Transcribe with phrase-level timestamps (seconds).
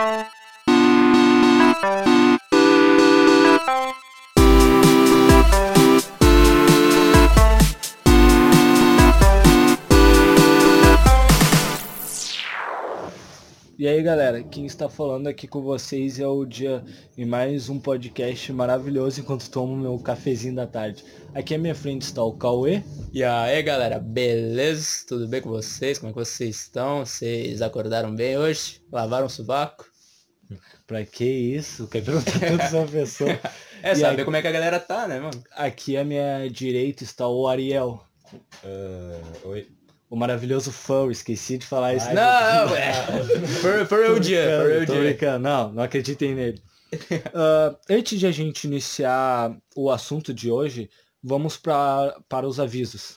[0.00, 0.02] E
[13.86, 16.82] aí galera, quem está falando aqui com vocês é o Dia
[17.16, 21.04] em mais um podcast maravilhoso enquanto tomo meu cafezinho da tarde.
[21.34, 22.82] Aqui à minha frente está o Cauê.
[23.12, 25.04] E aí galera, beleza?
[25.06, 25.98] Tudo bem com vocês?
[25.98, 27.04] Como é que vocês estão?
[27.04, 28.80] Vocês acordaram bem hoje?
[28.90, 29.89] Lavaram o sovaco?
[30.90, 31.86] Pra que isso?
[31.86, 33.38] Quer perguntar tudo sobre a pessoa?
[33.80, 35.42] É, E saber aí- como é que a galera tá, né, mano?
[35.52, 38.04] Aqui à minha direita está o Ariel,
[38.64, 39.68] Ah, oi.
[40.10, 42.06] o maravilhoso fã, esqueci de falar isso.
[42.08, 42.92] Ai, Não, não, é.
[43.46, 45.38] For, for Tô o dia.
[45.38, 46.60] Não, não acreditem nele.
[47.32, 50.90] Ah, antes de a gente iniciar o assunto de hoje,
[51.22, 53.14] vamos pra, para os avisos.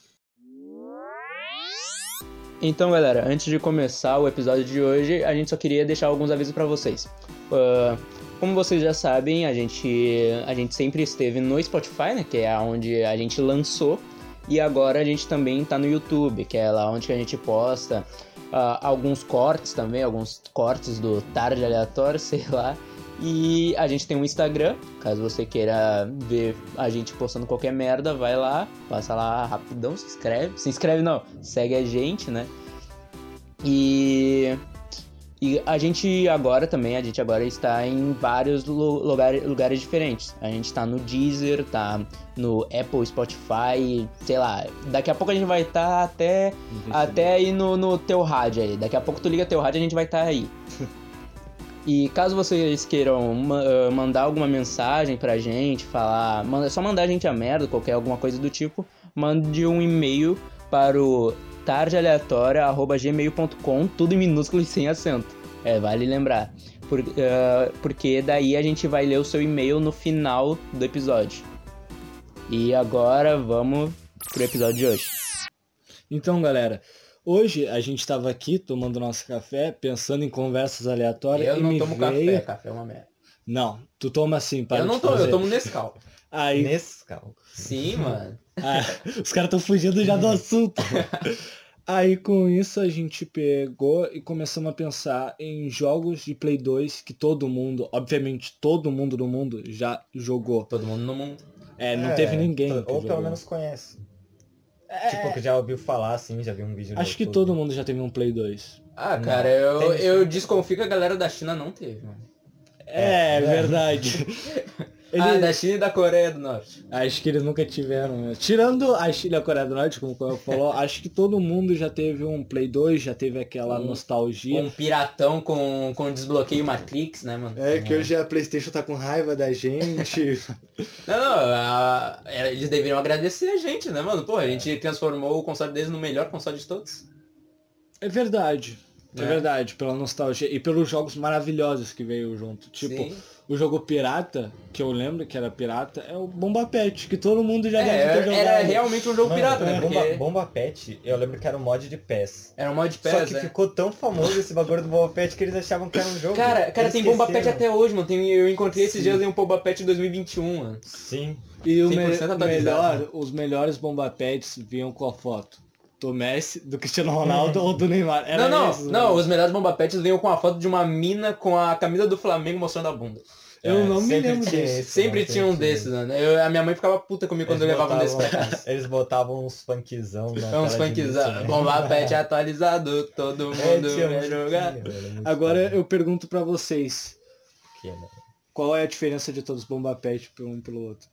[2.61, 6.31] Então, galera, antes de começar o episódio de hoje, a gente só queria deixar alguns
[6.31, 7.09] avisos pra vocês.
[7.52, 7.97] Ah,
[8.39, 12.58] como vocês já sabem, a gente, a gente sempre esteve no Spotify, né, que é
[12.59, 13.97] onde a gente lançou,
[14.49, 18.05] e agora a gente também tá no YouTube, que é lá onde a gente posta
[18.52, 22.75] ah, alguns cortes também, alguns cortes do Tarde Aleatório, sei lá.
[23.21, 28.14] E a gente tem um Instagram, caso você queira ver a gente postando qualquer merda,
[28.14, 30.59] vai lá, passa lá rapidão, se inscreve.
[30.59, 32.45] Se inscreve não, segue a gente, né?
[33.64, 34.58] E
[35.45, 40.33] e a gente agora também, a gente agora está em vários lu- lugares, diferentes.
[40.39, 41.99] A gente tá no Deezer, tá
[42.38, 44.66] no Apple, Spotify, sei lá.
[44.86, 46.53] Daqui a pouco a gente vai estar até
[46.89, 48.77] até aí no, no teu rádio aí.
[48.77, 50.47] Daqui a pouco tu liga teu rádio e a gente vai estar aí.
[51.86, 56.81] E caso vocês queiram ma- ah, mandar alguma mensagem pra gente, falar, manda, é só
[56.81, 60.38] mandar a gente a merda, qualquer alguma coisa do tipo, mande um e-mail
[60.71, 61.33] para o
[61.66, 65.36] tardealeatória.gmail.com, tudo em minúsculo e sem acento.
[65.64, 66.53] É, vale lembrar.
[66.89, 71.43] Por- ah, porque daí a gente vai ler o seu e-mail no final do episódio.
[72.49, 73.92] E agora vamos
[74.33, 75.05] pro episódio de hoje.
[76.11, 76.82] Então, galera,
[77.26, 82.42] hoje a gente estava aqui tomando nosso café, pensando em conversas aleatórias e me veio...
[82.43, 83.08] café é uma merda.
[83.45, 85.27] Não, tu toma assim, para eu não tomo, fazer.
[85.27, 85.98] eu tomo Nescau.
[86.32, 87.36] Aí, Nescau.
[87.54, 88.39] Sim, mano.
[88.58, 88.80] ah,
[89.21, 90.82] os caras estão fugindo já do assunto.
[91.86, 97.02] Aí com isso a gente pegou e começamos a pensar em jogos de Play 2
[97.02, 100.64] que todo mundo, obviamente todo mundo do mundo já jogou.
[100.64, 101.43] Todo mundo no mundo.
[101.77, 102.72] É, não teve ninguém.
[102.72, 103.04] Ou jogou.
[103.04, 103.98] pelo menos conhece.
[105.10, 107.73] Tipo, que já ouviu falar assim, já viu um vídeo no Acho que todo mundo
[107.73, 108.82] já teve um Play 2.
[108.95, 112.22] Ah, Não, cara, eu, eu desconfio que a galera da China não teve, mano.
[112.86, 113.42] É, É.
[113.42, 114.26] verdade.
[115.19, 116.85] Ah, Ele- da China e da Coreia do Norte.
[116.89, 118.17] Acho que eles nunca tiveram.
[118.17, 118.35] mesmo.
[118.35, 121.39] Tirando a Chile e a Coreia do Norte, como o Coelho falou, acho que todo
[121.39, 124.59] mundo já teve um Play 2, já teve aquela Um- nostalgia.
[124.59, 127.55] Um piratão com, com desbloqueio Matrix, né, mano?
[127.57, 130.39] É que hoje a Playstation tá com raiva da gente.
[131.07, 134.24] Não, não, a- é, eles deveriam agradecer a gente, né, mano?
[134.24, 137.06] Pô, a gente transformou o console deles no melhor console de todos.
[138.01, 138.77] é verdade.
[139.15, 139.21] É.
[139.21, 139.25] É.
[139.27, 142.68] verdade, pela nostalgia e pelos jogos maravilhosos que veio junto.
[142.71, 143.15] Tipo, Sim.
[143.48, 147.44] O jogo pirata, que eu lembro que era pirata, é o Bomba Pet, que todo
[147.44, 148.39] mundo já É, deve ter jogado.
[148.48, 149.81] era realmente um jogo Mano, pirata, né?
[149.81, 152.54] Bomba, Porque Bomba Pet, eu lembro que era um mod de PES.
[152.56, 153.39] era um mod de Só PES, que né?
[153.42, 156.36] ficou tão famoso esse bagulho do Bomba Pet que eles achavam que era um jogo.
[156.36, 158.07] Cara, cara, tem Bomba Pet até hoje, mano.
[158.07, 159.09] Tem, eu encontrei esses Sim.
[159.09, 160.77] dias em um Bomba Pet 2021, mano.
[160.81, 161.38] Sim.
[161.65, 163.07] E o 100% me- melhor, né?
[163.13, 165.62] os melhores Bomba Pets vinham com a foto
[166.07, 168.24] do Messi, do Cristiano Ronaldo ou do Neymar.
[168.27, 169.21] Era não, não, esses, não, né?
[169.21, 172.18] os melhores Bomba Pets vinham com a foto de uma mina com a camisa do
[172.18, 173.21] Flamengo mostrando a bunda.
[173.63, 174.83] Eu É, não me lembro tinha desse.
[174.92, 176.13] Sempre mano, tinha um sempre desses, mano.
[176.13, 178.50] Eu, a minha mãe ficava puta comigo quando eu Eles levava um desses pra botavam-
[178.50, 178.63] casa.
[178.71, 181.31] Eles botavam uns funkzão na É uns funkzão.
[181.31, 181.44] né?
[181.45, 184.74] Bomba Pet atualizado, todo É, mundo tinha vai jogar.
[184.74, 185.75] velho, Agora foda.
[185.77, 187.15] eu pergunto pra vocês,
[187.81, 188.07] Que, né?
[188.53, 191.07] qual é a diferença de todos os Bomba Pet por um pelo outro?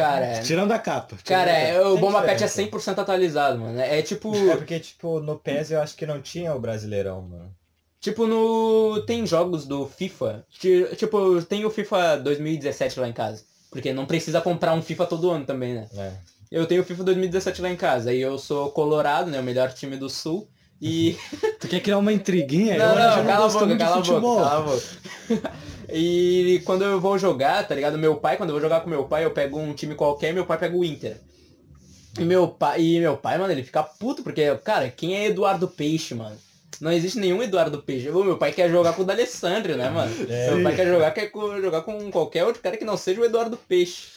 [0.00, 1.16] Cara, é- Tirando a capa.
[1.24, 2.54] cara, é, o Bomba Pet é diferença.
[2.94, 3.80] 100% atualizado, mano.
[3.80, 7.54] É tipo, É porque, tipo, no PES eu acho que não tinha o Brasileirão, mano.
[8.00, 13.44] tipo no tem jogos do FIFA, ti- tipo, tem o FIFA 2017 lá em casa,
[13.70, 15.86] porque não precisa comprar um FIFA todo ano também, né?
[15.96, 16.12] É.
[16.50, 19.72] Eu tenho o FIFA 2017 lá em casa e eu sou colorado, né, o melhor
[19.72, 20.48] time do sul.
[20.80, 21.16] E
[21.60, 22.78] Tu quer criar uma intriguinha?
[22.78, 25.52] Não, já não, cala a boca, cala a boca, cala a boca.
[25.92, 27.98] E quando eu vou jogar, tá ligado?
[27.98, 30.46] Meu pai, quando eu vou jogar com meu pai, eu pego um time qualquer, meu
[30.46, 31.16] pai pega o Inter.
[32.18, 35.68] E meu pai, e meu pai, mano, ele fica puto, porque, cara, quem é Eduardo
[35.68, 36.36] Peixe, mano?
[36.80, 38.08] Não existe nenhum Eduardo Peixe.
[38.08, 40.14] O meu pai quer jogar com o D'Alessandro, né, mano?
[40.28, 40.50] É.
[40.50, 41.30] meu pai quer jogar, quer
[41.60, 44.08] jogar com qualquer outro cara que não seja o Eduardo Peixe.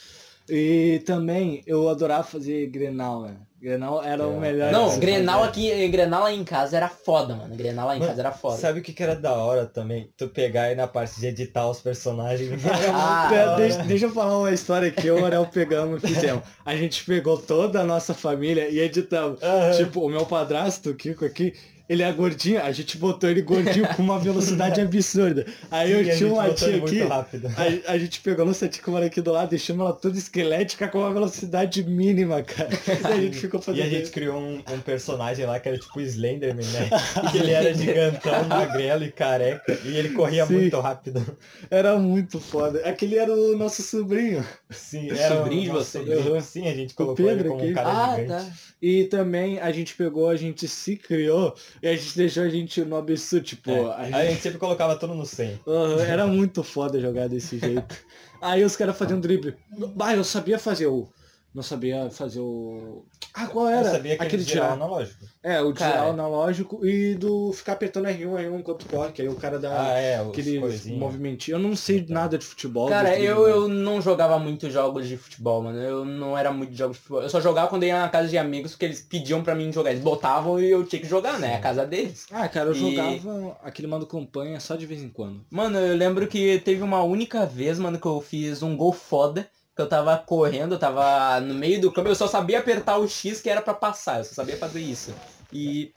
[0.50, 3.36] E também eu adorava fazer Grenal, né?
[3.64, 4.40] Grenal era o É.
[4.40, 4.72] melhor.
[4.74, 7.56] Não, Grenal aqui, Grenal lá em casa era foda, mano.
[7.56, 8.58] Grenal lá em Mano, casa era foda.
[8.58, 10.10] Sabe o que, que era da hora também?
[10.18, 12.50] Tu pegar aí na parte de editar os personagens.
[12.94, 16.44] Ah, deixa, deixa eu falar uma história que eu e o Orel pegamos e fizemos.
[16.66, 19.42] A gente pegou toda a nossa família e editamos.
[19.42, 19.72] Aham.
[19.78, 21.54] Tipo, o meu padrasto, o Kiko aqui,
[21.88, 25.46] ele é gordinho, a gente botou ele gordinho com uma velocidade absurda.
[25.70, 27.48] Aí Sim, a eu tinha uma botou tia aqui, rápido.
[27.88, 30.88] a, a gente pegou nossa tia que mora aqui do lado, deixamos ela toda esquelética
[30.88, 32.70] com uma velocidade mínima, cara.
[33.10, 34.12] E a gente ficou E fazendo a gente isso.
[34.12, 36.90] criou um, um personagem lá que era tipo Slenderman, né?
[37.32, 39.78] Que ele era gigantão, magrelo e careca.
[39.84, 40.54] E ele corria Sim.
[40.54, 41.24] muito rápido.
[41.70, 42.80] Era muito foda.
[42.88, 44.46] Aquele era o nosso sobrinho.
[44.70, 46.14] Sim, era sobrinho de.
[46.30, 46.42] Uhum.
[46.42, 47.74] Sim, a gente colocou Pedro ele como um aqui.
[47.74, 48.46] cara Ah, gigante.
[48.46, 48.52] tá.
[48.82, 52.82] E também a gente pegou, a gente se criou e a gente deixou a gente
[52.84, 55.60] no absurdo, tipo, É, a Aí gente a gente sempre colocava tudo no 100.
[55.68, 57.96] Aham, era muito foda jogar desse jeito.
[58.42, 59.56] Aí os caras faziam drible.
[59.96, 61.08] Bah, eu sabia fazer o.
[61.54, 63.06] Não sabia fazer o.
[63.34, 63.92] Ah, qual Eu era?
[63.92, 64.84] sabia que Aquele ele girava tirar.
[64.86, 65.26] analógico.
[65.44, 66.04] É, o Cara.
[66.10, 69.98] analógico e do ficar apertando R1, R1 enquanto corre, que aí o cara dá Ah,
[69.98, 70.60] é, aquele
[70.98, 71.56] movimentinho.
[71.56, 72.90] Eu não sei nada de futebol.
[72.90, 75.78] Cara, eu, eu não jogava muito jogos de futebol, mano.
[75.80, 77.22] Eu não era muito de jogos de futebol.
[77.24, 79.92] Eu só jogava quando ia na casa de amigos, porque eles pediam pra mim jogar.
[79.92, 81.56] Eles botavam e eu tinha que jogar, né?
[81.56, 82.26] A casa deles.
[82.32, 85.46] Ah, cara, eu E- jogava aquele mando campanha só de vez em quando.
[85.52, 89.48] Mano, eu lembro que teve uma única vez, mano, que eu fiz um gol foda.
[89.76, 93.08] Que eu tava correndo, eu tava no meio do campo, eu só sabia apertar o
[93.08, 95.12] X que era pra passar, eu só sabia fazer isso.
[95.52, 95.92] E,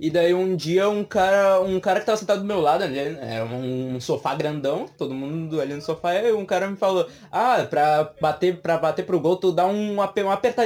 [0.00, 3.18] e daí um dia um cara, um cara que tava sentado do meu lado, né,
[3.20, 7.66] era um sofá grandão, todo mundo ali no sofá, e um cara me falou, ah,
[7.68, 10.62] pra bater, pra bater pro gol, tu dá um, ape- aperta,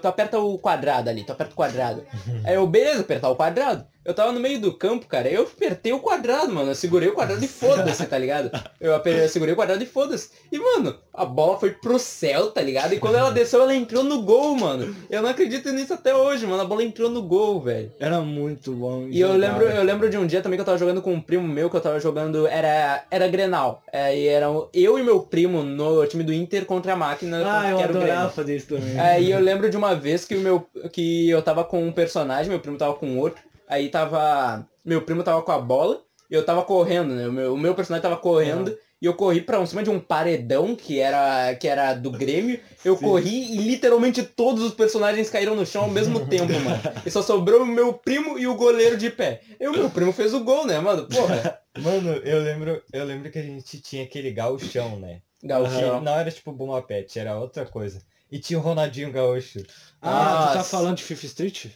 [0.00, 2.02] tu aperta o quadrado ali, tu aperta o quadrado.
[2.44, 3.86] Aí eu, beleza, apertar o quadrado.
[4.06, 6.70] Eu tava no meio do campo, cara, eu apertei o quadrado, mano.
[6.70, 8.50] Eu segurei o quadrado e foda-se, tá ligado?
[8.80, 10.30] Eu, aper- eu segurei o quadrado e foda-se.
[10.52, 12.92] E, mano, a bola foi pro céu, tá ligado?
[12.94, 14.94] E quando ela desceu, ela entrou no gol, mano.
[15.10, 16.62] Eu não acredito nisso até hoje, mano.
[16.62, 17.92] A bola entrou no gol, velho.
[17.98, 19.06] Era muito bom.
[19.10, 21.20] E eu lembro, eu lembro de um dia também que eu tava jogando com um
[21.20, 23.82] primo meu, que eu tava jogando, era, era Grenal.
[23.92, 27.70] É, e era eu e meu primo no time do Inter contra a máquina, Ah,
[27.70, 28.98] eu que era o adorava fazer isso também.
[29.00, 32.50] Aí eu lembro de uma vez que o meu que eu tava com um personagem,
[32.50, 33.42] meu primo tava com outro.
[33.68, 37.28] Aí tava meu primo tava com a bola e eu tava correndo, né?
[37.28, 40.00] O meu, o meu personagem tava correndo e eu corri pra um, cima de um
[40.00, 42.58] paredão que era que era do Grêmio.
[42.84, 43.04] Eu Sim.
[43.04, 46.80] corri e literalmente todos os personagens caíram no chão ao mesmo tempo, mano.
[47.04, 49.40] E só sobrou o meu primo e o goleiro de pé.
[49.60, 51.06] E o meu primo fez o gol, né, mano?
[51.08, 51.60] Porra.
[51.76, 55.20] Mano, eu lembro, eu lembro que a gente tinha aquele gauchão, né?
[55.38, 56.00] Que Gauchão.
[56.00, 58.00] não era tipo Buma Pet, era outra coisa.
[58.32, 59.60] E tinha o Ronaldinho Gaúcho.
[60.00, 60.70] Ah, tu tá Nossa.
[60.70, 61.66] falando de Fifth Street?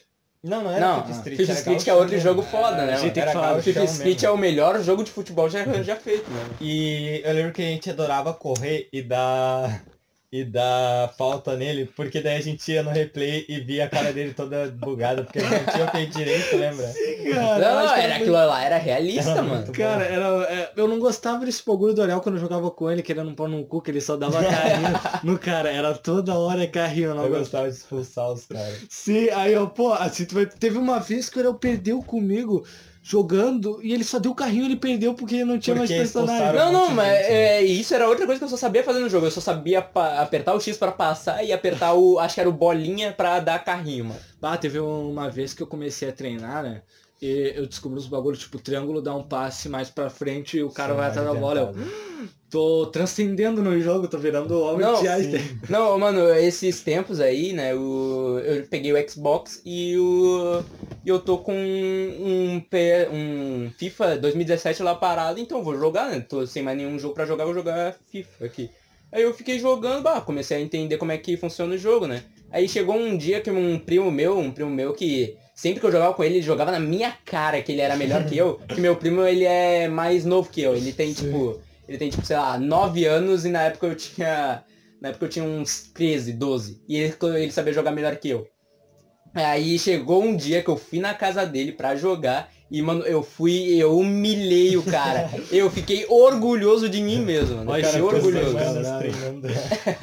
[0.42, 1.36] Não, não era Não, Fifth Street.
[1.36, 2.22] Fifth era Street que é outro mesmo.
[2.28, 2.94] jogo foda, né?
[2.94, 3.12] a gente mano?
[3.12, 3.58] tem que falar.
[3.58, 4.26] Street mesmo.
[4.26, 6.44] é o melhor jogo de futebol já, já feito, né?
[6.60, 9.82] E eu lembro que a gente adorava correr e dar
[10.32, 14.12] e dar falta nele, porque daí a gente ia no replay e via a cara
[14.12, 16.86] dele toda bugada, porque ele não tinha feito direito, lembra?
[17.34, 19.54] Cara, eu Não, que era aquilo lá, era realista, Era mano.
[19.56, 22.88] muito Cara, era, é, eu não gostava desse bagulho do Orel quando eu jogava com
[22.88, 24.94] ele, querendo pôr no cu, que ele só dava carrinho
[25.24, 25.68] no cara.
[25.70, 27.64] Era toda hora carrinho, eu não Eu gostava.
[27.64, 28.78] gostava de expulsar os caras.
[28.88, 32.64] Sim, aí eu, pô, assim, tu vai- teve uma vez que o Orel perdeu comigo
[33.02, 36.54] jogando e ele só deu carrinho ele perdeu porque ele não tinha Porque mais personagem.
[36.54, 37.32] Não, não, mas né?
[37.32, 39.26] é, isso era outra coisa que eu só sabia fazer no jogo.
[39.26, 39.78] Eu só sabia
[40.18, 42.18] apertar o X pra passar e apertar o.
[42.18, 44.20] Acho que era o bolinha pra dar carrinho, mano.
[44.42, 46.82] Ah, teve uma vez que eu comecei a treinar, né?
[47.20, 50.62] E eu descobri os bagulhos, tipo, o triângulo dá um passe mais pra frente e
[50.62, 51.60] o cara Sim, vai atrás da bola.
[51.60, 52.28] Eu.
[52.50, 55.60] Tô transcendendo no jogo, tô virando o homem Não, de Einstein.
[55.68, 60.62] Não, mano, esses tempos aí, né, o, eu peguei o Xbox e o.
[61.04, 62.62] E eu tô com um,
[63.12, 66.20] um FIFA 2017 lá parado, então vou jogar, né?
[66.20, 68.68] Tô sem mais nenhum jogo pra jogar, vou jogar FIFA aqui.
[69.12, 72.22] Aí eu fiquei jogando, bah, comecei a entender como é que funciona o jogo, né?
[72.52, 75.92] Aí chegou um dia que um primo meu, um primo meu que sempre que eu
[75.92, 78.80] jogava com ele, ele jogava na minha cara que ele era melhor que eu, que
[78.80, 82.36] meu primo ele é mais novo que eu, ele tem tipo, ele tem tipo, sei
[82.36, 84.62] lá, 9 anos e na época eu tinha,
[85.02, 88.46] na época eu tinha uns 13, 12, e ele, ele sabia jogar melhor que eu.
[89.34, 93.22] Aí chegou um dia que eu fui na casa dele pra jogar e, mano, eu
[93.22, 95.28] fui, eu humilhei o cara.
[95.50, 97.70] eu fiquei orgulhoso de mim mesmo, mano.
[97.76, 98.56] Eu fiquei cara, orgulhoso.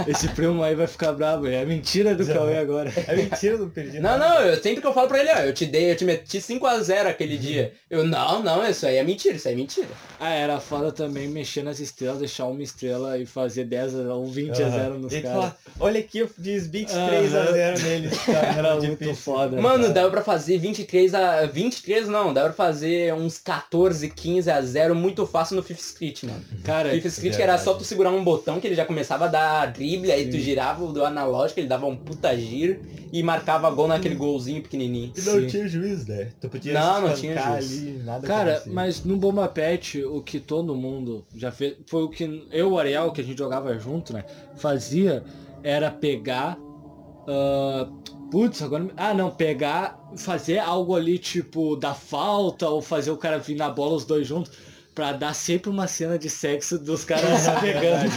[0.07, 2.91] Esse primo aí vai ficar bravo, é mentira do Já Cauê agora.
[3.07, 5.53] É mentira, não perdi Não, não, eu, sempre que eu falo pra ele, ó, eu
[5.53, 7.73] te dei, eu te meti 5x0 aquele dia.
[7.89, 9.87] Eu, não, não, isso aí é mentira, isso aí é mentira.
[10.19, 14.61] Ah, era foda também mexer nas estrelas, deixar uma estrela e fazer 10 ou 20
[14.61, 15.53] a 0 nos caras.
[15.79, 17.51] olha aqui, eu fiz 23 a Aham.
[17.53, 18.17] 0 neles.
[18.25, 19.07] Cara, Era difícil.
[19.07, 19.61] muito foda.
[19.61, 19.93] Mano, cara.
[19.93, 21.45] dava pra fazer 23 a.
[21.45, 26.23] 23 não, dava pra fazer uns 14, 15 a 0 muito fácil no Fifth Street,
[26.23, 26.43] mano.
[26.63, 27.43] Cara, Fifth Street verdade.
[27.43, 30.37] era só tu segurar um botão que ele já começava a dar drible, aí tu
[30.37, 32.81] girava o do analógico, ele dava um puta giro
[33.13, 35.13] e marcava gol naquele golzinho pequenininho.
[35.15, 35.47] E não Sim.
[35.47, 36.29] tinha juiz, né?
[36.41, 37.71] Tu podia Não, não tinha juiz.
[37.71, 42.09] ali, nada Cara, mas no Bomba Pet, o que todo mundo já fez, foi o
[42.09, 45.23] que eu e o Ariel, que a gente jogava junto, né, fazia,
[45.63, 46.57] era pegar,
[47.27, 47.87] ah,
[48.31, 53.37] putz, agora, ah não, pegar, fazer algo ali, tipo, da falta, ou fazer o cara
[53.39, 54.51] vir na bola os dois juntos,
[54.93, 58.09] pra dar sempre uma cena de sexo dos caras se pegando.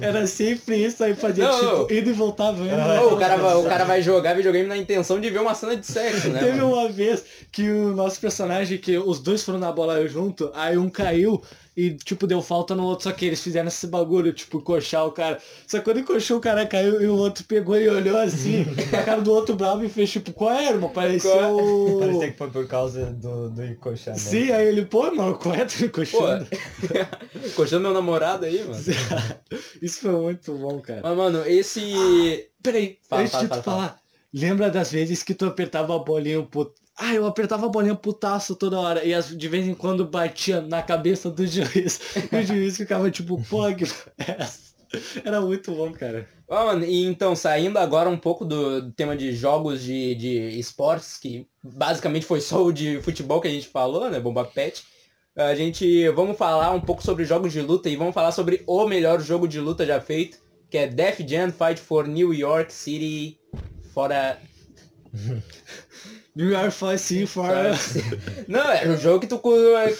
[0.00, 1.98] era sempre isso, aí fazia, Não, tipo, não.
[1.98, 3.06] indo e voltava, indo voltava.
[3.14, 5.86] o, cara vai, o cara vai jogar videogame na intenção de ver uma cena de
[5.86, 6.40] sexo, né?
[6.40, 6.72] Teve mano?
[6.74, 10.90] uma vez que o nosso personagem, que os dois foram na bola junto, aí um
[10.90, 11.40] caiu
[11.78, 15.12] e, tipo, deu falta no outro, só que eles fizeram esse bagulho, tipo, encoxar o
[15.12, 15.40] cara.
[15.64, 19.04] Só que quando encoxou o cara caiu e o outro pegou e olhou assim, a
[19.04, 20.90] cara do outro bravo e fez, tipo, qual é, irmão?
[20.90, 21.96] Pareceu...
[22.00, 24.20] Parecia que foi por causa do, do encoxamento.
[24.20, 25.64] Sim, aí ele, pô, mano, qual é?
[25.66, 26.48] Tu encoxando?
[27.54, 28.82] Coxando meu namorado aí, mano.
[29.80, 31.02] Isso foi muito bom, cara.
[31.04, 32.50] Mas, mano, esse.
[32.60, 33.76] Peraí, Fala, antes fala, de tu fala, fala.
[33.76, 34.00] falar,
[34.34, 36.72] lembra das vezes que tu apertava a bolinha put...
[36.98, 39.04] Ah, eu apertava a bolinha putaço toda hora.
[39.04, 42.00] E as- de vez em quando batia na cabeça do juiz.
[42.32, 43.84] E o juiz ficava tipo, pô, que
[44.18, 44.68] é essa?"
[45.22, 46.26] Era muito bom, cara.
[46.48, 51.18] Mano, e então, saindo agora um pouco do, do tema de jogos de, de esportes,
[51.18, 54.18] que basicamente foi só o de futebol que a gente falou, né?
[54.18, 54.82] Bomba Pet.
[55.36, 58.86] A gente vamos falar um pouco sobre jogos de luta e vamos falar sobre o
[58.88, 60.38] melhor jogo de luta já feito,
[60.70, 63.38] que é Def Jam Fight for New York City
[63.92, 64.38] fora.
[66.44, 67.48] York Fight City for...
[68.46, 69.40] Não, era um jogo que tu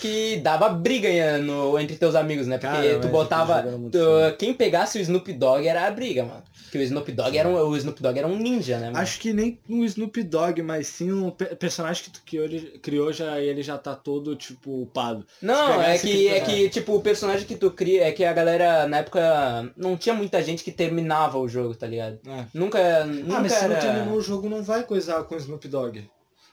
[0.01, 2.59] que dava briga eh, no, entre teus amigos, né?
[2.59, 3.63] Porque Cara, tu botava.
[3.91, 6.43] tu- quem pegasse o Snoop Dogg era a briga, mano.
[6.65, 8.99] Porque o Snoop Dogg era um, o Snoop Dogg era um ninja, né, mano?
[8.99, 12.61] Acho que nem o Snoop Dogg, mas sim um pe- personagem que tu criou, ele,
[12.83, 15.25] criou já, ele já tá todo, tipo, upado.
[15.41, 18.33] Se Não, é que, é que, tipo, o personagem que tu cria, é que a
[18.35, 22.19] galera, na época, não tinha muita gente que terminava o jogo, tá ligado?
[22.27, 22.45] É.
[22.53, 23.75] Nunca, nunca Ah, mas se era...
[23.75, 26.05] não terminou o jogo, não vai coisar com o Snoop Dogg.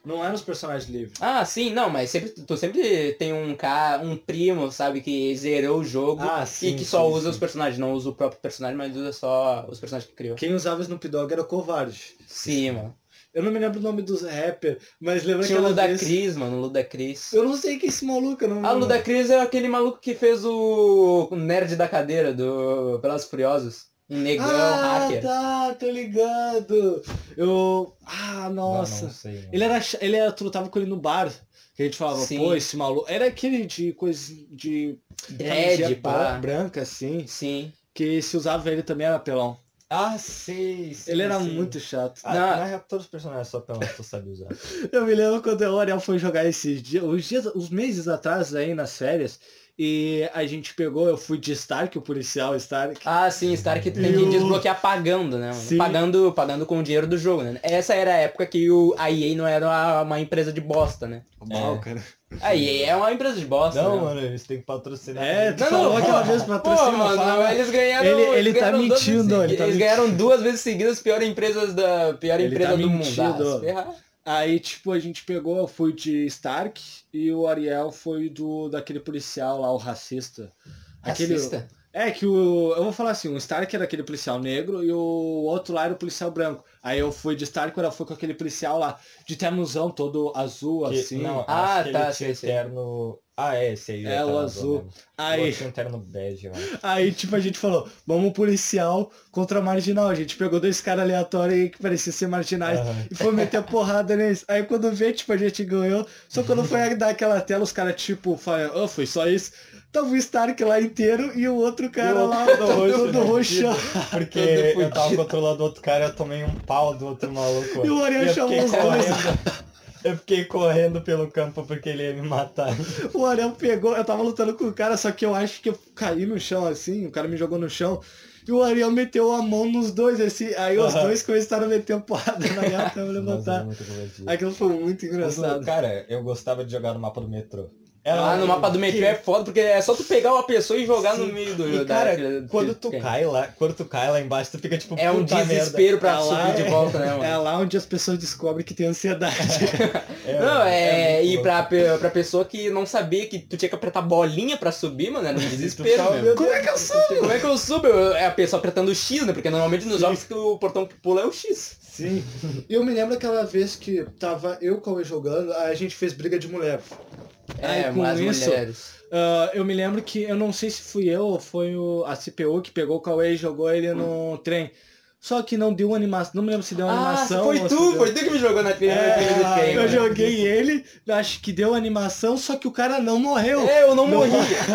[0.06, 1.18] Não é nos personagens livres.
[1.20, 5.80] Ah, sim, não, mas sempre, tu sempre tem um cara, um primo, sabe, que zerou
[5.80, 7.30] o jogo Ah, e sim, que só sim, usa sim.
[7.32, 10.36] os personagens, não usa o próprio personagem, mas usa só os personagens que criou.
[10.36, 12.16] Quem usava Snoop Dogg era o Covarde.
[12.28, 12.96] Sim, mano.
[13.34, 16.00] Eu não me lembro o nome dos rappers, mas lembra Tinha o Luda vez...
[16.00, 17.34] Cris, mano, o Luda Cris.
[17.34, 19.68] Eu não sei quem é esse maluco, eu não Ah, o Luda Cris é aquele
[19.68, 23.88] maluco que fez o o nerd da cadeira do Pelas Furiosos.
[24.10, 25.22] Um negão Ah, hacker.
[25.24, 27.02] tá, tô ligado.
[27.36, 27.96] Eu...
[28.06, 29.06] Ah, Não, nossa.
[29.06, 29.48] não sei, mano.
[29.52, 29.82] Ele era...
[30.02, 30.32] Ele era...
[30.32, 31.32] Tu lutava com ele no bar.
[31.76, 32.38] Que a gente falava, Sim.
[32.38, 33.06] pô, esse maluco...
[33.10, 34.98] Era aquele de coisa de...
[35.30, 36.38] Dread, pá.
[36.38, 37.26] branca, assim.
[37.28, 37.74] Sim.
[37.94, 39.58] Que se usava ele também era pelão.
[39.90, 42.20] Ah, sei, sim, Ele era muito chato.
[42.24, 42.40] Ah, Não.
[42.58, 44.48] na real, todos os personagens só pelo tu sabe usar.
[44.92, 48.54] Eu me lembro quando o Ariel foi jogar esses dias, os dias, os meses atrás
[48.56, 49.40] aí nas férias,
[49.78, 53.00] e a gente pegou, eu fui de Stark, o policial Stark.
[53.06, 55.52] Ah, sim, Stark tem que o- desbloquear pagando, né?
[55.54, 55.78] Sim.
[55.78, 57.60] Pagando, pagando com o dinheiro do jogo, né?
[57.62, 61.08] Essa era a época que o, a EA não era uma, uma empresa de bosta,
[61.08, 61.24] né?
[61.48, 62.02] Mal, cara.
[62.42, 64.02] A EA é uma empresa de bosta, Não, né?
[64.02, 65.24] mano, eles têm que patrocinar.
[65.24, 67.54] É, tu Não, falou não, aquela pô, vez patrocínio, Pô, mano, fala.
[67.54, 68.06] eles ganharam.
[68.08, 69.80] Ele- ele eles tá ganharam duas vezes mentindo, ele segui- tá Eles mentindo.
[69.80, 73.06] ganharam duas vezes seguidas pior empresas da pior Ele empresa tá do mundo.
[73.06, 73.24] mentindo.
[73.50, 73.88] Ah, se ferrar.
[74.26, 76.82] Aí, tipo, a gente pegou, eu fui de Stark,
[77.14, 80.52] e o Ariel foi do daquele policial lá, o racista.
[81.04, 81.68] Aquele, Racista?
[81.94, 82.74] É que o.
[82.76, 85.94] Eu vou falar assim, o Stark era aquele policial negro e o outro lá era
[85.94, 86.66] o policial branco.
[86.86, 90.88] Aí eu fui de Stark, ela foi com aquele policial lá, de ternozão todo azul,
[90.88, 91.18] Que- assim.
[91.24, 92.52] Não, Ah, tá, sei, sei.
[92.52, 93.18] terno...
[93.38, 94.06] Ah, é, esse aí.
[94.06, 94.88] É, o azul.
[95.18, 96.64] Aí, um terno bege, mano.
[96.82, 100.08] aí, tipo, a gente falou, vamos policial contra marginal.
[100.08, 102.96] A gente pegou dois caras aleatórios aí que pareciam ser marginais Aham.
[103.12, 104.46] e foi meter a porrada neles.
[104.48, 106.08] Aí quando vê, tipo, a gente ganhou.
[106.30, 109.52] Só quando foi dar aquela tela, os caras, tipo, falam, oh, foi só isso.
[109.92, 113.12] Tava o Stark lá inteiro e o outro cara o lá outro do roxo, do,
[113.14, 113.26] do né?
[113.26, 113.76] roxão.
[114.12, 117.86] Porque Todo eu tava controlando o outro cara, eu tomei um pau do outro maluco.
[117.86, 119.06] E o Ariel eu chamou os dois.
[120.04, 122.70] Eu fiquei correndo pelo campo porque ele ia me matar.
[123.14, 125.80] O Ariel pegou, eu tava lutando com o cara, só que eu acho que eu
[125.96, 128.00] caí no chão assim, o cara me jogou no chão.
[128.48, 131.06] E o Ariel meteu a mão nos dois, assim, aí os Aham.
[131.06, 133.68] dois começaram a meter porrada na minha pra eu Nossa, levantar.
[134.28, 134.34] é.
[134.34, 135.66] Aquilo foi muito engraçado.
[135.66, 137.72] Cara, eu gostava de jogar no mapa do metrô.
[138.08, 140.86] Ah, no mapa do metrô é foda, porque é só tu pegar uma pessoa e
[140.86, 141.32] jogar no Sim.
[141.32, 144.52] meio do E, da- cara, daquele- quando tu cai lá, quando tu cai lá embaixo,
[144.52, 145.54] tu fica tipo, É um puta merda.
[145.56, 147.24] desespero pra É lá- subir de volta, né, mano?
[147.24, 149.36] É lá onde as pessoas descobrem que tem ansiedade.
[150.28, 151.64] É, Não, é, muito e pra,
[152.00, 155.38] pra pessoa que não sabia que tu tinha que apertar bolinha pra subir, mano, era
[155.38, 157.16] um desespero, meu Como é que eu subo?
[157.20, 157.88] Como é que eu subo?
[157.88, 159.34] É a pessoa apertando o X, né?
[159.34, 161.78] Porque normalmente nos jogos que o portão que pula é o X.
[161.82, 162.24] Sim.
[162.68, 166.38] E eu me lembro aquela vez que tava eu Cauê jogando, a gente fez briga
[166.40, 166.80] de mulher.
[167.60, 168.96] É, Ai, com as isso, mulheres.
[169.12, 172.16] Ah, eu me lembro que, eu não sei se fui eu ou foi o, a
[172.16, 174.72] CPU que pegou o Cauê e jogou ele no trem.
[175.20, 177.46] Só que não deu animação, não me lembro se deu Ah, animação.
[177.46, 179.18] foi tu, deu- foi tu que me jogou na trilha É,
[179.64, 179.88] do eu mano.
[179.88, 183.68] joguei ele, acho que deu animação, só que o cara não morreu.
[183.68, 184.20] É, eu não Não.
[184.20, 184.32] morri.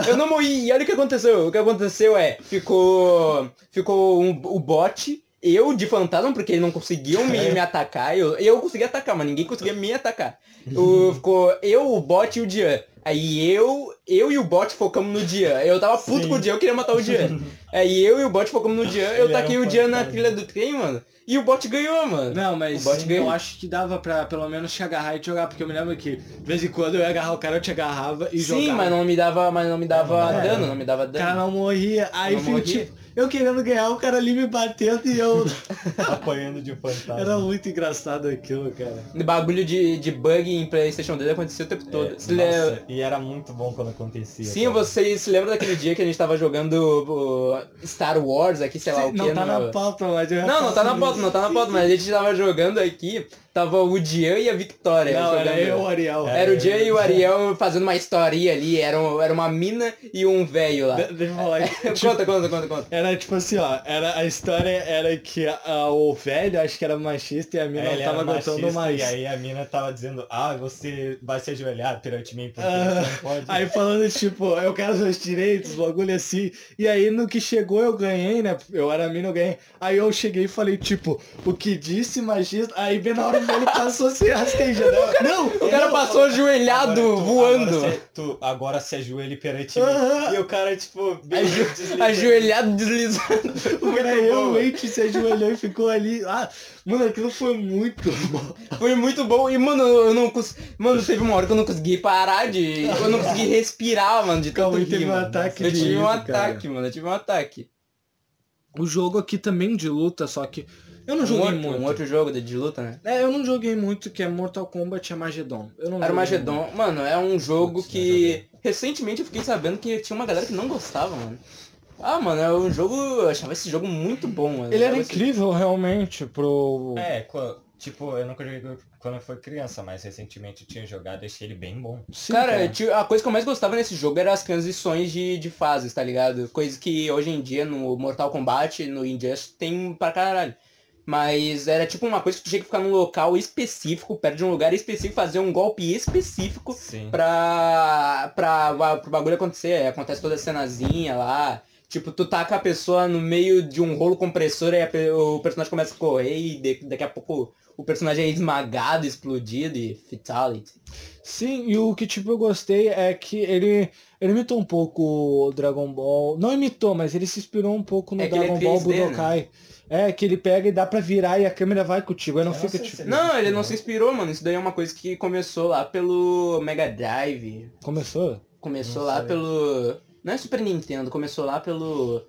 [0.08, 0.66] Eu não morri.
[0.66, 1.46] E olha o que aconteceu.
[1.46, 3.48] O que aconteceu é, ficou.
[3.70, 8.16] Ficou um, o bot, eu de fantasma, porque eles não conseguiam me, me atacar.
[8.16, 10.38] Eu, eu consegui atacar, mas ninguém conseguia me atacar.
[10.74, 12.80] O, ficou eu, o bot e o Dian.
[13.02, 15.58] Aí eu, eu e o bot focamos no Dian.
[15.60, 16.28] Eu tava puto Sim.
[16.28, 17.40] com o Dian, eu queria matar o Dian.
[17.72, 20.04] Aí eu e o bot focamos no Dian, eu Ele taquei um o Dian na
[20.04, 21.00] trilha do trem, mano.
[21.26, 22.34] E o bot ganhou, mano.
[22.34, 23.30] Não, mas O bot eu ganhou.
[23.30, 25.96] acho que dava pra pelo menos te agarrar e te jogar, porque eu me lembro
[25.96, 28.66] que de vez em quando eu ia agarrar o cara, eu te agarrava e jogava.
[28.66, 31.12] Sim, mas não me dava, mas não me dava É, dano, não me dava O
[31.12, 31.40] cara dano.
[31.42, 32.10] não morria.
[32.12, 32.66] Aí Não fica morria.
[32.84, 35.46] tipo, eu querendo ganhar, o cara ali me batendo e eu.
[36.08, 37.20] apanhando de fantasma.
[37.20, 39.02] Era muito engraçado aquilo, cara.
[39.24, 42.12] Bagulho de, de bug em Playstation 2 acontecia o tempo É, todo.
[42.12, 44.44] Nossa, le- E era muito bom quando acontecia.
[44.44, 44.72] Sim, cara.
[44.74, 48.92] vocês se lembram daquele dia que a gente tava jogando o Star Wars aqui, sei
[48.92, 49.18] lá o que.
[49.18, 49.66] não tá no...
[49.66, 51.88] na pauta, mas eu Não, não tá na pauta, não tá na pauta, mas a
[51.96, 55.18] gente tava jogando aqui, tava o Dian e a Victoria.
[55.20, 55.48] Não, jogando.
[55.48, 56.28] era eu e o Ariel.
[56.28, 56.42] É.
[56.42, 59.92] Era o Dian e o Ariel fazendo uma historinha ali, era, um- era uma mina
[60.14, 60.96] e um velho lá.
[60.96, 62.00] De- Deixa eu falar aqui.
[62.00, 62.86] conta, conta, conta, conta.
[62.90, 66.96] Era tipo assim, ó, era, a história era que a- o velho, acho que era
[66.98, 69.00] machista e a mina Aí ele não tava era aguentando mais.
[69.00, 73.02] E aí a mina tava dizendo, ah, você vai se ajoelhar perante mim porque Ah,
[73.02, 73.44] não pode.
[73.48, 76.50] Aí falando, tipo, eu quero os meus direitos, bagulho assim.
[76.78, 78.56] E aí no que chegou eu ganhei, né?
[78.72, 79.58] Eu era mina, eu ganhei.
[79.80, 82.72] Aí eu cheguei e falei, tipo, o que disse machista.
[82.76, 84.98] Aí bem na hora o velho passou sem rasteja, né?
[85.22, 85.46] Não!
[85.48, 87.76] O cara passou ajoelhado, Agora tu- voando.
[87.76, 89.86] Agora, se, tu, agora se ajoelhe perante mim.
[90.34, 92.02] E o cara, tipo, Aju- deslizando.
[92.02, 93.50] Ajoelhado, deslizando.
[93.90, 96.22] O cara realmente se ajoelhou e ficou ali.
[96.24, 96.48] Ah,
[96.84, 98.54] mano, aquilo foi muito bom.
[98.78, 99.48] Foi muito bom.
[99.50, 100.62] E, mano, eu não consegui.
[100.78, 102.84] Mano, teve uma hora que eu não consegui parar de.
[102.84, 106.02] Eu não consegui respirar, mano, de tanto Calma rir, teve um ataque Eu tive um
[106.04, 106.18] cara.
[106.20, 106.86] ataque, mano.
[106.86, 107.68] Eu tive um ataque.
[108.78, 110.64] O jogo aqui também de luta, só que
[111.10, 111.82] eu não joguei um, outro, muito.
[111.82, 113.00] um outro jogo de, de luta, né?
[113.04, 115.70] É, eu não joguei muito, que é Mortal Kombat Armageddon.
[115.78, 116.70] Eu não Era o joguei Magedon.
[116.74, 118.44] Mano, é um jogo Putz, que.
[118.62, 121.38] Recentemente eu fiquei sabendo que tinha uma galera que não gostava, mano.
[122.02, 122.94] Ah, mano, é um jogo.
[122.94, 124.72] Eu achava esse jogo muito bom, mano.
[124.72, 126.94] Ele era esse- incrível realmente pro.
[126.98, 127.26] É,
[127.78, 128.62] tipo, eu nunca joguei
[128.98, 132.00] quando eu fui criança, mas recentemente eu tinha jogado e achei ele bem bom.
[132.12, 135.50] Sim, Cara, a coisa que eu mais gostava nesse jogo era as transições de, de
[135.50, 136.48] fases, tá ligado?
[136.50, 140.54] Coisa que hoje em dia no Mortal Kombat, no Injustice, tem pra caralho.
[141.06, 144.44] Mas era tipo uma coisa que tu tinha que ficar num local específico, perto de
[144.44, 147.08] um lugar específico, fazer um golpe específico Sim.
[147.10, 149.86] pra, pra, pra, pro bagulho acontecer.
[149.86, 151.62] Acontece toda a cenazinha lá.
[151.88, 155.70] Tipo, tu taca a pessoa no meio de um rolo compressor e a o personagem
[155.70, 160.70] começa a correr e de- daqui a pouco o personagem é esmagado, explodido e fatality.
[161.24, 163.88] Sim, e o que tipo eu gostei é que ele,
[164.20, 165.02] ele imitou um pouco
[165.48, 166.38] o Dragon Ball.
[166.38, 168.78] Não imitou, mas ele se inspirou um pouco no É que ele é Dragon Ball
[168.80, 169.48] 3D, né?
[169.90, 172.38] É, que ele pega e dá pra virar e a câmera vai contigo.
[172.38, 173.04] Aí não Eu não fica sei tipo.
[173.08, 174.30] Não, ele não se inspirou, mano.
[174.30, 177.68] Isso daí é uma coisa que começou lá pelo Mega Drive.
[177.82, 178.40] Começou?
[178.60, 179.26] Começou Não lá sei.
[179.26, 179.96] pelo.
[180.22, 182.22] Não é Super Nintendo, começou lá pelo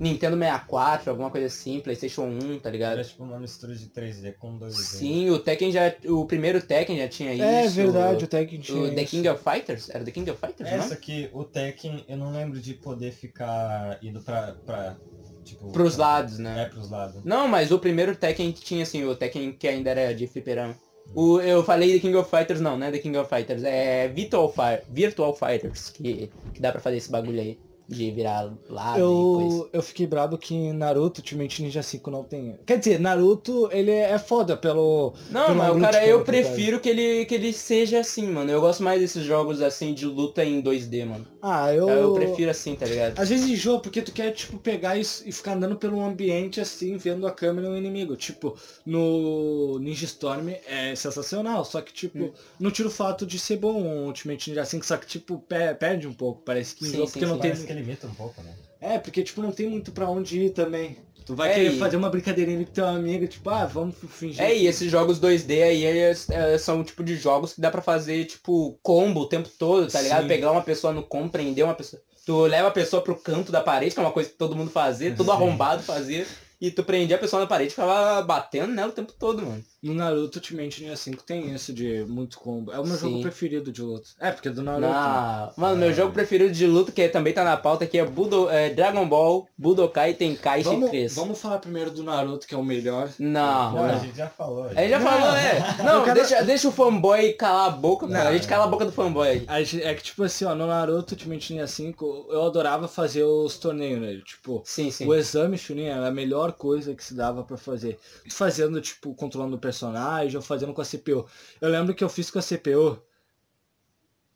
[0.00, 2.94] Nintendo 64, alguma coisa assim, Playstation 1, tá ligado?
[2.94, 4.70] Era tipo uma mistura de 3D com 2D.
[4.72, 5.94] Sim, o Tekken já.
[6.06, 7.42] O primeiro Tekken já tinha isso.
[7.44, 9.10] É verdade, o Tekken tinha O The isso.
[9.10, 9.90] King of Fighters?
[9.90, 10.88] Era The King of Fighters, É, não?
[10.88, 14.96] só que o Tekken, eu não lembro de poder ficar indo pra, pra
[15.46, 15.70] tipo...
[15.72, 16.64] Pros pra- lados, né?
[16.64, 17.24] É, pros lados.
[17.24, 20.74] Não, mas o primeiro Tekken que tinha assim, o Tekken que ainda era de fliperama.
[21.14, 24.08] O, eu falei The King of Fighters, não, não é The King of Fighters, é
[24.08, 28.70] Virtual, Fi Virtual Fighters, que, que dá pra fazer esse bagulho aí, de virar e
[28.70, 28.98] coisa.
[28.98, 32.58] Eu, eu fiquei brabo que Naruto Ultimate Ninja 5 não tem.
[32.66, 35.14] Quer dizer, Naruto, ele é foda pelo.
[35.30, 36.24] Não, pelo mas o cara, eu cara.
[36.24, 38.50] prefiro que ele, que ele seja assim, mano.
[38.50, 41.26] Eu gosto mais desses jogos assim de luta em 2D, mano.
[41.40, 41.88] Ah, eu.
[41.88, 43.18] Eu, prefiro assim, tá ligado?
[43.18, 46.96] Às vezes enjoa porque tu quer, tipo, pegar e, e ficar andando pelo ambiente assim,
[46.96, 48.16] vendo a câmera e o inimigo.
[48.16, 52.32] Tipo, no Ninja Storm é sensacional, só que, tipo, Hum.
[52.58, 55.74] não tira o fato de ser bom o Ultimate Ninja 5, só que, tipo, pe-
[55.78, 57.40] perde um pouco, parece que Sim, enjoa, sim, porque não sim.
[57.66, 57.75] tem.
[57.76, 58.52] Limita um pouco, né?
[58.80, 60.96] É, porque, tipo, não tem muito pra onde ir também.
[61.24, 64.40] Tu vai É, querer e- fazer uma brincadeirinha com teu amigo, tipo, ah, vamos fingir.
[64.40, 67.70] É, e esses jogos 2D aí eles, é, são o tipo de jogos que dá
[67.70, 70.22] pra fazer, tipo, combo o tempo todo, tá ligado?
[70.22, 70.28] Sim.
[70.28, 72.00] Pegar uma pessoa no combo, prender uma pessoa.
[72.24, 74.70] Tu leva a pessoa pro canto da parede, que é uma coisa que todo mundo
[74.70, 75.32] fazia, todo Sim.
[75.32, 76.26] arrombado fazia,
[76.60, 79.64] e tu prendia a pessoa na parede e ficava batendo nela o tempo todo, mano.
[79.82, 82.72] No Naruto Ultimate Ninja 5 tem isso de muito combo.
[82.72, 83.10] É o meu Sim.
[83.10, 84.08] jogo preferido de luta.
[84.18, 84.88] É, porque é do Naruto.
[84.88, 85.52] Não.
[85.56, 88.70] Mano, meu jogo preferido de luta, que também tá na pauta, que é, Budo, é
[88.70, 91.14] Dragon Ball Budokai Tenkaichi Vamos, 3.
[91.14, 93.10] vamos falar primeiro do Naruto, que é o melhor.
[93.18, 94.00] Não, Não, a não.
[94.00, 94.64] gente já falou.
[94.64, 95.10] A gente já Não.
[95.10, 95.76] falou, é.
[95.84, 98.20] Não, Eu quero- deixa, deixa o fanboy calar a boca, Não.
[98.20, 99.44] A gente cala a boca do fanboy.
[99.46, 103.22] A gente- É que, tipo assim, ó, no Naruto Ultimate Ninja 5, eu adorava fazer
[103.24, 104.22] os torneios nele.
[104.22, 105.06] Tipo, Sim, sim.
[105.06, 107.98] o exame Chunin era a melhor coisa que se dava pra fazer.
[108.30, 111.26] Fazendo, tipo, controlando o personagem ou fazendo com a CPU.
[111.60, 113.02] Eu lembro que eu fiz com a CPU.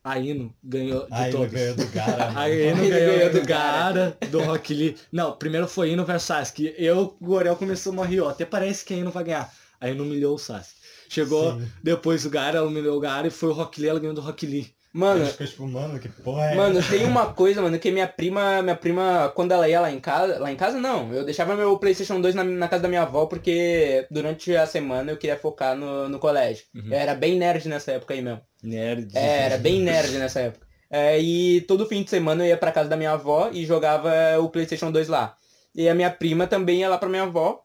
[0.02, 1.52] A Ino ganhou de Aí ele todos.
[1.52, 2.32] ganhou do cara.
[2.40, 4.96] A Ino Ele ganhou, ganhou do Gara, do Rock Lee.
[5.12, 6.74] Não, primeiro foi Ino versus Sasuke.
[6.78, 8.30] Eu, o Gorel começou a morrer, ó.
[8.30, 9.52] Até parece que a Ino vai ganhar.
[9.78, 10.80] A Ino humilhou o Sasuke.
[11.10, 11.68] Chegou Sim.
[11.82, 14.22] depois o Gara, ela humilhou o Gara e foi o Rock Lee, ela ganhou do
[14.22, 14.74] Rock Lee.
[14.92, 16.90] Mano, tipo, mano, que porra é Mano, essa?
[16.90, 20.38] tem uma coisa, mano, que minha prima, minha prima, quando ela ia lá em casa,
[20.40, 23.26] lá em casa não, eu deixava meu Playstation 2 na, na casa da minha avó
[23.26, 26.64] porque durante a semana eu queria focar no, no colégio.
[26.74, 28.40] Eu era bem nerd nessa época aí mesmo.
[28.64, 29.16] Nerd.
[29.16, 30.66] É, era bem nerd nessa época.
[30.90, 34.10] É, e todo fim de semana eu ia pra casa da minha avó e jogava
[34.40, 35.36] o Playstation 2 lá.
[35.72, 37.62] E a minha prima também ia lá pra minha avó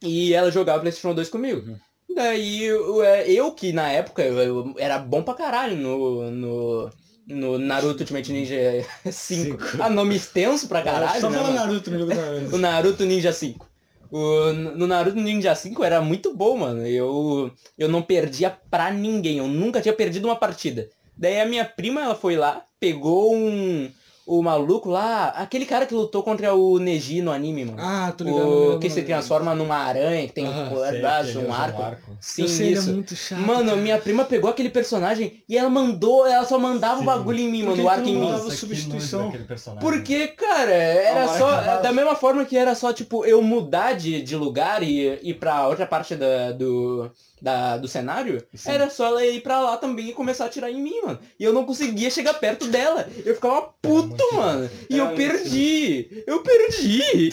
[0.00, 1.76] e ela jogava o Playstation 2 comigo.
[2.14, 6.90] Daí eu, é, eu que na época eu, era bom pra caralho no, no,
[7.26, 8.56] no Naruto Ultimate Ninja
[9.10, 9.58] 5.
[9.80, 11.60] Ah, nome extenso pra caralho, Só né, fala mano?
[11.60, 12.54] Naruto no Naruto.
[12.54, 13.68] o Naruto Ninja 5.
[14.10, 16.86] O, no Naruto Ninja 5 era muito bom, mano.
[16.86, 19.38] Eu, eu não perdia pra ninguém.
[19.38, 20.88] Eu nunca tinha perdido uma partida.
[21.16, 23.90] Daí a minha prima, ela foi lá, pegou um...
[24.26, 27.78] O maluco lá, aquele cara que lutou contra o Neji no anime, mano.
[27.78, 28.46] Ah, tô ligado.
[28.46, 31.50] o não, que não, se transforma numa aranha, que tem Aham, um braço, ele um
[31.50, 31.96] usa arco.
[32.20, 32.92] Sim, Eu sei, ele é isso.
[32.92, 33.40] muito chato.
[33.40, 33.76] Mano, cara.
[33.76, 37.64] minha prima pegou aquele personagem e ela mandou, ela só mandava o bagulho em mim,
[37.64, 38.32] mano, o arco em mim.
[38.44, 39.30] que substituição?
[39.78, 41.82] Porque, cara, era só.
[41.82, 45.68] Da mesma forma que era só, tipo, eu mudar de, de lugar e ir pra
[45.68, 47.10] outra parte da, do,
[47.44, 48.70] da, do cenário, Sim.
[48.70, 51.18] era só ela ir pra lá também e começar a atirar em mim, mano.
[51.38, 53.06] E eu não conseguia chegar perto dela.
[53.22, 54.70] Eu ficava puto, mano.
[54.88, 56.24] E eu perdi.
[56.26, 57.30] Eu perdi.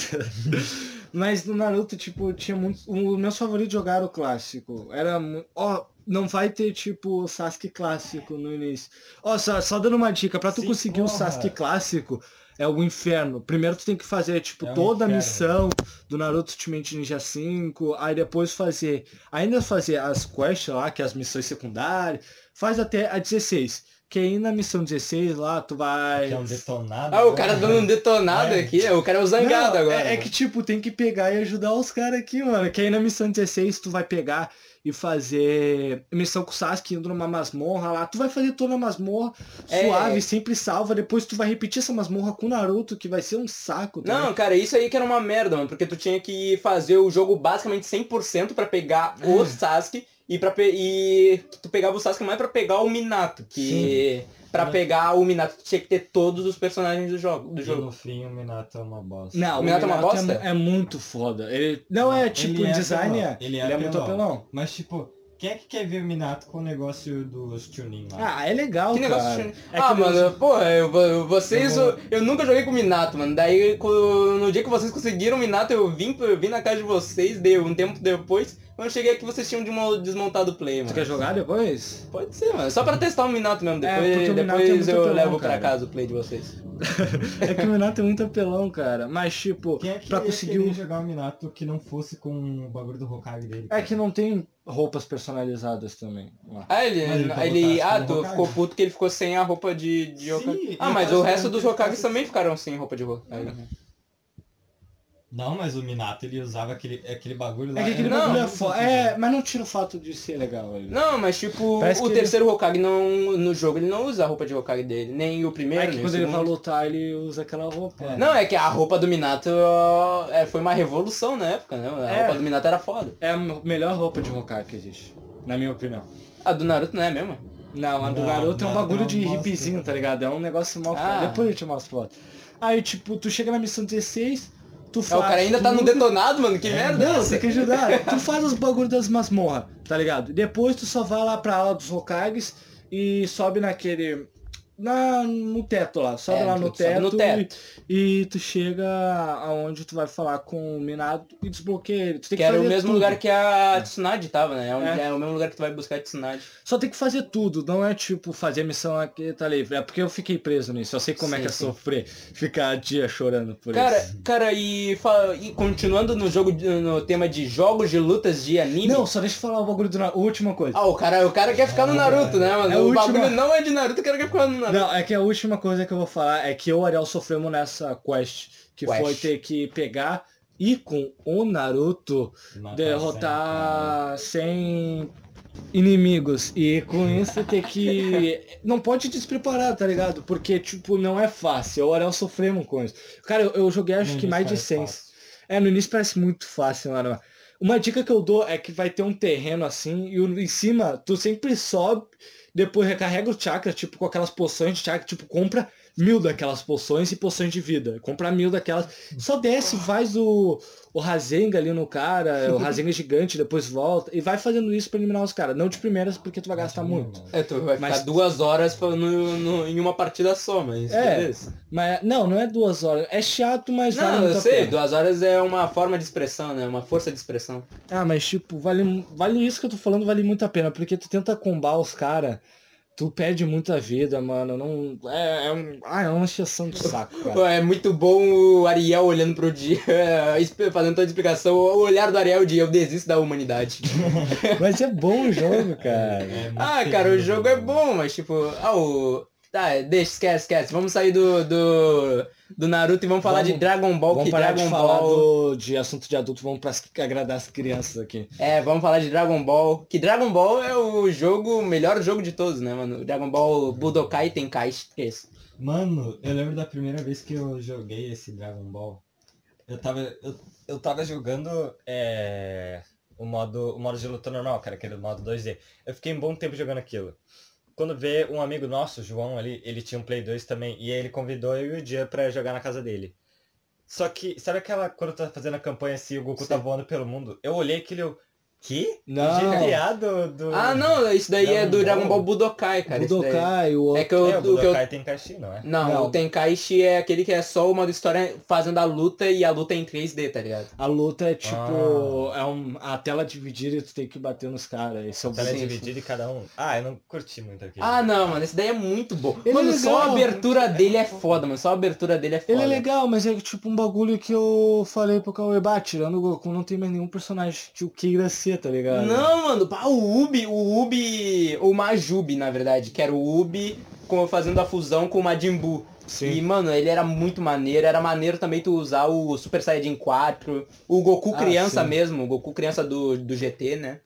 [1.14, 2.80] Mas no Naruto, tipo, tinha muito.
[2.92, 4.90] O meu favorito jogar era o clássico.
[4.92, 5.18] Era.
[5.56, 8.92] Ó, não vai ter, tipo, o Sasuke clássico no início.
[9.24, 11.18] Ó, só, só dando uma dica, pra tu Sim, conseguir o porra.
[11.18, 12.22] Sasuke clássico,
[12.62, 13.42] é o inferno.
[13.42, 15.70] Primeiro tu tem que fazer, tipo, É toda a missão
[16.08, 19.06] do Naruto Ultimate Ninja 5, aí depois fazer.
[19.32, 23.84] Ainda fazer as quests lá, que é as missões secundárias, faz até a 16.
[24.12, 26.28] Que aí na missão 16 lá, tu vai.
[26.28, 27.16] Que é um detonado.
[27.16, 27.38] Ah, o né?
[27.38, 28.60] cara dando um detonado É.
[28.60, 30.02] aqui, o cara é o zangado Não, agora.
[30.10, 32.70] É, é que, tipo, tem que pegar e ajudar os caras aqui, mano.
[32.70, 34.52] Que aí na missão 16 tu vai pegar
[34.84, 38.06] e fazer missão com o Sasuke indo numa masmorra lá.
[38.06, 39.32] Tu vai fazer toda a masmorra
[39.70, 39.86] É.
[39.86, 40.94] suave, sempre salva.
[40.94, 44.02] Depois tu vai repetir essa masmorra com o Naruto, que vai ser um saco.
[44.02, 44.20] tá?
[44.20, 47.10] Não, cara, isso aí que era uma merda, mano, porque tu tinha que fazer o
[47.10, 49.26] jogo basicamente 100% pra pegar É.
[49.28, 54.24] o Sasuke e para e tu pegava o Sasuke mais pra pegar o Minato, que
[54.52, 57.64] Pra pegar o Minato tu tinha que ter todos os personagens do jogo, do E
[57.64, 57.84] jogo.
[57.84, 59.38] no fim o Minato é uma bosta.
[59.38, 60.22] Não, O Minato é uma bosta?
[60.24, 61.50] mu- É, muito foda.
[61.50, 63.46] Ele não é tipo Ele é design, apelão, é.
[63.46, 64.46] ele é Ele é muito apelão.
[64.52, 68.40] Mas tipo, quem é que quer ver o Minato com o negócio dos Chunin lá?
[68.40, 69.44] Ah, é legal, Que negócio cara.
[69.44, 71.78] de- É ah, que eles- mano, porra, eu, eu- vocês.
[71.78, 73.34] Eu Eu, vou- eu nunca joguei com o Minato, mano.
[73.34, 73.78] Daí
[74.40, 77.40] no dia que vocês conseguiram o Minato, eu vim, eu vim na casa de vocês,
[77.40, 78.60] deu um tempo depois.
[78.82, 80.92] Quando eu cheguei aqui, vocês tinham demo- desmontado o play, mano.
[80.92, 82.08] quer jogar depois?
[82.12, 82.72] Pode ser, mano.
[82.72, 83.86] Só pra testar o Minato mesmo.
[83.86, 85.62] É, Depois, porque o Minato é depois muito eu apelão, levo pra cara.
[85.62, 86.64] casa o play de vocês.
[87.40, 89.08] É que o Minato é muito apelão, cara.
[89.08, 92.32] Mas, tipo, Quem é que pra ia conseguir jogar o Minato que não fosse com
[92.66, 93.68] o bagulho do Hokage dele?
[93.70, 96.32] É que não tem roupas personalizadas também.
[96.52, 96.66] lá.
[96.68, 97.06] Ah, ele.
[97.06, 100.08] Mas ele tá ele ah, tu ficou puto que ele ficou sem a roupa de,
[100.14, 100.78] de Sim, Hokage.
[100.80, 103.54] Ah, eu mas o resto dos Hokages também ficaram sem roupa de Hokage.
[105.32, 107.80] Não, mas o Minato ele usava aquele, aquele bagulho lá.
[107.80, 108.74] É que aquele Não, bagulho é foda.
[108.74, 108.90] sentido.
[108.90, 110.90] É, mas não tira o fato de ser legal ele.
[110.90, 113.38] Não, mas tipo, Parece o que ele- terceiro Hokage não.
[113.38, 115.14] No jogo ele não usa a roupa de Hokage dele.
[115.14, 118.04] Nem o primeiro, É que nem o quando ele vai lutar, ele usa aquela roupa.
[118.04, 118.18] É.
[118.18, 119.50] Não, é que a roupa do Minato
[120.32, 121.90] é, foi uma revolução na época, né?
[121.90, 122.18] A É.
[122.24, 123.14] roupa do Minato era foda.
[123.22, 125.16] É a melhor roupa de Hokage que existe.
[125.48, 126.02] Na minha opinião.
[126.44, 127.38] A do Naruto não é mesmo?
[127.74, 130.24] Não, a do Não, Naruto é um não, bagulho não, de hippiezinho, tá ligado?
[130.26, 130.98] É um negócio mal Ah.
[131.16, 131.28] foda.
[131.28, 132.16] Depois eu te mostro foto.
[132.60, 134.52] Aí, tipo, tu chega na missão 16,
[134.92, 135.20] tu É, faz.
[135.22, 136.60] o cara ainda tá no tudo- detonado, mano.
[136.60, 137.04] Que merda.
[137.04, 137.30] é Não, essa?
[137.32, 138.00] tem que ajudar.
[138.06, 140.34] tu faz os bagulhos das masmorra, tá ligado?
[140.34, 142.54] Depois tu só vai lá pra aula dos Hokages
[142.92, 144.28] e sobe naquele.
[144.82, 146.18] Na, no teto lá.
[146.18, 147.56] Sobe É, lá no teto, no teto.
[147.90, 148.88] E, e tu chega
[149.44, 152.20] aonde tu vai falar com o Minado e desbloqueia ele.
[152.20, 152.94] Tu tem Que que, era o mesmo tudo.
[152.94, 154.70] lugar que a Tsunade tava, né?
[154.70, 155.08] É, É.
[155.08, 156.42] é o mesmo lugar que tu vai buscar a Tsunade.
[156.64, 159.76] Só tem que fazer tudo, não é tipo fazer a missão aqui, tá livre.
[159.78, 160.96] É porque eu fiquei preso nisso.
[160.96, 161.66] Eu sei como é Sim, que é sim.
[161.66, 164.20] sofrer, ficar dia chorando por Cara, isso.
[164.24, 164.98] cara, e,
[165.42, 168.88] e continuando no jogo, no tema de jogos de lutas de anime.
[168.88, 170.20] Não, só deixa eu falar o bagulho do Naruto.
[170.20, 170.78] Última coisa.
[170.78, 172.74] Ah, o cara, o cara quer ficar no Naruto, né, mano?
[172.74, 174.71] É o última- bagulho não é de Naruto, o cara quer ficar no Naruto.
[174.72, 176.86] Não, é que a última coisa que eu vou falar é que eu e o
[176.86, 179.02] Ariel sofremos nessa quest, que Quest.
[179.02, 180.26] foi ter que pegar
[180.60, 185.10] e com o Naruto Matar derrotar 100
[185.74, 186.52] inimigos.
[186.56, 188.42] E com isso ter que.
[188.64, 190.22] Não pode despreparar, tá ligado?
[190.24, 191.82] Porque, tipo, não é fácil.
[191.82, 192.94] Eu e o Ariel sofremos com isso.
[193.24, 194.80] Cara, eu, eu joguei acho No que mais de parece 100.
[194.80, 195.12] fácil.
[195.50, 197.20] É, no início parece muito fácil, mano.
[197.62, 200.98] Uma dica que eu dou é que vai ter um terreno assim e em cima
[200.98, 202.08] tu sempre sobe,
[202.56, 207.12] depois recarrega o chakra, tipo com aquelas poções de chakra, tipo compra mil daquelas poções
[207.12, 208.00] e poções de vida.
[208.02, 208.88] Compra mil daquelas.
[209.18, 210.60] Só desce, faz o,
[210.94, 214.10] o Rasenga ali no cara, o Rasenga gigante, depois volta.
[214.16, 215.56] E vai fazendo isso pra eliminar os caras.
[215.56, 217.22] Não de primeiras porque tu vai gastar muito.
[217.34, 218.96] É, tu vai Mas- ficar duas horas no,
[219.38, 221.18] no- em uma partida só, mas É.
[221.18, 221.54] beleza.
[221.70, 223.08] Mas não, não é duas horas.
[223.12, 224.72] É chato, mas vale Não, muito eu sei, pena.
[224.72, 226.66] duas horas é uma forma de expressão, né?
[226.68, 227.64] Uma força de expressão.
[227.90, 230.96] Ah, mas tipo, vale, vale isso que eu tô falando, vale muito a pena, porque
[230.98, 232.38] tu tenta combar os caras,
[232.96, 234.58] tu perde muita vida, mano.
[234.58, 234.98] Não.
[235.10, 235.80] É, é um.
[235.84, 237.54] Ah, é uma encheção de saco, cara.
[237.54, 238.22] É muito bom
[238.62, 239.80] o Ariel olhando pro dia,
[240.72, 243.82] fazendo toda a explicação, o olhar do Ariel de eu desisto da humanidade.
[244.60, 246.24] Mas é bom o jogo, cara.
[246.24, 249.26] É ah, cara, o jogo é bom, mas tipo, ah, o...
[249.52, 250.72] Tá, deixa, esquece, esquece.
[250.72, 252.26] Vamos sair do, do,
[252.58, 255.00] do Naruto e vamos falar Vamos- de Dragon Ball, Vamos que parar Dragon de falar
[255.00, 255.16] Ball...
[255.50, 256.72] do, de assunto de adulto, vamos pra
[257.04, 258.30] agradar as crianças aqui.
[258.40, 259.86] É, vamos falar de Dragon Ball.
[259.90, 263.04] Que Dragon Ball é o jogo, o melhor jogo de todos, né, mano?
[263.04, 265.30] Dragon Ball Budokai Tenkaichi 3.
[265.60, 269.04] Mano, eu lembro da primeira vez que eu joguei esse Dragon Ball.
[269.68, 272.82] Eu tava, eu, eu tava jogando é,
[273.18, 275.58] o, modo, o modo de luta normal, cara, aquele modo 2D.
[275.86, 277.14] Eu fiquei um bom tempo jogando aquilo.
[277.76, 281.00] Quando vê um amigo nosso, João, ali, ele tinha um Play 2 também, e aí
[281.00, 283.16] ele convidou eu e o Dia pra jogar na casa dele.
[283.88, 286.64] Só que, sabe aquela, quando tá fazendo a campanha assim, o Goku tá Sim.
[286.64, 287.40] voando pelo mundo?
[287.44, 288.18] Eu olhei aquele, eu,
[288.62, 289.00] que?
[289.08, 289.24] Não.
[289.24, 290.56] O GBA do, do...
[290.56, 291.84] Ah, não, isso daí é Dragon do.
[291.84, 293.00] Dragon Ball Budokai, cara.
[293.02, 295.62] Budokai, o É que eu, É, o o que eu Budokai tem caixinha, não é?
[295.64, 296.06] Não, Não.
[296.06, 299.50] o Tenkaichi é aquele que é só o modo história fazendo a luta e a
[299.52, 300.68] luta é em 3D, tá ligado?
[300.78, 301.56] A luta é tipo.
[301.56, 302.40] Ah.
[302.40, 305.06] É um, a tela dividida e tu tem que bater nos caras.
[305.06, 305.68] Esse é o Tela Sim, sim.
[305.68, 306.44] dividida e cada um.
[306.56, 307.80] Ah, eu não curti muito aqui.
[307.82, 309.38] Ah, não, mano, esse daí é muito bom.
[309.44, 311.58] Ele mano, é só a abertura dele é foda, mano.
[311.58, 312.54] Só a abertura dele é foda.
[312.54, 316.18] Ele é legal, mas é tipo um bagulho que eu falei pro Cauê, bah, tirando
[316.18, 319.06] o Goku, não tem mais nenhum personagem que eu queira ser, tá ligado?
[319.06, 323.78] Não, mano, pá, o Ubi, o Ubi, o Majubi, na verdade, que era o Ubi
[324.30, 325.86] fazendo a fusão com o Majin Buu.
[326.06, 326.32] Sim.
[326.32, 330.68] E, mano, ele era muito maneiro, era maneiro também tu usar o Super Saiyajin 4,
[330.88, 331.88] o Goku Ah, criança sim.
[331.90, 334.00] mesmo, o Goku criança do, do GT, né?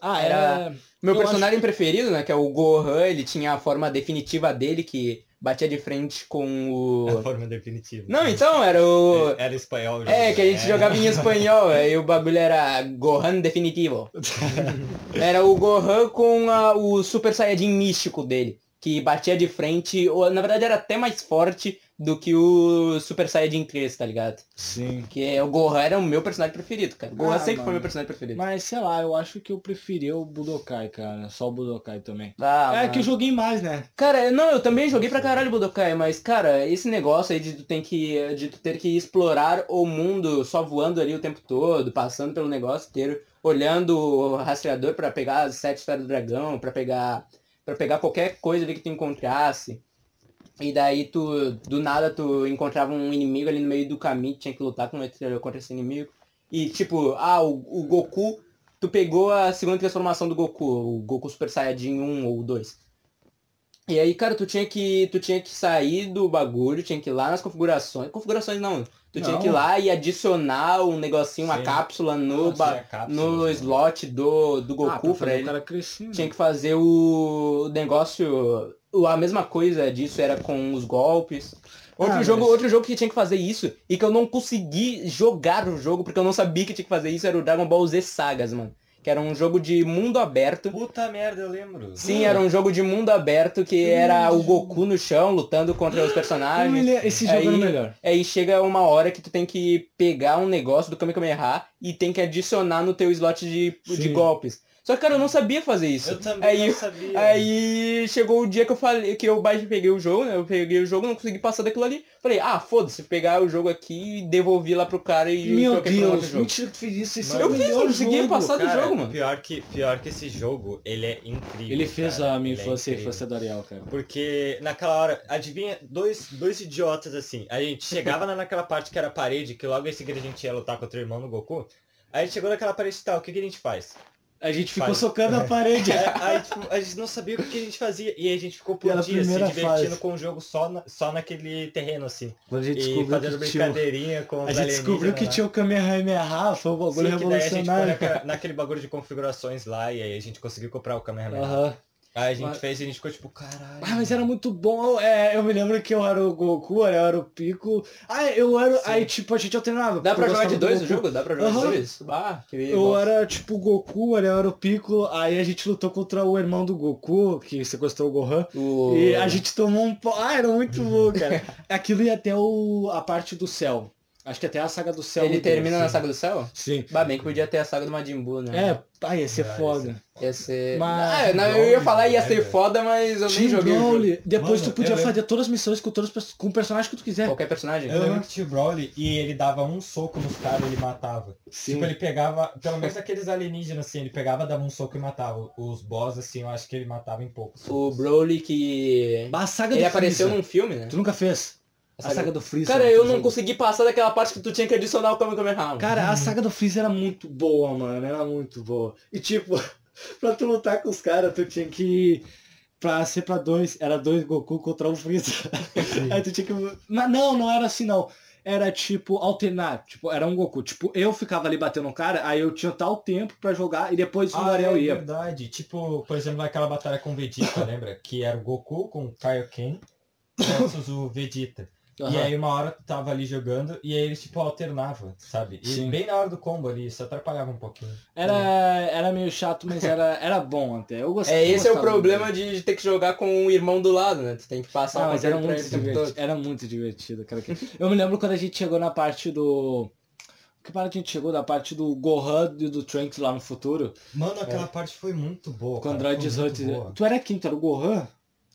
[0.00, 0.76] Ah, Era- era.
[1.00, 4.82] Meu Eu personagem preferido, né, que é o Gohan, ele tinha a forma definitiva dele,
[4.82, 7.22] que batia de frente com A o...
[7.22, 8.04] forma definitiva.
[8.08, 9.34] Não, então, era o...
[9.38, 10.02] Era espanhol.
[10.04, 14.10] É, que a gente jogava em espanhol, aí o bagulho era Gohan definitivo.
[15.14, 20.30] Era o Gohan com a- o Super Saiyajin místico dele, que batia de frente, ou,
[20.30, 24.40] na verdade era até mais forte do que o Super Saiyajin 3, tá ligado?
[24.54, 25.04] Sim.
[25.10, 27.12] Que é, o Gohan era o meu personagem preferido, cara.
[27.12, 27.64] O Gohan Ah, sempre mano.
[27.64, 28.38] foi meu personagem preferido.
[28.38, 31.28] Mas sei lá, eu acho que eu preferi o Budokai, cara.
[31.28, 32.34] Só o Budokai também.
[32.40, 32.92] Ah, é mano.
[32.92, 33.82] que eu joguei mais, né?
[33.96, 37.64] Cara, não, eu também joguei pra caralho Budokai, mas, cara, esse negócio aí de tu,
[37.64, 41.90] tem que, de tu ter que explorar o mundo só voando ali o tempo todo,
[41.90, 46.70] passando pelo negócio inteiro, olhando o rastreador pra pegar as sete esferas do dragão, pra
[46.70, 47.26] pegar
[47.68, 49.82] para pegar qualquer coisa ali que tu encontrasse.
[50.58, 54.54] E daí tu, do nada, tu encontrava um inimigo ali no meio do caminho, tinha
[54.54, 56.10] que lutar contra esse inimigo.
[56.50, 58.40] E tipo, ah, o, o Goku,
[58.80, 62.78] tu pegou a segunda transformação do Goku, o Goku Super Saiyajin 1 ou 2.
[63.88, 67.12] E aí, cara, tu tinha que tu tinha que sair do bagulho, tinha que ir
[67.12, 68.10] lá nas configurações.
[68.10, 68.84] Configurações não.
[69.10, 69.38] Tu tinha Não.
[69.40, 71.62] que ir lá e adicionar um negocinho, uma Sim.
[71.62, 73.52] cápsula no, Ah, ba- tinha cápsulas, no né?
[73.52, 75.44] slot do, do ah, Goku pra pra ele.
[75.44, 76.10] cara crescer.
[76.10, 78.74] Tinha que fazer o negócio.
[79.06, 81.54] A mesma coisa disso era com os golpes.
[81.96, 84.26] Outro, Ah, jogo, mas- outro jogo que tinha que fazer isso e que eu não
[84.26, 87.42] consegui jogar o jogo porque eu não sabia que tinha que fazer isso era o
[87.42, 88.72] Dragon Ball Z Sagas, mano.
[89.08, 90.70] Que era um jogo de mundo aberto.
[90.70, 91.92] Puta merda, eu lembro.
[91.94, 96.04] Sim, era um jogo de mundo aberto que era o Goku no chão lutando contra
[96.04, 96.86] os personagens.
[97.02, 97.94] Esse jogo era Aí- melhor.
[98.04, 102.12] Aí chega uma hora que tu tem que pegar um negócio do Kamehameha e tem
[102.12, 104.60] que adicionar no teu slot de, de golpes.
[104.88, 106.12] Só que, cara, eu não sabia fazer isso.
[106.12, 107.20] Eu também Aí não eu- sabia.
[107.20, 110.34] Aí chegou o dia que eu falei que eu baixei, peguei o jogo, né?
[110.34, 112.06] Eu peguei o jogo, não consegui passar daquilo ali.
[112.22, 116.28] Falei, ah, foda-se, pegar o jogo aqui e devolvi lá pro cara e Meu Deus,
[116.28, 116.38] jogo.
[116.38, 117.20] mentira que fez isso.
[117.20, 118.28] Esse Mano, é Eu fiz, eu consegui jogo.
[118.30, 119.12] passar do Cara, jogo, mano.
[119.12, 121.70] Pior que, pior que esse jogo, ele é incrível.
[121.70, 122.32] Ele fez cara.
[122.32, 123.10] a minha Ele é infância e a incrível.
[123.10, 123.82] infância do Ariel, cara.
[123.90, 127.46] Porque naquela hora, adivinha, dois, dois idiotas assim.
[127.50, 130.22] A gente chegava na- naquela parte que era a parede, que logo em seguida a
[130.22, 131.66] gente ia lutar contra o irmão do Goku.
[132.10, 133.94] Aí chegou naquela parede e tal, o que, que a gente faz?
[134.40, 135.90] A gente ficou socando a parede.
[135.90, 138.14] É, aí tipo, a gente não sabia o que, a gente fazia.
[138.16, 139.96] E aí a gente ficou por a dia se divertindo fase.
[139.96, 142.32] com o jogo só, na- só naquele terreno, assim.
[142.48, 143.64] Quando a gente E fazendo que tinha...
[143.64, 146.86] brincadeirinha com A gente descobriu que alienígenas tinha o Kamehameha, foi um lá.
[146.88, 148.26] bagulho Sim, que daí a gente foi revolucionário.
[148.26, 151.42] naquele bagulho de configurações lá e aí a gente conseguiu comprar o Kamehameha.
[151.42, 151.76] Aham.
[152.18, 153.78] Aí a gente Mas- fez e a gente ficou tipo, caralho.
[153.82, 155.00] Ah, mas era muito bom.
[155.00, 157.84] É, eu me lembro que eu era o Goku, eu era o Pico.
[158.08, 158.80] Ah, eu era.
[158.86, 160.00] Aí, tipo, a gente alternava.
[160.00, 160.94] Dá Eu pra jogar de do dois o Goku.
[160.94, 161.10] jogo?
[161.10, 161.66] Dá pra jogar de Aham.
[161.70, 162.02] dois?
[162.08, 165.90] Ah, que Eu era tipo o Goku, ele era o Pico, aí a gente lutou
[165.90, 168.46] contra o irmão do Goku, que sequestrou o Gohan.
[168.54, 168.94] O...
[168.96, 170.14] E a gente tomou um pau.
[170.18, 171.42] Ah, era muito bom, cara.
[171.68, 172.90] Aquilo ia até o...
[172.92, 173.90] a parte do céu.
[174.28, 175.24] Acho que até a saga do céu.
[175.24, 176.46] Ele termina Deus, na saga do céu?
[176.52, 176.84] Sim.
[176.90, 178.70] Bah, bem que podia ter a saga do Majin Buu, né?
[178.72, 180.02] É, ah, ia ser Ah, foda.
[180.20, 180.78] Ia ser...
[180.78, 183.74] Mas- Ah, não, eu ia falar ia ser foda, mas eu nem Team joguei.
[183.74, 184.20] Broly.
[184.26, 186.96] Depois Mano, tu podia fazer todas as missões com, todos, os com o personagem que
[186.96, 187.26] tu quiser.
[187.26, 187.90] Qualquer personagem?
[187.90, 190.76] Eu lembro que tinha o Broly e ele dava um soco nos caras e ele
[190.76, 191.36] matava.
[191.50, 191.74] Sim.
[191.74, 195.48] Tipo, ele pegava, pelo menos aqueles alienígenas assim, ele pegava, dava um soco e matava.
[195.56, 197.62] Os boss, assim, eu acho que ele matava em poucos.
[197.68, 199.30] O Broly que...
[199.32, 200.36] A saga Ele do apareceu Freeza.
[200.36, 200.86] num filme, né?
[200.86, 201.57] Tu nunca fez?
[201.98, 202.72] A saga- saga do Freeza.
[202.72, 203.22] Cara, eu do não jogo.
[203.24, 205.76] consegui passar daquela parte que tu tinha que adicionar o Kamehameha.
[205.78, 208.06] Cara, a saga do Freeza era muito boa, mano.
[208.06, 208.94] Era muito boa.
[209.12, 209.60] E tipo,
[210.20, 212.24] pra tu lutar com os caras, tu tinha que.
[212.80, 215.32] Pra ser pra dois, era dois Goku contra um Freeza.
[216.14, 216.52] Aí tu tinha que.
[216.88, 218.08] Mas não, não era assim não.
[218.44, 219.84] Era tipo alternar.
[219.84, 220.62] Tipo, era um Goku.
[220.62, 223.96] Tipo, eu ficava ali batendo no cara, aí eu tinha tal tempo pra jogar e
[223.96, 224.94] depois o Ah, Ariel é ia.
[224.94, 225.48] verdade.
[225.48, 227.96] Tipo, por exemplo, naquela batalha com o Vegeta, lembra?
[227.96, 229.80] Que era o Goku com o Kaioken
[230.38, 231.68] versus o Vegeta.
[232.00, 232.22] E Aham.
[232.22, 235.58] aí uma hora tu tava ali jogando e aí eles tipo alternavam, sabe?
[235.62, 235.90] E Sim.
[235.90, 237.90] bem na hora do combo ali, isso atrapalhava um pouquinho.
[238.14, 241.02] Era, era meio chato, mas era, era bom até.
[241.02, 241.38] Eu gostava.
[241.38, 244.22] É, esse é o problema de, de ter que jogar com o irmão do lado,
[244.22, 244.36] né?
[244.36, 246.14] Tu tem que passar Ah, mas era muito divertido.
[246.16, 247.42] Era muito divertido, cara.
[247.78, 249.90] Eu me lembro quando a gente chegou na parte do.
[250.62, 251.32] Que parte a gente chegou?
[251.32, 253.94] Da parte do Gohan e do Trunks lá no futuro.
[254.12, 255.80] Mano, aquela parte foi muito boa.
[255.80, 256.72] Com o cara, Android foi muito 18.
[256.78, 256.92] boa.
[256.92, 257.38] Tu era quem?
[257.38, 258.06] Tu era o Gohan?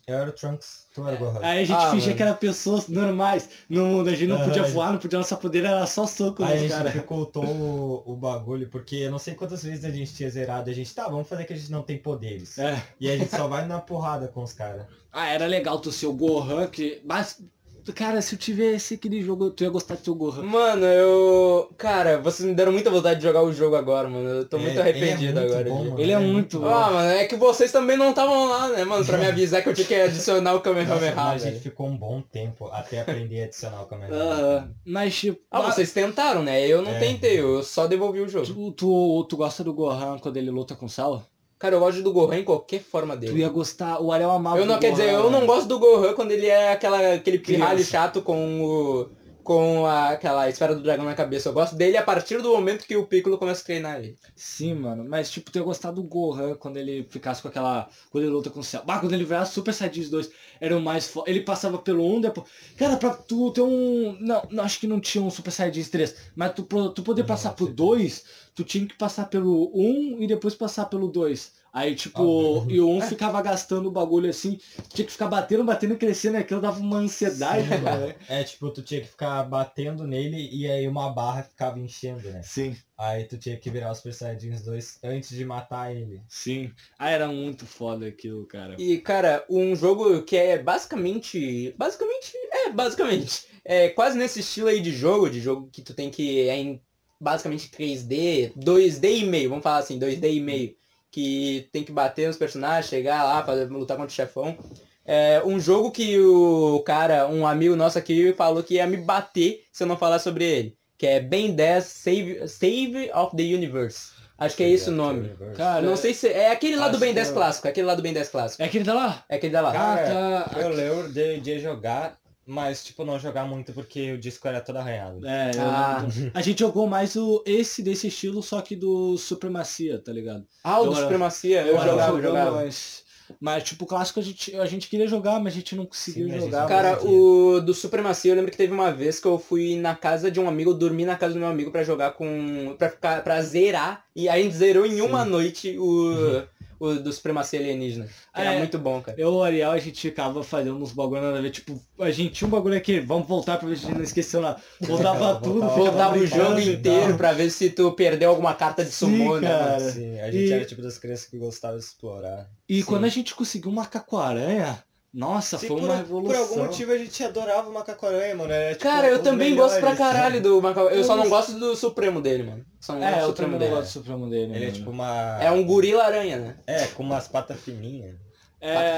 [0.06, 1.40] Eu era o Trunks, tu era o Gohan.
[1.42, 2.18] Aí a gente Ah, fingia mano.
[2.18, 4.10] que era pessoas normais no mundo.
[4.10, 6.72] A gente não podia voar, não podia nossa poder, era só soco Aí a gente
[6.72, 6.96] caras.
[6.98, 10.70] ocultou o, o bagulho, porque eu não sei quantas vezes a gente tinha zerado.
[10.70, 12.58] A gente, tá, vamos fazer que a gente não tem poderes.
[12.58, 12.84] É.
[13.00, 14.86] E a gente só vai na porrada com os caras.
[15.12, 17.02] Ah, era legal tu ser o Gohan, que.
[17.06, 17.42] Mas,
[17.92, 20.44] cara, se eu tivesse aquele jogo, tu ia gostar de ser o Gohan.
[20.44, 21.70] Mano, eu.
[21.78, 24.30] Cara, vocês me deram muita vontade de jogar o jogo agora, mano.
[24.30, 25.70] Eu tô É, muito ele é arrependido muito agora.
[25.70, 26.00] bom, mano.
[26.00, 26.68] Ele é é muito bom.
[26.68, 29.04] Ah, mano, é que vocês também não estavam lá, né, mano?
[29.04, 31.88] Pra me avisar que eu tinha que adicionar o Nossa, Kamehameha, mas a gente ficou
[31.88, 34.22] um bom tempo até aprender a adicionar o Kamehameha.
[34.24, 34.72] Aham.
[34.86, 35.42] Mas, tipo.
[35.52, 36.66] Ah, vocês tentaram, né?
[36.68, 37.00] Eu não É.
[37.00, 38.46] tentei, eu só devolvi o jogo.
[38.46, 41.24] Tu, tu, tu gosta do Gohan quando ele luta com o Sal?
[41.64, 43.40] Cara, eu gosto do Gohan em qualquer forma Tu dele.
[43.40, 45.24] ia gostar, o Ariel amava Eu não, quer dizer, Gohan.
[45.24, 47.90] eu não gosto do Gohan quando ele é aquela, aquele pirralho Criança.
[47.90, 49.10] chato com o.
[49.44, 51.50] Com a- aquela esfera do dragão na cabeça.
[51.50, 54.18] Eu gosto dele a partir do momento que o Piccolo começa a treinar ele.
[54.36, 57.88] Sim, mano, mas tipo, tu ia gostar do Gohan quando ele ficasse com aquela.
[58.10, 58.84] Quando ele luta com o Cell.
[58.84, 60.30] Bah, quando ele virasse Super Saiyajin 2,
[60.60, 61.30] era o mais foda.
[61.30, 62.48] Ele passava pelo 1, depois.
[62.76, 64.18] Cara, pra tu ter um.
[64.20, 67.28] Não, não acho que não tinha um Super Saiyajin 3, mas tu, tu poder Não,
[67.28, 67.74] passar pro sim.
[67.74, 68.24] 2,
[68.56, 71.52] tu tinha que passar pelo 1 e depois passar pelo 2.
[71.74, 74.60] Aí, tipo, Ah, e o 1 ficava gastando o bagulho assim,
[74.94, 78.14] tinha que ficar batendo, batendo e crescendo, aquilo dava uma ansiedade, Sim, mano.
[78.30, 82.42] É tipo, tu tinha que ficar batendo nele e aí uma barra ficava enchendo, né?
[82.44, 86.22] Sim, Aí tu tinha que virar os Super Saiyajins 2 antes de matar ele.
[86.30, 86.72] sim.
[86.98, 88.76] Ah, era muito foda aquilo, cara.
[88.78, 91.74] E, cara, um jogo que é basicamente.
[91.78, 92.34] Basicamente.
[92.52, 93.48] É, basicamente.
[93.66, 96.48] É quase nesse estilo aí de jogo, de jogo que tu tem que.
[96.48, 96.80] É em
[97.20, 100.76] basicamente 3D, 2D e meio, vamos falar assim, 2D e meio.
[101.14, 104.58] Que tem que bater nos personagens, chegar lá, fazer, lutar contra o chefão.
[105.06, 109.64] É um jogo que o cara, um amigo nosso aqui, falou que ia me bater
[109.72, 110.78] se eu não falar sobre ele.
[110.98, 114.12] Que é Ben 10 Save, Save of the Universe.
[114.40, 115.30] Acho que é esse o nome.
[115.56, 116.28] Cara, Não sei se.
[116.28, 117.36] É aquele lá do Ben que 10 não.
[117.36, 118.64] clássico, é aquele lá do Ben 10 clássico.
[118.64, 119.24] É aquele da lá?
[119.30, 119.72] É aquele da lá.
[119.72, 120.60] Cara, ah, tá.
[120.60, 124.78] Eu lembro de, de jogar, mas tipo, não jogar muito porque o disco era todo
[124.78, 125.26] arranhado.
[125.26, 126.06] É, eu Ah.
[126.34, 130.46] a gente jogou mais o esse desse estilo, só que do Supremacia, tá ligado?
[130.64, 132.66] Ah, o do Eu- Supremacia, eu Agora jogava, eu jogamos, jogava.
[132.66, 133.04] Mas,
[133.40, 136.28] Mas, tipo, o clássico a gente, a gente queria jogar, mas a gente não conseguiu
[136.30, 136.62] Sim, jogar.
[136.62, 139.96] não Cara, o do Supremacia, eu lembro que teve uma vez que eu fui na
[139.96, 142.76] casa de um amigo, dormi na casa do meu amigo pra jogar com.
[142.78, 144.04] pra, ficar, pra zerar.
[144.14, 146.44] E aí a gente zerou em uma noite o,
[146.86, 148.06] o do Supremacia Alienígena.
[148.06, 148.58] Que era É.
[148.58, 149.20] muito bom, cara.
[149.20, 151.52] Eu e o Ariel, a gente ficava fazendo uns bagulho nada a ver.
[151.52, 154.04] Tipo, a gente tinha um bagulho aqui, vamos voltar pra ver se a gente não
[154.04, 154.60] esqueceu nada.
[154.82, 159.06] Voltava tudo, Voltava- o jogo inteiro pra ver se tu perdeu alguma carta de Sim,
[159.18, 159.80] sumô, né, cara.
[159.92, 162.50] Sim, a gente E- era tipo das crianças que gostavam de explorar.
[162.68, 162.86] E Sim.
[162.86, 164.84] quando a gente conseguiu um macaco-aranha,
[165.14, 166.42] nossa, Sim, foi por, uma por revolução.
[166.42, 168.52] algum motivo a gente adorava o macaco-aranha, mano.
[168.52, 169.98] Era, tipo, Cara, eu também gosto pra melhores.
[170.00, 170.90] caralho do Macaco.
[170.90, 172.66] Eu só não gosto do Supremo dele, mano.
[172.82, 173.72] Só não gosto É, do eu Supremo dele.
[173.76, 174.56] gosto do Supremo dele.
[174.56, 174.72] Ele é mano.
[174.80, 175.38] tipo uma...
[175.42, 176.56] É um gorila aranha, né?
[176.66, 178.16] É, com umas patas fininhas.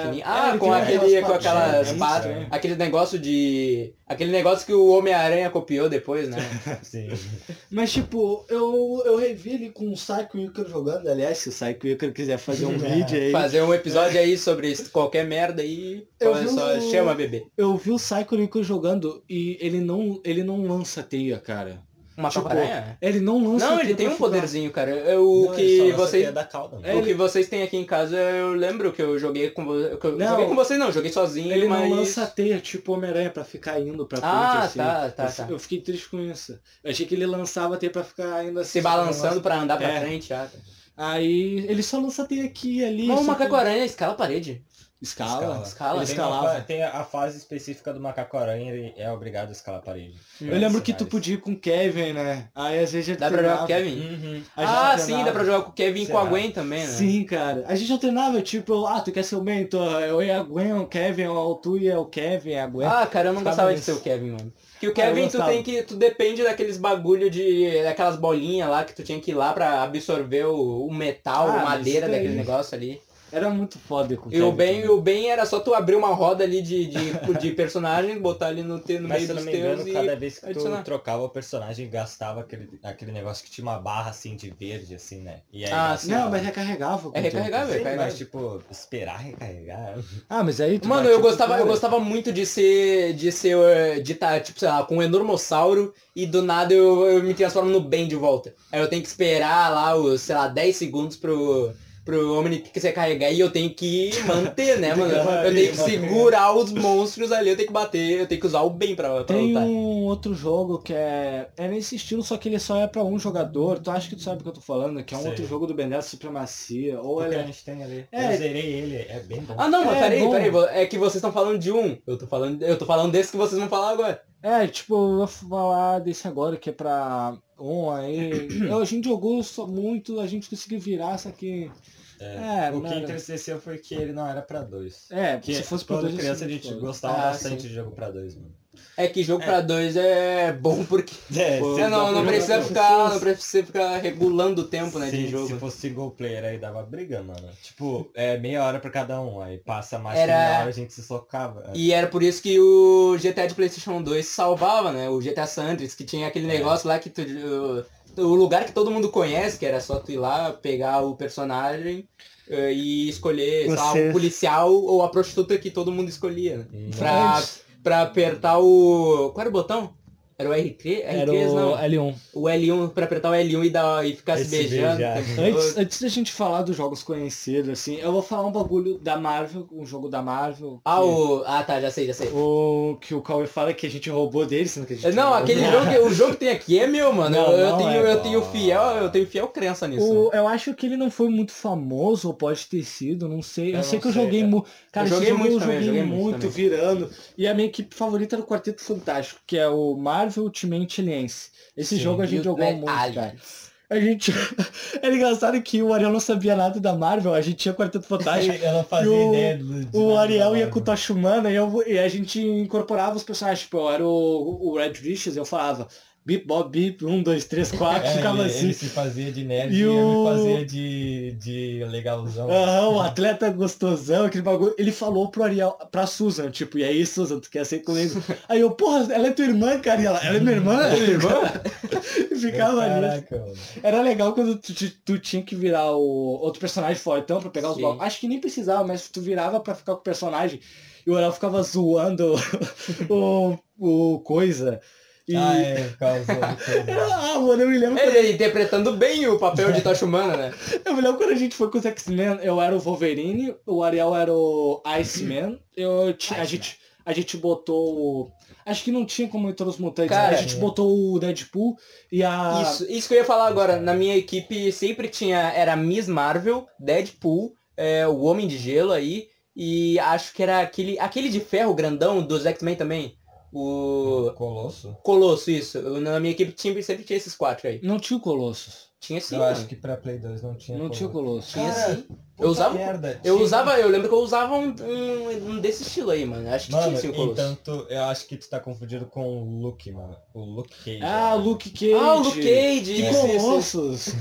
[0.03, 0.23] Fininho.
[0.25, 2.47] Ah, ele com aquele, com aquelas é estranho.
[2.51, 6.37] aquele negócio de, aquele negócio que o Homem-Aranha copiou depois, né?
[6.83, 7.09] Sim.
[7.71, 11.07] Mas tipo, eu, eu revi ele com o Psycho Icar jogando.
[11.07, 13.31] Aliás, se o Psycho Icar quiser fazer um vídeo aí.
[13.31, 17.15] Fazer um episódio aí sobre isso, qualquer merda aí, Eu olha vi só, o- chama
[17.15, 17.45] bebê.
[17.57, 21.81] Eu vi o Psycho Icar jogando e ele não, ele não lança teia, cara.
[22.17, 22.97] Uma Tipo, aranha?
[23.01, 24.89] Ele não lança Não, ele tem um poderzinho, cara.
[24.91, 26.87] É O Não, que vocês teia da cauda, mano.
[26.87, 29.97] É, o que vocês têm aqui em casa, eu lembro que eu joguei com você.
[30.01, 30.27] Eu Não.
[30.29, 31.89] joguei com vocês não, joguei sozinho, Ele mas.
[31.89, 34.79] não lança teia, tipo Homem-Aranha, pra ficar indo pra frente Ah, assim.
[34.79, 35.47] tá, tá, eu, tá.
[35.49, 36.57] eu fiquei triste com isso.
[36.83, 38.69] Eu achei que ele lançava teia pra ficar indo assim.
[38.71, 39.99] Se balançando pra andar pra É.
[39.99, 40.57] frente, ah, tá.
[40.97, 43.07] Aí ele só lança teia aqui ali.
[43.07, 44.61] Mas o que- aranha escala a parede.
[45.01, 45.61] Escala.
[45.63, 46.03] Escala,
[46.55, 50.15] Ele tem, a fase específica do macaco-aranha, ele é obrigado a escalar a parede.
[50.41, 52.47] Eu lembro que tu podia ir com o Kevin, né?
[52.55, 53.99] Aí às vezes Dá pra jogar com o Kevin?
[53.99, 54.43] Uhum.
[54.55, 54.97] Ah, treinava.
[54.99, 56.25] sim, dá pra jogar com o Kevin e com a?
[56.25, 56.87] Gwen também, né?
[56.87, 57.65] Sim, cara.
[57.67, 60.01] A gente já treinava, tipo, ah, tu quer ser o mentor?
[60.01, 62.87] Eu e a Gwen, o Kevin, ou tu e o Kevin, a Gwen.
[62.87, 64.53] Ah, cara, eu não gostava de ser o Kevin, mano.
[64.79, 65.83] Que o Ah, Kevin, tu tem que.
[65.83, 67.83] Tu depende daqueles bagulho de.
[67.83, 71.61] daquelas bolinhas lá que tu tinha que ir lá pra absorver o, o metal, Ah,
[71.61, 73.01] a madeira daquele negócio ali.
[73.35, 74.87] Era muito foda com o E o também.
[74.89, 78.63] o bem era só tu abrir uma roda ali de, de, de personagens, botar ali
[78.63, 80.19] no, te- no Mas meio se eu dos não me engano, teus cada e.
[80.19, 80.83] vez que tu adicionar.
[80.83, 85.21] trocava o personagem, gastava aquele, aquele negócio que tinha uma barra assim de verde, assim,
[85.21, 85.41] né?
[85.51, 85.97] E aí Ah, gastava.
[85.97, 86.11] sim.
[86.11, 87.09] Não, mas recarregava.
[87.11, 87.97] É recarregável, Sim, recarregável.
[88.07, 89.95] mas tipo, esperar recarregar.
[90.29, 93.13] Ah, mas aí tu Mano, batia eu gostava, eu gostava muito de ser.
[93.13, 93.57] de ser.
[93.57, 97.33] eh, de estar, tipo, sei lá, com um enormossauro e do nada eu, eu me
[97.33, 98.55] transformo no Ben de volta.
[98.71, 101.75] Aí eu tenho que esperar lá os, sei lá, 10 segundos pro.
[102.05, 105.11] Pro Omnitrix recarregar e eu tenho que manter, né, mano?
[105.11, 108.61] Eu tenho que segurar os monstros ali, eu tenho que bater, eu tenho que usar
[108.61, 109.63] o bem pra, pra Tem lutar.
[109.63, 111.49] um outro jogo que é.
[111.57, 113.79] É nesse estilo, só que ele só é pra um jogador.
[113.79, 115.03] Tu acha que tu sabe o que eu tô falando?
[115.03, 115.31] Que é um Sei.
[115.31, 117.01] outro jogo do Ben 10 Supremacia.
[117.01, 117.45] Ou O que ele a é.
[117.47, 118.05] gente tem ali.
[118.11, 118.33] É.
[118.33, 119.55] Eu zerei ele, é bem bom.
[119.57, 120.31] Ah não, mas É, peraí, bom.
[120.31, 121.97] peraí, é que vocês estão falando de um.
[122.05, 124.21] Eu tô falando, eu tô falando desse que vocês vão falar agora.
[124.43, 128.47] É, tipo, eu vou falar desse agora que é pra um aí.
[128.69, 131.71] Eu, a gente jogou só muito, a gente conseguiu virar, só que.
[132.19, 135.05] É, o não que era- entristeceu foi que ele não era pra dois.
[135.11, 136.15] É, Que se fosse pra quando dois.
[136.17, 137.67] criança a gente gostava Ah, bastante sim.
[137.67, 138.51] de jogo pra dois, mano.
[138.97, 141.13] É que jogo pra dois é bom porque.
[141.37, 143.09] É, É, não, não precisa ficar.
[143.09, 145.47] Não precisa ficar regulando o tempo, né, se, de jogo.
[145.47, 147.47] se fosse single player aí dava briga, mano.
[147.63, 150.93] Tipo, é meia hora pra cada um, aí passa mais Era- meia hora a gente
[150.93, 151.71] se socava.
[151.73, 155.09] E era por isso que o GTA de Playstation 2 salvava, né?
[155.09, 156.57] O GTA San Andreas, que tinha aquele É.
[156.57, 157.21] negócio lá que tu.
[157.21, 157.85] o-
[158.17, 162.07] O lugar que todo mundo conhece, que era só tu ir lá, pegar o personagem
[162.49, 166.65] eh, e escolher, Você- o policial ou a prostituta que todo mundo escolhia, né?
[166.97, 167.43] Pra,
[167.83, 169.31] pra apertar o.
[169.33, 169.93] Qual era o botão?
[170.37, 170.99] Era o R3?
[171.01, 171.77] Era R3 o não.
[171.77, 172.15] L1.
[172.33, 175.01] O L1 pra apertar o L1 e, dar, e ficar se E se beijando.
[175.39, 179.17] Antes, antes da gente falar dos jogos conhecidos, assim, eu vou falar um bagulho da
[179.17, 180.81] Marvel, um jogo da Marvel.
[180.83, 181.43] Ah, que, o.
[181.45, 182.27] Ah tá, já sei, já sei.
[182.33, 185.23] o que o Cauê fala que a gente roubou dele, sendo que a gente Não,
[185.29, 185.41] roubou.
[185.43, 187.35] aquele jogo, o jogo que tem aqui é meu, mano.
[187.35, 190.05] Não, eu, eu não tenho, é, eu tenho fiel, eu tenho fiel crença nisso.
[190.05, 193.71] O- eu acho que ele não foi muito famoso, ou pode ter sido, não sei.
[193.73, 194.67] Eu, Eu sei que eu sei, joguei muito.
[194.91, 196.49] Cara, Eu esse joguei muito eu também, joguei joguei muito muito, também.
[196.51, 197.09] virando.
[197.37, 201.49] E a minha equipe favorita era o Quarteto Fantástico, que é o Marvel Ultimate Alliance.
[201.75, 202.01] Esse Sim.
[202.03, 203.01] jogo a gente jogou muito, cara.
[203.01, 203.65] Aliens.
[203.87, 204.31] A gente.
[205.01, 208.57] Era engraçado que o Ariel não sabia nada da Marvel, a gente tinha Quarteto Fantástico.
[208.65, 210.69] Não fazia E o- ideia do O Ariel ia Marvel.
[210.71, 213.61] com o Tocha Humana e, eu, e a gente incorporava os personagens.
[213.61, 215.87] Tipo, eu era o, o Red Richards, eu falava
[216.25, 218.65] bip, bob, bip, um, dois, três, quatro, É, ficava ele, assim.
[218.65, 222.49] ele se fazia de nerd E e, eu o- me fazia de, de legalzão.
[222.49, 224.73] Aham, o atleta gostosão, aquele bagulho.
[224.77, 228.21] Ele falou pro Ariel, pra Susan, tipo, e aí, Susan, tu quer ser comigo?
[228.49, 230.01] Aí eu, porra, ela é tua irmã, cara.
[230.01, 230.73] E ela, ela é minha irmã?
[230.73, 231.29] Ela é minha irmã?
[232.31, 233.23] E ficava mano.
[233.81, 236.01] Era legal quando tu, tu- tu tinha que virar o
[236.41, 237.81] outro personagem fortão pra pegar os Sim.
[237.83, 238.03] bagulhos.
[238.03, 240.59] Acho que nem precisava, mas tu virava pra ficar com o personagem.
[241.05, 242.35] E o Ariel ficava zoando
[243.09, 244.79] o, o coisa.
[245.27, 245.35] E...
[245.35, 246.35] Ah, é, causou.
[247.11, 250.53] Ah, mano, eu me lembro quando, Ele interpretando bem o papel de Tocha Humana, né?
[250.85, 253.83] eu me lembro quando a gente foi com os X-Men, eu era o Wolverine, o
[253.83, 258.31] Ariel era o Iceman, eu tinha, a gente a gente botou o-
[258.65, 260.17] acho que não tinha como todos os mutantes, né?
[260.23, 261.75] Cara, a gente botou o Deadpool
[262.11, 263.77] e a Isso, isso que eu ia falar agora.
[263.79, 265.37] Na minha equipe sempre tinha.
[265.53, 269.27] Era Miss Marvel, Deadpool, é, o Homem de Gelo aí.
[269.55, 270.97] E acho que era aquele.
[270.99, 273.13] Aquele de ferro grandão dos X-Men também.
[273.57, 274.31] O.
[274.35, 274.95] Colosso?
[275.03, 275.77] Colosso, isso.
[275.77, 277.79] Eu- Na minha equipe tinha, sempre tinha esses quatro aí.
[277.81, 278.89] não tinha o Colossus.
[278.99, 279.35] Tinha sim.
[279.35, 279.51] eu mano.
[279.51, 281.53] acho que pra Play 2 não tinha Não tinha o Colosso.
[281.53, 281.53] Colossus.
[281.53, 282.07] Tinha Cara, sim.
[282.35, 285.59] Puta Eu usava- merda, Eu tinha- usava, eu lembro que eu usava um, um, um
[285.61, 286.49] desse estilo aí, mano.
[286.53, 287.31] Acho que Mano, tinha sim o Colosso.
[287.31, 290.17] então tu, eu acho que tu tá confundindo com o Luke, mano.
[290.33, 290.99] O Luke Cage.
[291.01, 291.43] Ah, né?
[291.43, 291.93] Luke Cage.
[291.93, 293.09] Ah, o Luke Cage, Que.
[293.39, 294.09] Colossus.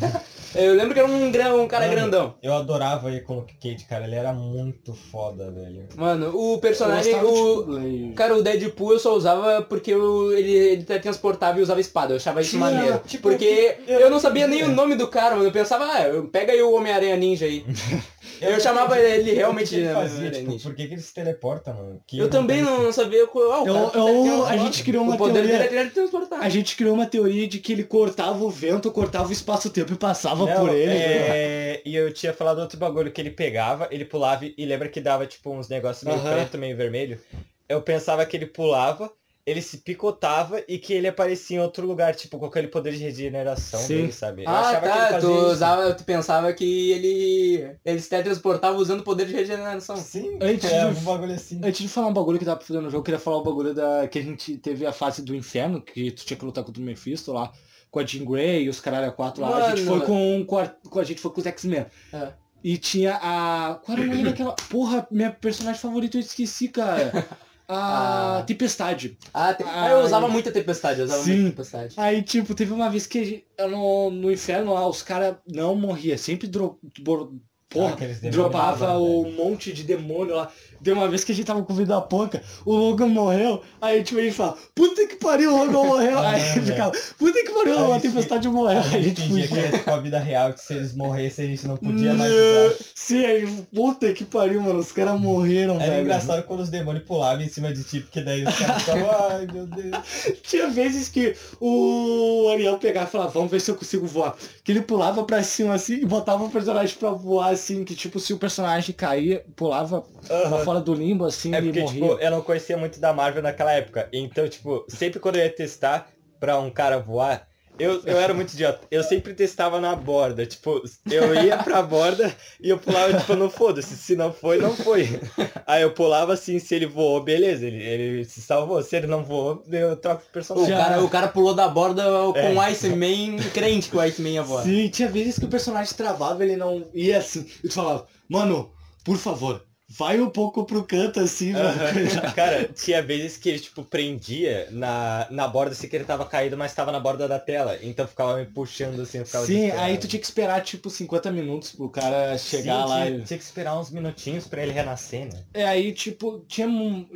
[0.55, 1.25] Eu lembro que era um,
[1.63, 2.35] um cara Mano, grandão.
[2.41, 4.05] Eu adorava ir com o Luke Cage, cara.
[4.05, 5.89] Ele era muito foda, velho.
[5.97, 8.13] Mano, o personagem, o, de Blade.
[8.15, 12.13] Cara, o Deadpool eu só usava porque eu, ele, ele transportava e usava espada.
[12.13, 13.01] Eu achava isso Tinha, maneiro.
[13.05, 15.49] tipo, porque eu- eu não sabia nem o nome do cara, mano.
[15.49, 17.65] Eu pensava, ah, pega aí o Homem-Aranha Ninja aí.
[18.41, 20.59] Eu não chamava ele realmente de Homem-Aranha tipo.
[20.61, 22.01] Por que, que ele se teleporta, mano?
[22.07, 23.53] Que Eu também não, não sabia qual.
[23.53, 26.37] Ah, o Eu- cara eu- a gente criou uma O poder teoria- dele é.
[26.41, 29.97] A gente criou uma teoria de que ele cortava o vento, cortava o espaço-tempo e
[29.97, 30.93] passava Não, por ele.
[30.93, 35.01] é, E eu tinha falado outro bagulho que ele pegava, ele pulava e lembra que
[35.01, 36.33] dava tipo uns negócios meio Aham.
[36.35, 37.21] preto, meio vermelho.
[37.69, 39.11] Eu pensava que ele pulava,
[39.47, 42.99] ele se picotava e que ele aparecia em outro lugar, tipo com aquele poder de
[43.03, 43.89] regeneração Sim.
[43.97, 44.45] dele, sabe?
[44.45, 45.07] Eu Ah, achava que ele tá.
[45.09, 45.47] fazia Tu, isso.
[45.53, 47.77] usava, tu pensava que ele.
[47.85, 49.97] Ele se teletransportava usando o poder de regeneração.
[49.97, 51.61] Sim, Antes é de- um bagulho assim.
[51.63, 53.43] Antes de falar um bagulho que dá pra fazer no jogo, eu queria falar um
[53.45, 54.09] bagulho da.
[54.09, 56.85] que a gente teve a fase do inferno, que tu tinha que lutar contra o
[56.85, 57.53] Mephisto lá,
[57.91, 59.67] com a Jean Grey e os caralho a quatro lá.
[59.67, 59.99] a gente Mano.
[59.99, 61.85] foi com, com, a, com a gente foi com os X-Men.
[62.15, 62.33] É.
[62.65, 63.79] E tinha a.
[63.85, 64.57] Qual era o nome daquela.
[64.71, 67.13] Porra, minha personagem favorita eu esqueci, cara.
[67.67, 68.43] A Ah.
[68.43, 69.17] Tempestade.
[69.33, 71.31] Ah, te- ah, eu usava muita tempestade, eu usava Sim.
[71.35, 71.95] muita tempestade.
[71.97, 75.75] Aí, tipo, teve uma vez que a gente- no, no inferno lá, os caras não
[75.75, 77.33] morriam, sempre dro, bor-
[77.71, 79.37] porra, demônios dropava o velho.
[79.37, 80.53] monte de demônio lá.
[80.85, 84.21] Deu uma vez que a gente tava com vida pouca, o Logan morreu, aí tipo,
[84.21, 86.19] a gente fala, puta que pariu, o Logan morreu.
[86.19, 88.79] Ah, Aí não, ele ficava, puta que pariu, A a tempestade morreu.
[88.81, 90.95] A Aí a gente gente fingia que era tipo a vida real, que se eles
[90.95, 92.77] morressem a gente não podia mais Não, usar.
[92.95, 96.03] Sim, aí, puta que pariu, mano, os caras morreram, Era velho.
[96.03, 99.47] engraçado quando os demônios pulavam em cima de ti, porque daí os caras ficavam, ai
[99.51, 99.97] meu Deus.
[100.43, 104.35] Tinha vezes que o Ariel pegava e falava, vamos ver se eu consigo voar.
[104.63, 108.21] Que ele pulava pra cima assim e botava o personagem pra voar assim, que tipo,
[108.21, 110.65] se o personagem caía, pulava pra Aham.
[110.75, 112.01] Fora do limbo assim É e porque, morria.
[112.03, 114.09] tipo, eu não conhecia muito da Marvel naquela época.
[114.13, 116.09] Então, tipo, sempre quando eu ia testar
[116.41, 117.47] pra um cara voar,
[117.77, 118.81] eu, eu era muito idiota.
[118.89, 120.47] Eu sempre testava na borda.
[120.47, 123.97] Tipo, eu ia pra borda e eu pulava, tipo, não foda-se.
[123.97, 125.21] Se não foi, não foi.
[125.67, 128.81] Aí eu pulava assim, se ele voou, beleza, ele, ele se salvou.
[128.81, 130.69] Se ele não voou, eu troco de O personagem.
[130.71, 132.53] Já- cara, o cara pulou da borda com É.
[132.55, 134.63] o Iceman, crente que o Iceman ia voar.
[134.63, 137.45] Sim, tinha vezes que o personagem travava, ele não ia assim.
[137.65, 138.71] E tu falava, mano,
[139.05, 139.65] por favor,
[139.97, 141.69] vai um pouco pro canto assim, mano.
[141.69, 142.33] Aham.
[142.35, 146.57] Cara, tinha vezes que ele, tipo, prendia na, na borda, assim que ele tava caído,
[146.57, 147.79] mas tava na borda da tela.
[147.83, 151.31] Então ficava me puxando assim, eu ficava Sim, aí tu tinha que esperar tipo 50
[151.31, 153.23] minutos pro cara chegar Sim, lá tinha, e...
[153.23, 155.45] tinha que esperar uns minutinhos pra ele renascer, né?
[155.55, 156.67] É, aí, tipo, tinha,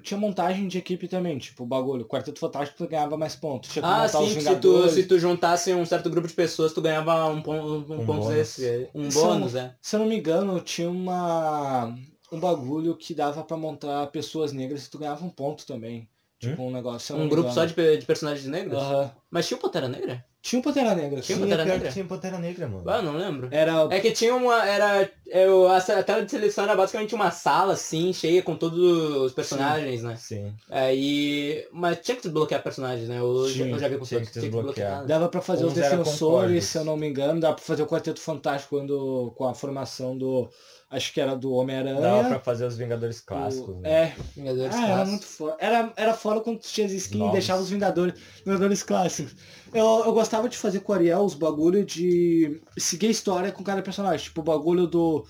[0.03, 2.03] tinha montagem de equipe também, tipo, o bagulho.
[2.03, 3.71] O Quarteto Fantástico tu ganhava mais pontos.
[3.73, 6.35] Tinha que Ah, montar os sim, se tu, se tu juntasse um certo grupo de
[6.35, 8.29] pessoas, tu ganhava um, pon- um, Um ponto bônus.
[8.29, 8.89] desse.
[8.95, 9.75] Um São- bônus, é.
[9.81, 11.95] Se eu não me engano, tinha uma
[12.31, 16.09] um bagulho que dava pra montar pessoas negras e tu ganhava um ponto também.
[16.39, 17.17] Tipo, um negócio.
[17.17, 18.79] Um grupo só de, de personagens negros?
[19.29, 20.25] Mas tinha o Pantera Negra?
[20.41, 21.21] Tinha um Pantera Negra.
[21.21, 21.43] Tinha sim.
[21.43, 21.91] Pantera Negra?
[21.91, 22.89] tinha Pantera Negra, mano.
[22.89, 23.49] Ah, não lembro.
[23.51, 23.89] Era.
[23.91, 24.65] É que tinha uma.
[24.65, 25.11] Era.
[25.27, 29.33] Eu, a, a tela de seleção era basicamente uma sala, assim, cheia com todos os
[29.33, 30.15] personagens, né?
[30.15, 30.55] Sim.
[30.71, 31.67] Aí.
[31.73, 33.19] Mas tinha que desbloquear personagens, né?
[33.19, 35.07] Eu, já- Sim, eu já vi com tinha todos, que tinha que desbloquear.
[35.07, 37.41] Dava pra fazer Uns os defensores, se eu não me engano.
[37.41, 40.49] Dava pra fazer o Quarteto Fantástico quando, com a formação do.
[40.91, 42.01] Acho que era do Homem-Aranha.
[42.01, 43.91] Dava pra fazer os Vingadores clássicos, o- né?
[43.91, 45.11] É, Vingadores Ah, era clássicos.
[45.11, 45.57] muito foda.
[45.59, 48.15] Era, era foda quando tu tinha as skins e deixava os Vingadores,
[48.45, 49.37] Vingadores clássicos.
[49.75, 53.63] Eu, eu gostava de fazer com o Ariel os bagulho de seguir a história com
[53.63, 54.25] cada personagem.
[54.25, 55.27] Tipo, o bagulho do,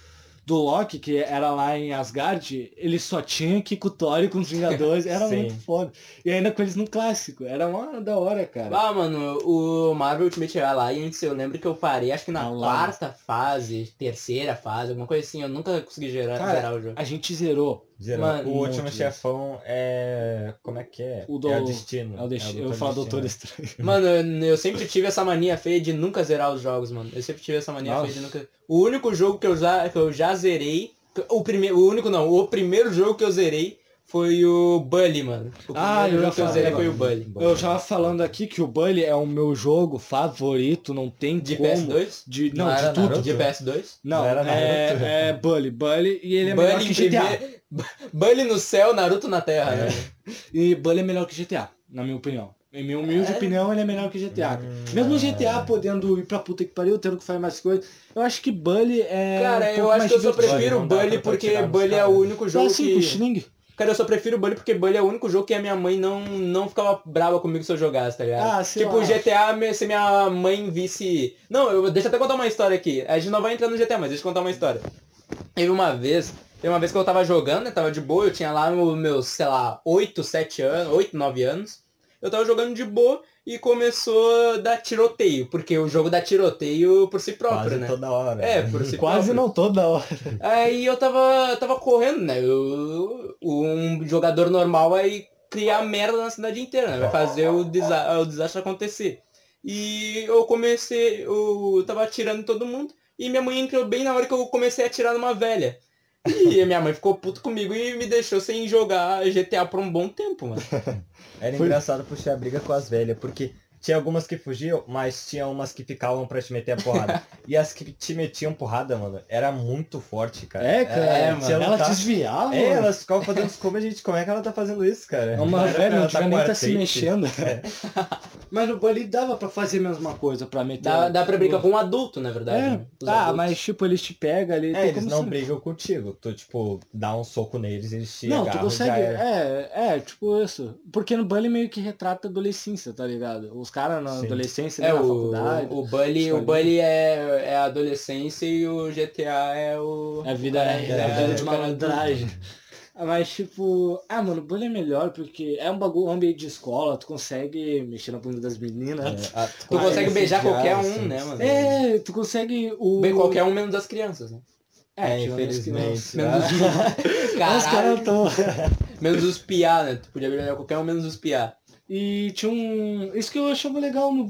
[0.48, 4.26] do Loki, que era lá em Asgard, ele só tinha que ir com o Thor
[4.30, 5.04] com os Vingadores.
[5.04, 5.92] Era muito foda.
[6.24, 7.44] E ainda com eles no clássico.
[7.44, 8.74] Era uma da hora, cara.
[8.74, 12.64] Ah, mano, o Marvel Ultimate Alliance, eu lembro que eu parei, acho que na Alliance.
[12.64, 16.94] quarta fase, terceira fase, alguma coisa assim, eu nunca consegui gerar, Cara, zerar o jogo.
[16.96, 17.86] A gente zerou.
[18.18, 20.54] Mano, o último chefão é.
[20.62, 21.24] Como é que é?
[21.26, 22.16] O do- É o destino.
[22.16, 22.60] É o destino.
[22.60, 23.24] eu Doutor vou falar Doutor.
[23.24, 23.70] Estranho.
[23.78, 27.10] Mano, eu, eu sempre tive essa mania feia de nunca zerar os jogos, mano.
[27.12, 28.06] Eu sempre tive essa mania Nossa.
[28.06, 28.48] feia de nunca.
[28.68, 30.92] O único jogo que eu já, que eu já zerei.
[31.28, 31.76] O primeiro.
[31.78, 33.78] O único não, o primeiro jogo que eu zerei
[34.08, 35.50] foi o Bully, mano.
[35.68, 37.32] O Ah, eu que eu já zerei falei, foi o Bully.
[37.38, 41.56] Eu já falando aqui que o Bully é o meu jogo favorito, não tem De
[41.56, 41.68] como.
[41.92, 42.22] PS2?
[42.26, 43.00] De, não, Não de tudo.
[43.02, 43.22] Naruto?
[43.22, 43.84] De PS2?
[44.02, 45.04] Não, Não era é, Naruto?
[45.04, 45.70] é Bully.
[45.70, 47.38] Bully e ele é melhor Bully, que GTA.
[48.12, 49.88] Bully no céu, Naruto na terra, né?
[50.52, 52.56] E Bully é melhor que GTA, na minha opinião.
[52.72, 53.36] Em minha humilde É?
[53.36, 54.48] opinião, ele é melhor que GTA.
[54.56, 54.60] cara.
[54.62, 57.86] Hum, Mesmo não, GTA podendo ir pra puta que pariu, tendo que fazer mais coisas,
[58.14, 59.40] eu acho que Bully é.
[59.42, 62.10] Cara, um eu pouco acho mais que eu só prefiro Bully porque Bully é o
[62.10, 63.06] único jogo Ah, sim, com que...
[63.06, 63.44] Sling.
[63.78, 65.96] Cara, eu só prefiro Bully porque Bully é o único jogo que a minha mãe
[65.96, 68.58] não, não ficava brava comigo se eu jogasse, tá ligado?
[68.58, 69.00] Ah, sei tipo.
[69.00, 71.36] GTA, se minha mãe visse...
[71.48, 73.04] Não, eu, deixa eu até contar uma história aqui.
[73.06, 74.80] A gente não vai entrar no GTA, mas deixa eu contar uma história.
[75.54, 77.70] Teve uma vez, teve uma vez que eu tava jogando, né?
[77.70, 81.78] Tava de boa, eu tinha lá meus, sei lá, 8, 7 anos, 8, 9 anos.
[82.20, 87.08] Eu tava jogando de boa e começou a dar tiroteio, porque o jogo dá tiroteio
[87.08, 87.86] por si próprio, Quase né?
[87.86, 88.44] toda hora.
[88.44, 89.34] É, por si Quase próprio.
[89.34, 90.04] não toda hora.
[90.38, 92.44] Aí eu tava, tava correndo, né?
[92.44, 96.98] Eu, um jogador normal vai criar merda na cidade inteira, né?
[96.98, 99.20] Vai fazer o, desa o desastre acontecer.
[99.64, 104.14] E eu comecei, eu tava atirando em todo mundo e minha mãe entrou bem na
[104.14, 105.78] hora que eu comecei a atirar numa velha.
[106.26, 110.08] E minha mãe ficou puto comigo e me deixou sem jogar GTA por um bom
[110.08, 110.62] tempo, mano.
[111.40, 115.26] Era Foi- engraçado puxar a briga com as velhas, porque tinha algumas que fugiam, mas
[115.28, 117.22] tinha umas que ficavam pra te meter a porrada.
[117.46, 120.66] e as que te metiam porrada, mano, era muito forte, cara.
[120.66, 121.00] É, cara.
[121.00, 121.50] É, mano.
[121.50, 122.54] Ela Ela tá- desviava.
[122.54, 122.76] É, mano.
[122.84, 125.32] elas ficavam fazendo como a gente, como é que ela tá fazendo isso, cara?
[125.32, 127.26] É uma velha, não com nem tá se mexendo.
[127.38, 127.62] É.
[128.50, 130.82] Mas no Bully dava pra fazer a mesma coisa, pra meter...
[130.84, 132.58] Dá, dá pra brincar com um adulto, na verdade.
[132.58, 132.86] É, né?
[132.98, 133.36] Tá, adultos.
[133.36, 134.74] mas tipo, eles te pegam ali.
[134.74, 136.16] É, eles não se- brigam contigo.
[136.18, 138.88] Tu, tipo, dá um soco neles e eles te Não, tu agarram, consegue.
[138.90, 139.22] já era.
[139.22, 140.78] É, é, tipo isso.
[140.90, 143.50] Porque no Bully meio que retrata a adolescência, tá ligado?
[143.68, 144.24] Os caras na Sim.
[144.26, 145.66] adolescência, É, ali na o, faculdade.
[145.70, 146.40] o Bully, o escolinha.
[146.42, 150.22] Bully é, é a adolescência e o GTA é o...
[150.24, 152.30] É a vida, é, é, a vida de é, malandragem.
[152.94, 156.38] Ah, Mas tipo, ah mano, o Bully é melhor porque é um bagulho, um ambiente
[156.38, 159.30] de escola, tu consegue mexer na bunda das meninas.
[159.34, 161.00] É, a- Tu consegue consegue beijar qualquer um, assim.
[161.06, 161.42] né, mano?
[161.42, 163.00] É, tu consegue o.
[163.02, 164.38] Bem, qualquer um menos das crianças, né?
[164.96, 166.16] É, É, tipo, infelizmente.
[166.16, 166.50] Menos os...
[167.28, 168.24] Os caras Caralho, tão.
[169.02, 169.96] menos os piá, né?
[169.96, 171.52] Tu podia beijar qualquer um menos os piá.
[171.88, 173.12] E tinha um.
[173.14, 174.28] Isso que eu achava legal no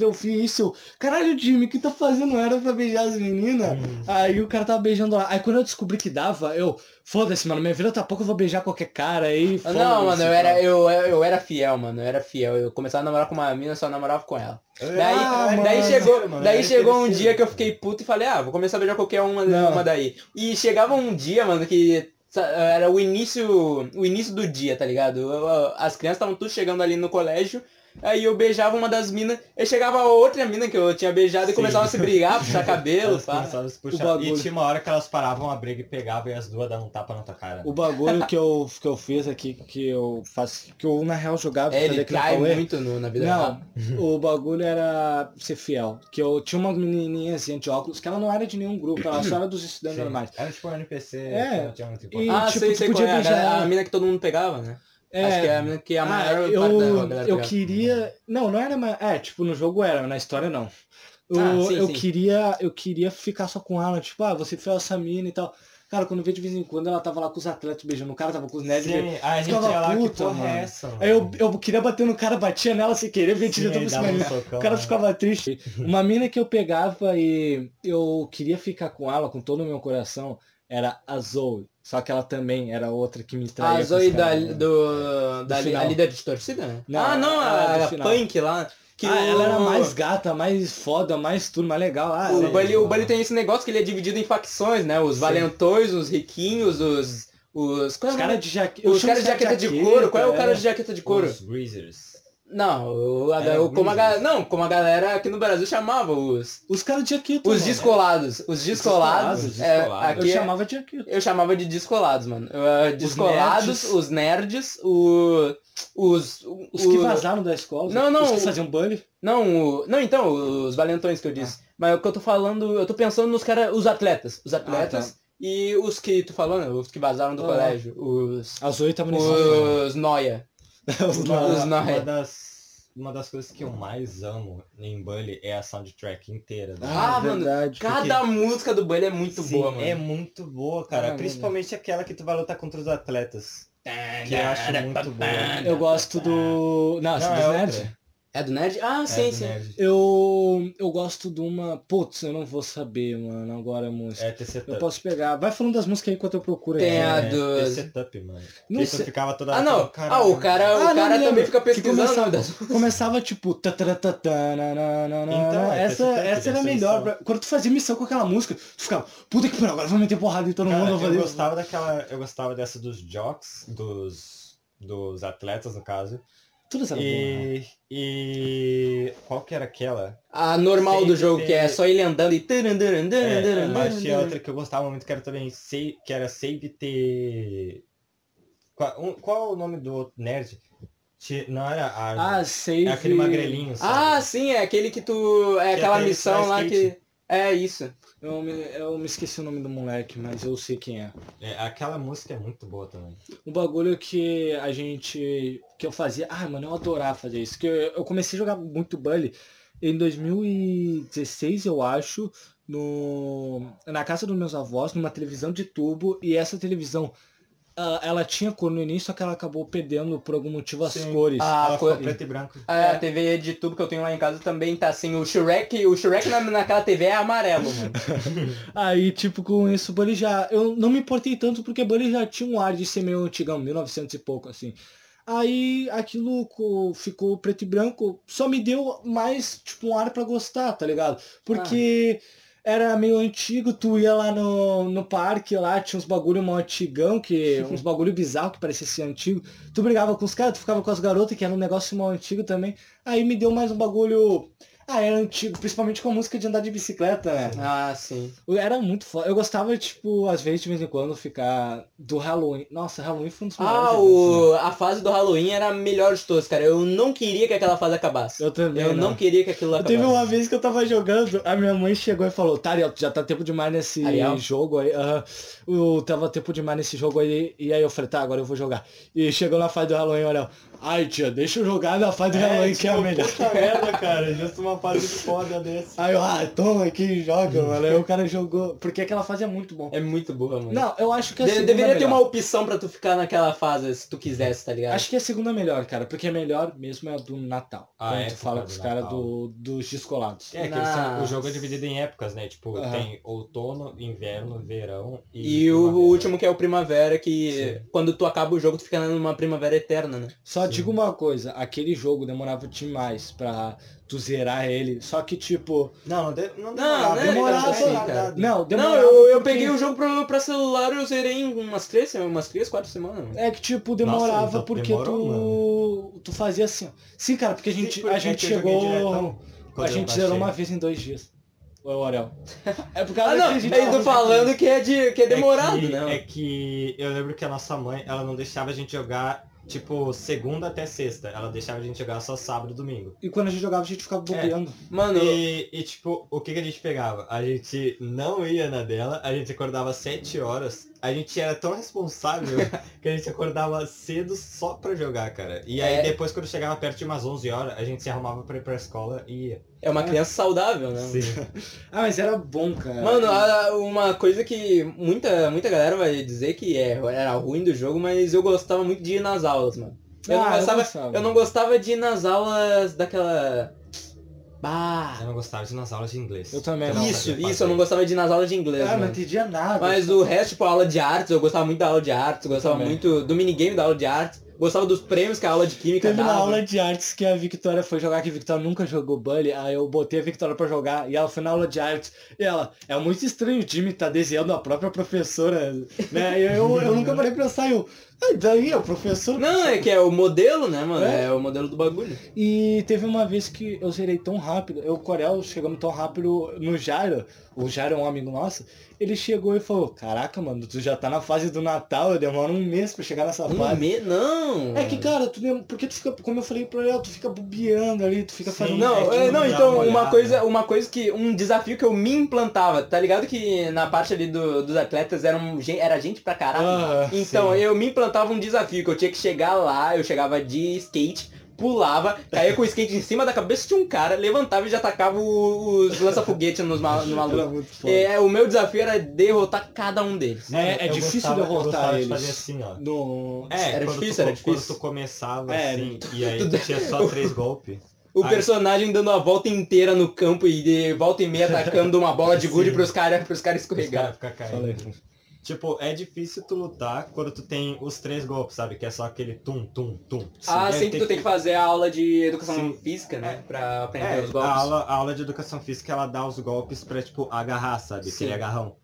[0.00, 2.34] eu fiz isso, eu, caralho, Jimmy, o que tá fazendo?
[2.38, 3.72] Era pra beijar as meninas.
[3.78, 4.02] Hum.
[4.06, 5.26] Aí o cara tava beijando lá.
[5.28, 8.34] Aí quando eu descobri que dava, eu, foda-se, mano, minha vida tá pouco, eu vou
[8.34, 9.60] beijar qualquer cara aí.
[9.64, 12.00] Não, mano, eu era, eu, eu era fiel, mano.
[12.00, 12.56] Eu era fiel.
[12.56, 14.58] Eu começava a namorar com uma mina, só namorava com ela.
[14.80, 18.02] Daí, Ah, daí mano, chegou, mano, daí era chegou um dia que eu fiquei puto
[18.02, 19.72] e falei, ah, vou começar a beijar qualquer uma, Não.
[19.72, 20.16] uma daí.
[20.34, 25.46] E chegava um dia, mano, que era o início, o início do dia, tá ligado?
[25.76, 27.62] As crianças estavam tudo chegando ali no colégio.
[28.02, 31.46] Aí eu beijava uma das minas, aí chegava a outra mina que eu tinha beijado
[31.46, 31.54] e Sim.
[31.54, 33.48] começavam a se brigar, puxar cabelo, pá.
[33.80, 34.20] puxar.
[34.20, 36.86] E tinha uma hora que elas paravam a briga e pegavam e as duas davam
[36.86, 37.62] um tapa na tua cara.
[37.64, 41.38] O bagulho que eu, que eu fiz aqui, que eu faço, que eu na real
[41.38, 44.00] jogava, É, ele cai muito no- na vida Não, real.
[44.02, 45.98] o bagulho era ser fiel.
[46.12, 49.06] Que eu tinha uma menininha assim de óculos, que ela não era de nenhum grupo,
[49.06, 50.04] ela só era dos estudantes Sim.
[50.04, 50.30] normais.
[50.36, 51.58] Era tipo um NPC É.
[51.58, 52.36] que não tinha muito E- importância.
[52.36, 53.20] Ah, tipo, sei, sei podia qual é.
[53.20, 54.76] A, beijar a mina que todo mundo pegava, né?
[55.14, 58.12] É, Acho que é que a ah, maior eu, parte da galera eu queria.
[58.26, 58.96] Não, não era mais.
[59.00, 60.68] É, tipo, no jogo era, na história não.
[61.30, 61.92] Eu, Ah, sim, eu sim.
[61.92, 62.56] queria.
[62.58, 65.54] Eu queria ficar só com ela, tipo, ah, você foi essa mina e tal.
[65.88, 68.12] Cara, quando eu vejo de vez em quando ela tava lá com os atletas beijando,
[68.12, 68.90] o cara tava com os nerds.
[68.90, 70.48] Sim, a gente ia lá, que puta, porra mano.
[70.48, 71.02] é essa, mano?
[71.02, 74.02] Aí eu, eu queria bater no cara, batia nela sem querer, direto aí por cima
[74.02, 74.82] um O cara né?
[74.82, 75.60] ficava triste.
[75.78, 79.78] Uma mina que eu pegava e eu queria ficar com ela com todo o meu
[79.78, 81.68] coração era a Zoe.
[81.84, 83.80] Só que ela também era outra que me traía.
[83.80, 84.54] A Zoe da, né?
[84.54, 85.82] do, da li- final.
[85.82, 86.80] a líder de torcida, né?
[86.88, 88.04] Não, ah, não, a do a.
[88.04, 88.70] Punk lá.
[88.96, 92.10] Que ah, o, ela era mais gata, mais foda, mais tudo, mais legal.
[92.14, 94.86] Ah, O ela- Bully, o Bully tem esse negócio que ele é dividido em facções,
[94.86, 94.98] né?
[94.98, 97.28] Os valentões, os riquinhos, os...
[97.52, 98.88] Os, é Os o caras de jaqueta.
[98.90, 100.08] os caras de jaqueta de couro.
[100.10, 101.26] Qual é o cara de jaqueta de couro?
[101.28, 102.13] Os Greasers.
[102.46, 102.88] Não,
[103.26, 104.22] o, a- Era o- como a, Greasers.
[104.22, 106.60] ga- não, como a galera aqui no Brasil chamava os...
[106.68, 107.48] Os caras de jaqueta.
[107.48, 107.66] Os mano.
[107.66, 108.42] descolados.
[108.46, 109.42] Os descolados.
[109.44, 110.04] descolados, é, descolados.
[110.16, 111.10] Eu aqui é- chamava de jaqueta.
[111.10, 112.46] Eu chamava de descolados, mano.
[112.48, 113.84] Uh, descolados, nerds.
[113.92, 115.54] os nerds, o,
[115.96, 116.44] os...
[116.72, 117.92] Os que vazaram da escola.
[117.92, 119.02] Não, não, Os que o- faziam bully.
[119.20, 119.42] Não,
[119.80, 121.58] o- não, então, os valentões que eu disse.
[121.76, 124.40] Mas o que eu tô falando, eu tô pensando nos caras, os atletas.
[124.44, 126.68] Os atletas e os que tu falou, né?
[126.68, 127.46] Os que vazaram do Ah.
[127.46, 127.94] colégio.
[128.00, 128.62] Os...
[128.62, 130.46] A Zoe tava nesse Os noia.
[131.08, 135.62] Os Uma, uma das, uma das coisas que eu mais amo em Bully é a
[135.62, 136.74] soundtrack inteira.
[136.74, 136.80] né?
[136.82, 137.80] Ah, mano, verdade.
[137.80, 139.82] Cada música do Bully é muito Sim, boa, mano.
[139.84, 141.12] É muito boa, cara.
[141.12, 143.68] Ah, Principalmente aquela que tu vai lutar contra os atletas.
[144.26, 145.30] Que eu acho muito boa.
[145.64, 147.00] Eu gosto do.
[147.02, 147.76] Não, Não, dos é nerds.
[147.78, 147.98] outra.
[148.36, 148.80] É do Nerd?
[148.82, 149.44] Ah, É, sim, do sim.
[149.44, 149.74] Nerd.
[149.78, 151.76] Eu, eu gosto de uma.
[151.86, 154.24] Putz, eu não vou saber, mano, agora a música.
[154.26, 155.36] É TC Eu posso pegar.
[155.36, 157.06] Vai falando das músicas aí enquanto eu procuro Tem aqui.
[157.12, 158.40] a É, dos- TC Tup, mano.
[158.68, 159.04] Não Que sei.
[159.04, 159.86] ficava toda Ah, não.
[159.86, 160.24] Caralho.
[160.24, 161.28] Ah, o cara, o Ah, não, cara lembro.
[161.28, 161.96] também fica Que pesquisando.
[162.02, 163.54] começava- das- Começava tipo.
[163.54, 165.32] tataratatananana.
[165.32, 167.02] Então, é, essa essa- essa era a essa melhor.
[167.02, 169.98] pra- Quando tu fazia missão com aquela música, tu ficava, puta que pariu, agora vou
[169.98, 170.92] meter porrada em todo Cara, mundo.
[170.92, 171.18] eu fazer...
[171.18, 172.02] gostava daquela.
[172.10, 174.44] Eu gostava dessa dos jocks, dos.
[174.80, 176.20] dos atletas, no caso.
[176.70, 177.02] Tudo era bom.
[177.02, 177.06] né?
[177.10, 177.66] E.
[177.90, 179.12] E.
[179.26, 180.18] Qual que era aquela?
[180.30, 182.40] A normal do Sempre jogo, que é só ele andando e...
[183.16, 185.50] É, mas tinha outra que eu gostava muito, que era também.
[186.04, 187.84] Que era Save T.
[188.74, 190.60] Qual, um- qual o nome do outro nerd?
[191.48, 192.38] Não era a.
[192.38, 192.86] Ah, save.
[192.86, 193.92] é aquele magrelinho, sabe?
[194.16, 195.58] Ah, sim, é aquele que tu...
[195.58, 196.90] É Que aquela até ele missão lá skate.
[196.96, 197.03] que...
[197.28, 197.92] É isso.
[198.20, 201.12] Eu me, eu me esqueci o nome do moleque, mas eu sei quem é.
[201.40, 203.16] É, aquela música é muito boa também.
[203.46, 205.60] Um bagulho que a gente.
[205.78, 206.26] que eu fazia.
[206.28, 207.58] Ah, mano, eu adorava fazer isso.
[207.58, 209.32] Que eu, eu comecei a jogar muito Bully
[209.82, 212.30] em 2016, eu acho,
[212.66, 217.12] no, na casa dos meus avós, numa televisão de tubo, e essa televisão.
[217.76, 220.92] Ah, ela tinha cor no início, só que ela acabou perdendo por algum motivo as
[220.92, 221.12] Sim.
[221.12, 221.38] cores.
[221.40, 222.58] Ah, Ela foi- ficou preto e branco.
[222.68, 225.24] É, a TV de tubo que eu tenho lá em casa também tá assim, o
[225.24, 227.92] Shrek, o Shrek na, naquela TV é amarelo, mano.
[228.74, 230.48] Aí, tipo, com isso, o Bully já.
[230.50, 233.58] Eu não me importei tanto porque Bully já tinha um ar de ser meio antigão,
[233.58, 234.72] 1900 e pouco, assim.
[235.26, 240.22] Aí aquilo co- ficou preto e branco, só me deu mais, tipo, um ar pra
[240.22, 241.18] gostar, tá ligado?
[241.44, 242.20] Porque
[242.64, 247.20] era meio antigo, tu ia lá no, no parque, lá tinha uns bagulho mó antigão,
[247.20, 249.42] que, uns bagulho bizarro que parecia ser antigo.
[249.74, 252.08] Tu brigava com os caras, tu ficava com as garotas, que era um negócio mó
[252.08, 252.74] antigo também.
[253.04, 254.50] Aí me deu mais um bagulho.
[254.86, 257.50] Ah, era antigo, principalmente com a música de andar de bicicleta, né?
[257.58, 258.32] Ah, sim.
[258.50, 259.26] Era muito foda.
[259.28, 262.66] Eu gostava, tipo, às vezes, de vez em quando, ficar do Halloween.
[262.70, 264.36] Nossa, Halloween foi um dos melhores Ah, eventos, né?
[264.36, 264.54] o...
[264.54, 266.62] a fase do Halloween era a melhor de todas, cara.
[266.62, 268.42] Eu não queria que aquela fase acabasse.
[268.42, 269.16] Eu também, Eu não, não.
[269.16, 269.94] queria que aquilo acabasse.
[269.96, 273.00] Teve uma vez que eu tava jogando, a minha mãe chegou e falou, Ariel, tu
[273.00, 274.36] já tá tempo demais nesse Ariel?
[274.36, 274.92] jogo aí.
[274.92, 275.24] aham.
[275.66, 277.54] Eu tava tempo demais nesse jogo aí.
[277.58, 278.86] E aí eu falei, tá, agora eu vou jogar.
[279.14, 280.50] E chegou na fase do Halloween, olha,
[280.80, 283.26] ai tia, deixa eu jogar na fase do Halloween que é a melhor.
[283.28, 284.34] Puta merda, cara.
[284.34, 285.98] Justo uma fase foda desse.
[286.00, 287.86] Aí eu, ah, toma aqui, joga, mano.
[287.86, 288.74] Aí o cara jogou.
[288.76, 289.90] Porque aquela fase é muito bom.
[289.92, 290.72] É muito boa, mano.
[290.72, 292.16] Não, eu acho que a De- segunda deveria é ter melhor.
[292.18, 294.94] uma opção pra tu ficar naquela fase, se tu quisesse, tá ligado?
[294.94, 297.92] Acho que a segunda é melhor, cara, porque a melhor mesmo é a do Natal.
[297.98, 300.54] A quando tu época fala com os caras do, dos descolados.
[300.54, 302.48] É, que eles são- o jogo é dividido em épocas, né?
[302.48, 302.90] Tipo, Aham.
[302.90, 305.64] tem outono, inverno, verão e.
[305.64, 305.98] E o primavera.
[306.06, 307.86] último que é o Primavera, que Sim.
[307.92, 310.28] quando tu acaba o jogo, tu fica numa primavera eterna, né?
[310.42, 310.72] Só Sim.
[310.72, 315.00] digo uma coisa, aquele jogo demorava demais pra tu zerar ele.
[315.00, 315.92] Só que tipo.
[316.06, 317.14] Não, não, de, não Não, demorava.
[317.16, 317.76] né, demorava, cara.
[317.90, 318.40] retardado.
[318.40, 318.96] Não, Não, demorava.
[318.98, 322.14] eu, eu porque- peguei o jogo pra, pra celular e eu zerei em umas três,
[322.14, 323.24] umas três, quatro semanas.
[323.26, 323.38] mano.
[323.38, 326.20] É que tipo, demorava então porque demorou, tu.
[326.24, 326.90] Tu fazia assim, ó.
[327.18, 329.38] Sim, cara, porque a gente, Sim, a gente que eu joguei chegou.
[329.76, 331.32] A eu gente zerou uma vez em dois dias.
[331.82, 332.30] O Orel.
[332.94, 335.20] É por causa Ah, não, que a gente eu tô falando que é, de, que
[335.22, 336.14] é demorado, é que, né?
[336.14, 340.12] É que eu lembro que a nossa mãe, ela não deixava a gente jogar, tipo,
[340.12, 341.28] segunda até sexta.
[341.28, 343.16] Ela deixava a gente jogar só sábado e domingo.
[343.22, 344.72] E quando a gente jogava, a gente ficava bobeando.
[344.90, 347.26] Mano, E, e, tipo, o que, que a gente pegava?
[347.30, 350.88] A gente não ia na dela, a gente acordava às 7 horas.
[351.04, 352.58] A gente era tão responsável
[353.02, 355.60] que a gente acordava cedo só pra jogar, cara.
[355.66, 356.02] E aí É.
[356.02, 358.74] depois, quando chegava perto de umas 11 horas, a gente se arrumava pra ir pra
[358.74, 359.62] escola e ia.
[359.82, 361.02] é uma criança saudável, né?
[361.92, 363.02] Ah, mas era bom, cara.
[363.02, 363.26] Mano,
[363.80, 368.32] uma coisa que muita, muita galera vai dizer que é, era ruim do jogo, mas
[368.32, 369.98] eu gostava muito de ir nas aulas, mano.
[370.26, 371.16] Eu, não, Ah, eu gostava, gostava.
[371.16, 373.74] eu não gostava de ir nas aulas daquela.
[374.64, 375.18] Bah!
[375.20, 376.52] Eu não gostava de ir nas aulas de inglês.
[376.52, 377.06] Eu também Eu não.
[377.06, 379.10] Isso, isso, eu não gostava de ir nas aulas de inglês, Ah, não mano.
[379.12, 379.78] entendia nada.
[379.78, 382.46] Mas o resto, tipo, a aula de artes, eu gostava muito da aula de artes,
[382.46, 382.88] eu gostava também.
[382.88, 386.08] muito do minigame da aula de artes, gostava dos prêmios que a aula de química
[386.08, 386.40] Teve uma dava.
[386.44, 389.74] aula de artes que a Victoria foi jogar, que a Victoria nunca jogou Bully, aí
[389.74, 392.70] eu botei a Victoria pra jogar, e ela foi na aula de artes, e ela,
[392.88, 395.72] é muito estranho o Jimmy tá desenhando a própria professora,
[396.10, 396.40] né?
[396.40, 397.86] E eu, eu nunca parei pra pensar, eu,
[398.32, 399.38] ah, daí é o professor.
[399.38, 401.04] Não, é que é o modelo, né, mano?
[401.04, 401.24] É?
[401.24, 402.16] É, o modelo do bagulho.
[402.36, 405.90] E teve uma vez que eu zerei tão rápido, eu e o Corel chegamos tão
[405.90, 407.24] rápido no Jairo,
[407.56, 408.64] o Jairo é um amigo nosso,
[408.98, 412.60] ele chegou e falou, caraca, mano, tu já tá na fase do Natal, demora um
[412.64, 413.80] mês pra chegar nessa Um fase.
[413.80, 413.98] me...
[414.00, 414.76] Não!
[414.76, 417.28] É que, cara, tu lembra, porque tu fica, como eu falei pro Ariel, tu fica
[417.28, 418.56] bobeando ali, tu fica Sim.
[418.56, 418.78] fazendo...
[418.78, 420.10] Não, É não então uma olhada.
[420.10, 421.10] coisa, uma coisa que.
[421.10, 425.24] Um desafio que eu me implantava, tá ligado que na parte ali do- dos atletas
[425.24, 426.64] era, um, era gente pra caralho?
[426.66, 427.58] Ah, então sim.
[427.58, 431.30] eu me implantava um desafio, que eu tinha que chegar lá, eu chegava de skate,
[431.56, 434.80] pulava, caía com o skate em cima da cabeça de um cara, levantava e já
[434.80, 437.64] tacava o- os lança-foguete nos no Era maluco.
[437.84, 440.52] É, o meu desafio era derrotar cada um deles.
[440.52, 442.08] É- é difícil gostava- derrotar gostava de eles.
[442.08, 442.74] fazer assim, ó.
[442.80, 443.46] No...
[443.50, 444.74] É, Era quando difícil, tu, era Quando difícil.
[444.74, 447.78] tu começava É, assim, e aí tu tinha só três golpes.
[448.12, 451.98] O Aí- personagem dando a volta inteira no campo e de volta e meia atacando
[451.98, 454.16] uma bola de gude pros caras pros caras Os caras escorregar.
[454.20, 454.30] aí.
[454.32, 454.94] caindo.
[455.44, 458.76] Tipo, é difícil tu lutar quando tu tem os três golpes, sabe?
[458.76, 460.26] Que é só aquele tum, tum, tum.
[460.46, 462.78] Ah, E aí sempre tu tem que fazer a aula de educação Sim.
[462.82, 463.44] física, né?
[463.46, 464.50] Pra aprender É, os golpes.
[464.50, 468.10] a aula, a aula de educação física, ela dá os golpes pra, tipo, agarrar, sabe?
[468.10, 468.24] Sim.
[468.24, 468.76] Aquele agarrão.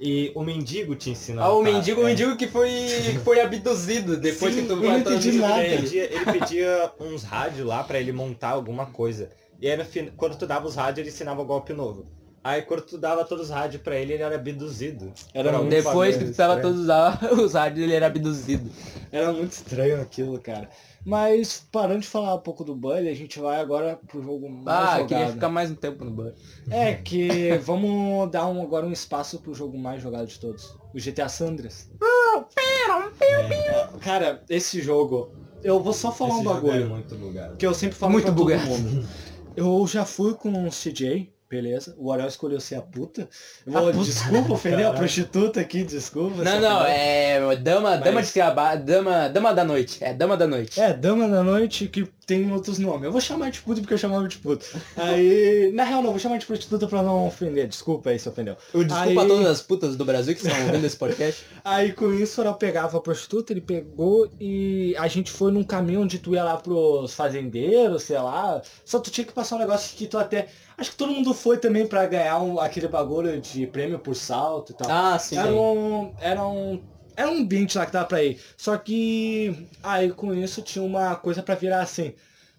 [0.00, 2.06] E o mendigo te ensina Ah, o mendigo, o é.
[2.08, 5.62] mendigo que foi, que foi abduzido depois Sim, que tu nada.
[5.64, 5.82] Ele ele.
[5.82, 9.30] pedia, ele pedia uns rádios lá pra ele montar alguma coisa.
[9.60, 10.10] E aí, no fin...
[10.16, 12.06] quando tu dava os rádios, ele ensinava o golpe novo.
[12.46, 15.12] Aí, quando tu dava todos os rádios pra ele, ele era abduzido.
[15.34, 16.74] Era muito Depois que tu tava estranho.
[16.76, 18.70] todos os os rádios, ele era abduzido.
[19.10, 20.68] Era muito estranho aquilo, cara.
[21.04, 24.78] Mas parando de falar um pouco do Bully, a gente vai agora pro jogo mais
[24.78, 25.08] Ah, jogado.
[25.08, 26.36] queria ficar mais um tempo no banco.
[26.70, 30.76] É que vamos dar um, agora um espaço pro jogo mais jogado de todos.
[30.94, 31.88] O GTA Sandras.
[34.00, 35.30] Cara, esse jogo,
[35.62, 36.82] eu vou só falar Esse um jogo bagulho.
[36.84, 37.56] É muito bugado.
[37.56, 38.62] Que eu sempre falo Muito pra bugado.
[38.68, 39.08] todo mundo.
[39.56, 41.94] Eu já fui com o CJ, beleza.
[41.98, 43.28] O Ariel escolheu ser a puta.
[43.66, 43.98] A puta.
[44.04, 46.42] Desculpa, ofender a prostituta aqui, desculpa.
[46.42, 50.02] Não, não, é dama, dama Mas- de trabalho, dama, dama da noite.
[50.02, 50.80] É dama da noite.
[50.80, 53.04] É, Dama da Noite que tem outros nomes.
[53.04, 54.66] Eu vou chamar de puta porque eu chamava de puta.
[54.96, 57.68] Aí, na real não, vou chamar de prostituta pra não ofender.
[57.68, 58.56] Desculpa aí se ofendeu.
[58.74, 61.44] Eu desculpa Aí- a todas as putas do Brasil que estão ouvindo esse podcast.
[61.64, 66.00] Aí com isso Ariel pegava a prostituta, ele pegou e a gente foi num caminho
[66.02, 68.60] onde tu ia lá pros fazendeiros, sei lá.
[68.84, 70.48] Só tu tinha que passar um negócio que tu até.
[70.76, 74.72] Acho que todo mundo foi também pra ganhar um- aquele bagulho de prêmio por salto
[74.72, 74.90] e tal.
[74.90, 75.38] Ah, sim.
[75.38, 76.12] Era um.
[76.20, 76.80] Era um.
[77.16, 78.38] Era um ambiente lá que tava pra ir.
[78.56, 82.12] Só que aí com isso tinha uma coisa pra virar assim.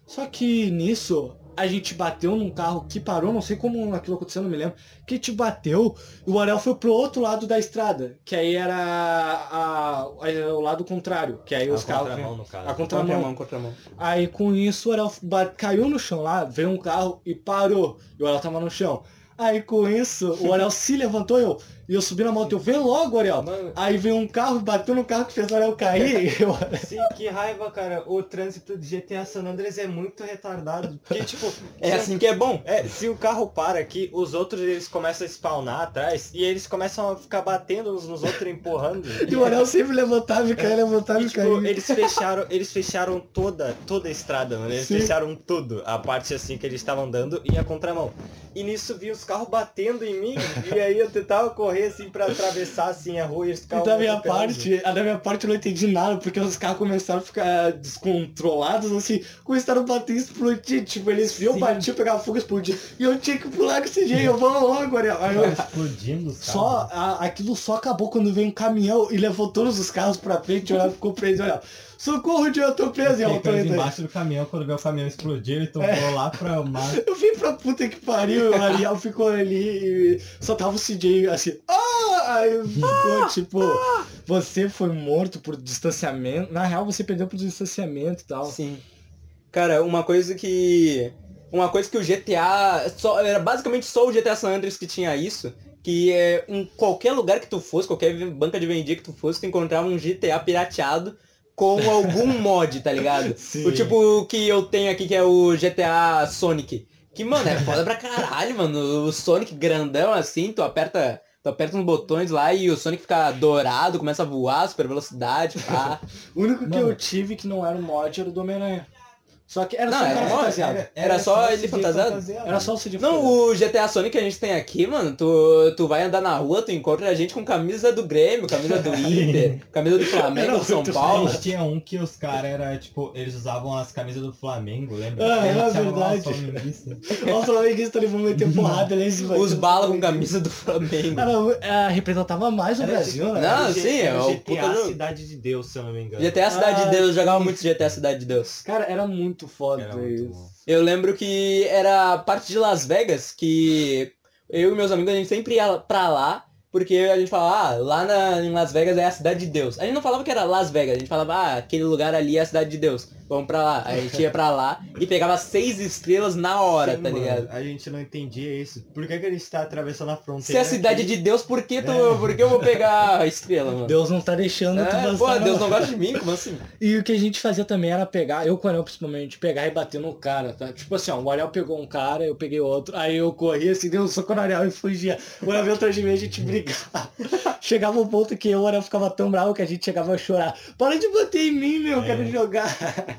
[0.06, 4.42] Só que nisso a gente bateu num carro que parou, não sei como aquilo aconteceu,
[4.42, 4.74] não me lembro.
[5.06, 5.94] Que te bateu
[6.26, 8.16] e o Ariel foi pro outro lado da estrada.
[8.24, 10.08] Que aí era a, a-
[10.54, 11.40] o lado contrário.
[11.44, 12.08] Que aí os A carros.
[12.10, 12.68] contramão, no caso.
[12.68, 13.06] A contramão.
[13.06, 13.74] Contramão, contramão.
[13.98, 15.12] Aí com isso o Ariel
[15.56, 17.98] caiu no chão lá, veio um carro e parou.
[18.18, 19.02] E o Ariel tava no chão.
[19.36, 21.60] Aí com isso, o Ariel se levantou eu.
[21.88, 23.42] E eu subi na moto, eu vem logo, Ariel.
[23.42, 26.36] Mano, Aí veio um carro, bateu no carro que fez o Ariel cair.
[26.42, 26.54] eu-
[26.86, 28.02] sim, que raiva, cara.
[28.06, 31.00] O trânsito de GTA San Andreas é muito retardado.
[31.08, 32.60] Porque, tipo, É assim que é bom.
[32.66, 36.66] É, se o carro para aqui, os outros eles começam a spawnar atrás e eles
[36.66, 39.08] começam a ficar batendo uns nos outros, empurrando.
[39.28, 43.18] E o Ariel sempre levantava e caía, levantava E, e tipo, eles fecharam, eles fecharam
[43.20, 44.72] toda, toda a estrada, mano.
[44.72, 45.00] Eles Sim.
[45.00, 45.82] fecharam tudo.
[45.86, 48.12] A parte assim que eles estavam andando e a contramão.
[48.54, 50.34] E nisso vi os carros batendo em mim.
[50.74, 53.84] e aí eu tentava correr assim pra atravessar assim a rua e eles ficavam.
[53.84, 57.20] da minha parte, a da minha parte eu não entendi nada, porque os carros começaram
[57.20, 60.84] a ficar descontrolados, assim, começaram a bater e explodir.
[60.84, 62.76] Tipo, eles viam, batiam, pegavam fogo e explodia.
[62.98, 65.18] E eu tinha que pular com esse jeito, eu vou logo, Ariel.
[65.22, 69.48] Aí eu, Explodindo os Só, a- aquilo só acabou quando veio um caminhão e levou
[69.48, 71.60] todos os carros pra frente, o ficou preso, olha.
[71.98, 73.20] Socorro, Diego, eu tô preso.
[73.20, 73.90] Eu tô indo aí.
[73.98, 76.10] do caminhão, quando o caminhão explodiu e tomou É.
[76.10, 76.88] lá pra mar.
[77.04, 81.26] Eu vim pra puta que pariu, o Ariel ficou ali e só tava o CJ
[81.28, 82.34] assim, ah!
[82.36, 83.60] Aí ficou tipo,
[84.24, 86.52] você foi morto por distanciamento.
[86.52, 88.44] Na real, você perdeu por distanciamento e tal.
[88.46, 88.78] Sim.
[89.50, 91.12] Cara, uma coisa que.
[91.50, 92.92] Uma coisa que o GTA.
[92.96, 95.52] Só, era basicamente só o GTA San Andreas que tinha isso.
[95.82, 99.40] Que é, em qualquer lugar que tu fosse, qualquer banca de vendia que tu fosse,
[99.40, 101.16] tu encontrava um GTA pirateado
[101.58, 103.34] com algum mod, tá ligado?
[103.36, 103.66] Sim.
[103.66, 106.86] O tipo que eu tenho aqui, que é o GTA Sonic.
[107.12, 109.06] Que, mano, é foda pra caralho, mano.
[109.06, 111.20] O Sonic grandão assim, tu aperta.
[111.42, 115.58] Tu aperta uns botões lá e o Sonic fica dourado, começa a voar, super velocidade,
[115.60, 116.00] pá.
[116.34, 116.90] O único que Mano.
[116.90, 118.86] eu tive que não era o mod era o do Homem-Aranha.
[119.48, 120.86] Só que era Não, só era mod, fantasiado.
[120.94, 122.32] Era só o ele CJ fantasiado?
[122.44, 125.72] Era só o CJ Não, o GTA Sonic que a gente tem aqui, mano, tu,
[125.74, 128.92] tu vai andar na rua, tu encontra a gente com camisa do Grêmio, camisa do
[128.94, 131.30] Inter, camisa do Flamengo, Era São Paulo.
[131.40, 135.24] tinha um que os caras era tipo, eles usavam as camisas do Flamengo, lembra?
[135.24, 136.22] Ah, é chamavam verdade.
[136.22, 136.30] só.
[137.32, 139.38] Ó, o flamenguista ali vão meter porrada ali em.
[139.38, 141.16] Os bala com camisa do Flamengo.
[141.16, 141.32] Cara,
[141.62, 143.40] é, representava mais o Brasil, né?
[143.40, 144.74] Não, Era sim, é era o GTA.
[144.88, 146.22] Cidade de Deus, se eu não me engano.
[146.22, 148.60] GTA Cidade Ah, de Deus, eu jogava muito GTA Cidade de Deus.
[148.60, 150.28] Cara, era muito foda Era muito isso.
[150.32, 150.48] bom.
[150.66, 154.12] Eu lembro que era parte de Las Vegas que
[154.50, 157.76] eu e meus amigos a gente sempre ia pra lá, porque a gente falava, ah,
[157.76, 159.78] lá na, em Las Vegas é a cidade de Deus.
[159.78, 162.36] A gente não falava que era Las Vegas, a gente falava, ah, aquele lugar ali
[162.38, 163.08] é a cidade de Deus.
[163.28, 163.82] Vamos pra lá.
[163.84, 167.18] Aí a gente ia pra lá e pegava seis estrelas na hora, Sim, tá mano,
[167.22, 167.48] ligado?
[167.50, 168.82] A gente não entendia isso.
[168.94, 170.44] Por que, que a gente tá atravessando a fronteira?
[170.46, 171.16] Se é a cidade aqui?
[171.16, 173.86] de Deus, por que, tu, por que eu vou pegar a estrela, mano?
[173.86, 175.18] Deus não tá deixando tu É, dançar.
[175.18, 175.68] pô, Deus não.
[175.68, 176.56] não gosta de mim, como assim?
[176.80, 179.66] E o que a gente fazia também era pegar, eu com o Ariel principalmente, pegar
[179.66, 180.72] e bater no cara, tá?
[180.72, 183.90] Tipo assim, ó, o Ariel pegou um cara, eu peguei outro, aí eu corria assim,
[183.90, 185.18] deu um soco no Ariel e fugia.
[185.42, 187.10] O Ariel veio atrás de mim e a gente brigava.
[187.60, 190.18] Chegava um ponto que eu, o Ariel ficava tão bravo que a gente chegava a
[190.18, 190.54] chorar.
[190.78, 192.06] Para de bater em mim, meu, eu É.
[192.06, 193.17] quero jogar.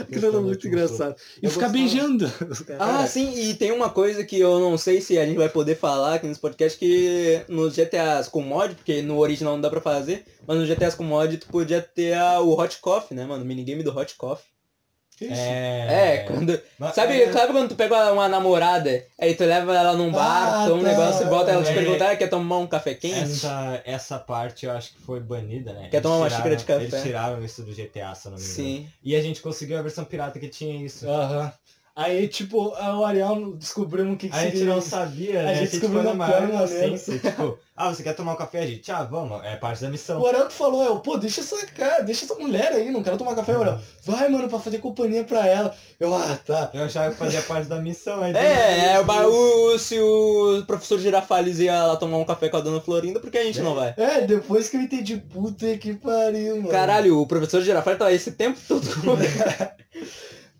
[0.00, 1.14] Aquilo era muito engraçado.
[1.42, 1.72] E Eu ficar gostava.
[1.72, 2.32] beijando.
[2.78, 5.76] Ah, sim, e tem uma coisa que eu não sei se a gente vai poder
[5.76, 9.80] falar aqui nesse podcast, que nos GTAs com mod, porque no original não dá pra
[9.80, 13.42] fazer, mas nos GTAs com mod tu podia ter a- o Hot Coffee, né, mano?
[13.42, 14.46] O minigame do Hot Coffee.
[15.24, 16.16] É, É.
[16.26, 16.60] quando...
[16.78, 20.62] Mas- Sabe, é- sabe quando tu pega uma namorada, aí tu leva ela num bar,
[20.64, 20.90] Ah, toma um tá.
[20.90, 21.74] negócio e bota ela te É.
[21.74, 23.18] perguntar, quer tomar um café quente?
[23.18, 25.88] Essa, essa parte eu acho que foi banida, né?
[25.90, 26.96] Quer tomar uma Eles xícara de tiraram- café?
[26.96, 28.56] Eles tiraram isso do GTA, se eu não me engano.
[28.56, 28.88] Sim.
[29.02, 31.08] E a gente conseguiu a versão pirata que tinha isso.
[31.08, 31.52] Aham.
[31.98, 35.54] Aí, tipo, o Ariel descobrimos o que, que A gente não sabia, A né?
[35.54, 37.18] gente descobriu na maior inocência.
[37.18, 38.58] Tipo, ah, você quer tomar um café?
[38.58, 40.20] A gente, ah, vamos, é parte da missão.
[40.20, 43.34] O Ariel falou, eu, pô, deixa essa cara, deixa essa mulher aí, não quero tomar
[43.34, 43.78] café, o Ariel.
[44.04, 45.74] Vai, mano, pra fazer companhia pra ela.
[45.98, 46.70] Eu, ah, tá.
[46.74, 48.22] Eu achava que fazia parte da missão.
[48.22, 52.58] aí É, é o, o- se o professor Girafales ia lá tomar um café com
[52.58, 53.94] a dona Florinda, por que a gente não vai?
[53.96, 56.68] É, depois que eu entendi, puta que pariu, mano.
[56.68, 58.86] Caralho, o professor Girafales tá esse tempo todo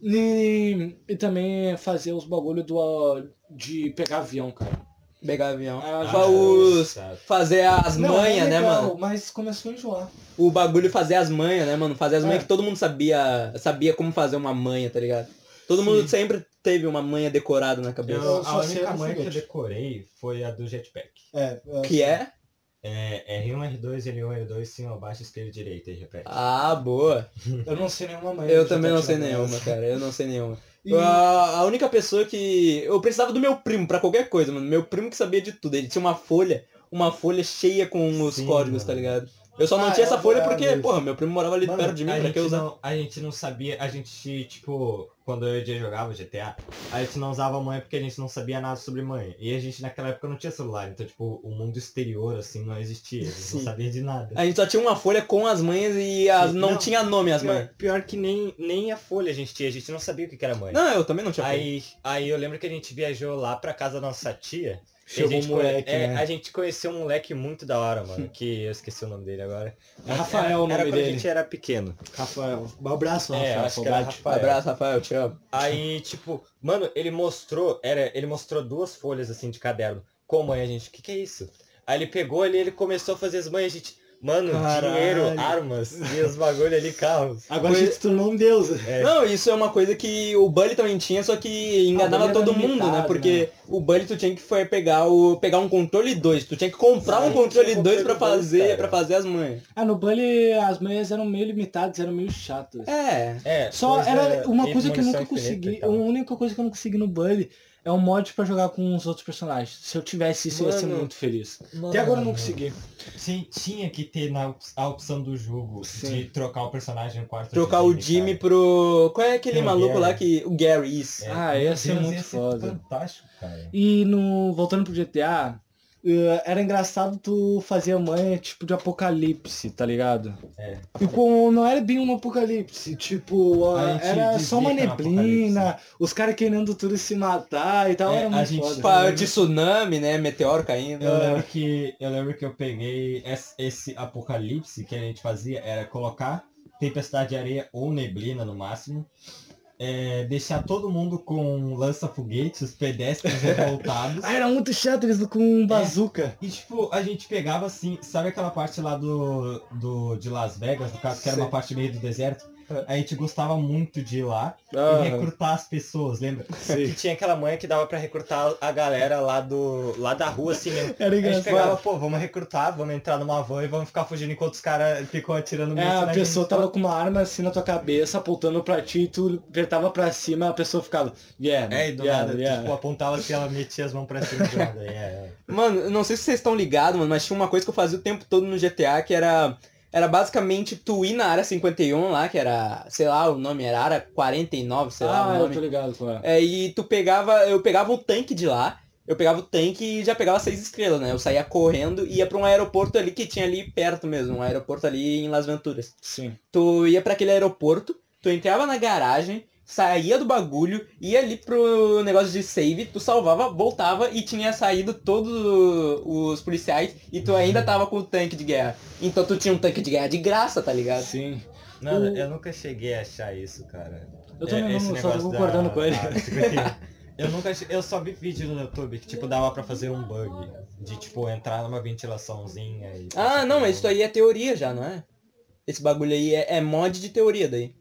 [0.09, 4.71] E, e também fazer os bagulho do, de pegar avião, cara.
[5.25, 5.81] pegar avião.
[5.85, 6.97] Ah, Fa- os-
[7.27, 8.97] fazer as Não, manhas, é né, mano?
[8.97, 10.11] Mas começou a enjoar.
[10.39, 11.95] O bagulho fazer as manhas, né, mano?
[11.97, 12.43] Fazer as manhas É.
[12.43, 15.27] que todo mundo sabia, sabia como fazer uma manha, tá ligado?
[15.67, 15.89] Todo Sim.
[15.89, 18.21] mundo sempre teve uma manha decorada na cabeça.
[18.25, 21.09] Eu, a única mãe que eu decorei foi a do jetpack.
[21.35, 22.29] É, Que é?
[22.89, 26.25] É R1, R2, L1, L2, cima, baixo, esquerda e direita, e repete.
[26.27, 27.29] Ah, boa.
[27.67, 28.49] Eu não sei nenhuma mãe.
[28.49, 29.85] Eu também não sei nenhuma, cara.
[29.85, 30.57] Eu não sei nenhuma.
[30.85, 32.83] E- A, a única pessoa que.
[32.85, 34.65] Eu precisava do meu primo pra qualquer coisa, mano.
[34.67, 35.75] Meu primo que sabia de tudo.
[35.75, 39.01] Ele tinha uma folha, uma folha cheia com os Sim, códigos, tá mano.
[39.01, 39.29] ligado?
[39.59, 40.83] Eu só não Ah, tinha eu essa folha porque, isso.
[40.83, 42.59] porra, meu primo morava ali Mano, perto de mim, pra que usar?
[42.59, 46.57] não, a gente não sabia, a gente, tipo, quando eu e o Jay jogava GTA,
[46.93, 49.35] a gente não usava mãe porque a gente não sabia nada sobre mãe.
[49.41, 52.79] E a gente naquela época não tinha celular, então, tipo, o mundo exterior, assim, não
[52.79, 53.23] existia.
[53.23, 53.57] A gente Sim.
[53.57, 54.31] não sabia de nada.
[54.37, 56.79] A gente só tinha uma folha com as manhas e as, não, não.
[56.79, 57.43] tinha nome as.
[57.43, 60.29] Pior, pior que nem, nem a folha a gente tinha, a gente não sabia o
[60.29, 60.73] que era mãe.
[60.73, 61.59] Não, eu também não tinha folha.
[61.59, 64.81] Aí, aí eu lembro que a gente viajou lá pra casa da nossa tia.
[65.09, 66.17] Chegou a gente, um moleque, conhe- é, né?
[66.17, 68.29] a gente conheceu um moleque muito da hora, mano.
[68.29, 69.77] Que eu esqueci o nome dele agora.
[70.05, 71.07] Mas Rafael era, o nome era quando dele.
[71.09, 71.97] a gente era pequeno.
[72.13, 72.67] Rafael.
[72.83, 73.65] Um abraço, É, Rafael.
[73.67, 74.01] acho que era.
[74.01, 74.37] Rafael.
[74.37, 75.39] Abraço, Rafael, te amo.
[75.53, 80.03] Aí, tipo, mano, ele mostrou, era, ele mostrou duas folhas assim de caderno.
[80.27, 81.49] Com mãe, a gente, o que que é isso?
[81.87, 84.95] Aí ele pegou ali, ele começou a fazer as mães, a gente, mano, Caralho.
[84.95, 87.45] dinheiro, armas e os bagulho ali, carros.
[87.49, 88.69] Agora a gente se tornou um deus.
[88.87, 89.03] É.
[89.03, 92.53] Não, isso é uma coisa que o Bully também tinha, só que enganava Ah, todo
[92.53, 92.85] mundo, né?
[92.85, 96.45] limitado, Porque o Bully tu tinha que foi pegar, o, pegar um controle 2.
[96.45, 99.15] Tu tinha que comprar Sim, um controle tinha 2 pra controle dois, fazer, pra fazer
[99.17, 99.63] as manhas.
[99.75, 102.87] Ah, no Bully as manhas eram meio limitadas, eram meio chatas.
[102.89, 103.37] É.
[103.45, 105.69] É, Só era uma e coisa que eu nunca consegui.
[105.71, 105.91] e tal.
[105.91, 107.51] A única coisa que eu não consegui no Bully
[107.87, 109.79] é um mod pra jogar com os outros personagens.
[109.81, 110.99] Se eu tivesse isso, eu ia ser Mano.
[110.99, 111.59] muito feliz.
[111.89, 112.73] Até agora eu não consegui.
[113.17, 116.09] Sim, tinha que ter na, op- a opção do jogo Sim.
[116.17, 118.39] de trocar o personagem no quarto Trocar de o Jimmy cara.
[118.41, 119.13] pro.
[119.15, 120.43] Qual é aquele Tem maluco lá que.
[120.45, 121.25] O Gary, isso.
[121.25, 122.69] É, Ah, ia ser Deus, muito ia ser foda.
[122.69, 123.69] fantástico, cara.
[123.73, 124.53] E no.
[124.55, 125.61] Voltando pro GTA,
[126.45, 130.35] era engraçado tu fazer a manha tipo de apocalipse, tá ligado?
[130.59, 130.79] É.
[131.01, 136.13] E com, não era bem um apocalipse, tipo, A era só uma um neblina, os
[136.13, 139.07] caras querendo tudo se matar e tal, É, era a muito gente foda.
[139.07, 140.19] Tipo, de tsunami, né?
[140.19, 141.05] Meteoro caindo.
[141.05, 145.61] Eu lembro que eu lembro que eu peguei esse, esse apocalipse que a gente fazia
[145.61, 146.45] era colocar
[146.79, 149.07] tempestade de areia ou neblina no máximo.
[149.79, 154.25] É, deixar todo mundo com lança-foguete, os pedestres revoltados.
[154.27, 156.37] Ah, era muito chato eles com bazuca.
[156.41, 160.93] E tipo, a gente pegava assim, sabe aquela parte lá do, do de Las Vegas,
[160.93, 162.56] no caso, que era uma parte meio do deserto?
[162.87, 166.45] A gente gostava muito de ir lá e recrutar as pessoas, lembra?
[166.45, 166.93] Que Sim.
[166.93, 170.71] tinha aquela manha que dava pra recrutar a galera lá do lá da rua assim
[170.71, 170.95] mesmo.
[170.99, 171.45] Era A gente engraçado.
[171.45, 175.09] pegava, pô, vamos recrutar, vamos entrar numa van e vamos ficar fugindo enquanto os caras
[175.09, 176.51] ficam atirando É, a pessoa gente.
[176.51, 180.11] tava com uma arma assim na tua cabeça, apontando pra ti, e tu apertava pra
[180.13, 182.61] cima, a pessoa ficava, yeah, É, e do yeah, nada, yeah.
[182.63, 184.81] tipo, apontava assim, ela metia as mãos pra cima do nada.
[184.83, 185.31] É, é.
[185.47, 187.99] Mano, não sei se vocês estão ligados, mano, mas tinha uma coisa que eu fazia
[187.99, 189.57] o tempo todo no GTA que era.
[189.93, 193.81] Era basicamente tu ir na área 51 lá, que era, sei lá, o nome era
[193.81, 196.43] área 49, sei lá ah, eu tô ligado qual é.
[196.43, 200.15] E tu pegava, eu pegava o tanque de lá, eu pegava o tanque e já
[200.15, 201.13] pegava seis estrelas, né?
[201.13, 204.43] Eu saía correndo e ia pra um aeroporto ali que tinha ali perto mesmo, um
[204.43, 205.95] aeroporto ali em Las Venturas.
[206.01, 206.37] Sim.
[206.51, 212.03] Tu ia pra aquele aeroporto, tu entrava na garagem, saía do bagulho, ia ali pro
[212.05, 215.31] negócio de save, tu salvava, voltava e tinha saído todos
[216.07, 218.77] os policiais e tu ainda tava com o tanque de guerra.
[219.03, 221.03] Então tu tinha um tanque de guerra de graça, tá ligado?
[221.03, 221.43] Sim.
[221.83, 224.09] Mano, O- eu nunca cheguei a achar isso, cara.
[224.41, 225.97] Eu também É, não, só tô concordando da- com ele.
[225.97, 226.75] da 51.
[227.19, 230.31] Eu nunca eu só vi vídeo no YouTube que tipo dava pra fazer um bug
[230.81, 234.85] de tipo entrar numa ventilaçãozinha e Ah, não, mas isso aí é teoria já, não
[234.85, 235.03] é?
[235.67, 237.75] Esse bagulho aí é, é mod de teoria daí.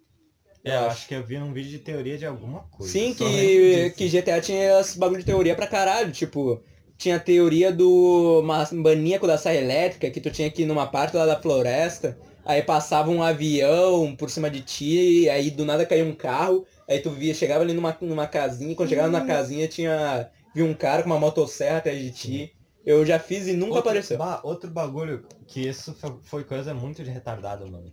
[0.65, 2.91] É, eu acho que eu vi num vídeo de teoria de alguma coisa.
[2.91, 6.61] Sim, que, que GTA tinha esse bagulho de teoria pra caralho, tipo,
[6.97, 10.87] tinha a teoria do ma- maníaco da saia elétrica, que tu tinha que ir numa
[10.87, 15.65] parte lá da floresta, aí passava um avião por cima de ti, e aí do
[15.65, 19.09] nada caía um carro, aí tu via, chegava ali numa, numa casinha, e quando chegava
[19.09, 22.51] na casinha tinha, via um cara com uma motosserra atrás de ti.
[22.85, 24.17] Eu já fiz e nunca outro, apareceu.
[24.17, 27.91] bah, outro bagulho, que isso fo- foi coisa muito de retardado, mano.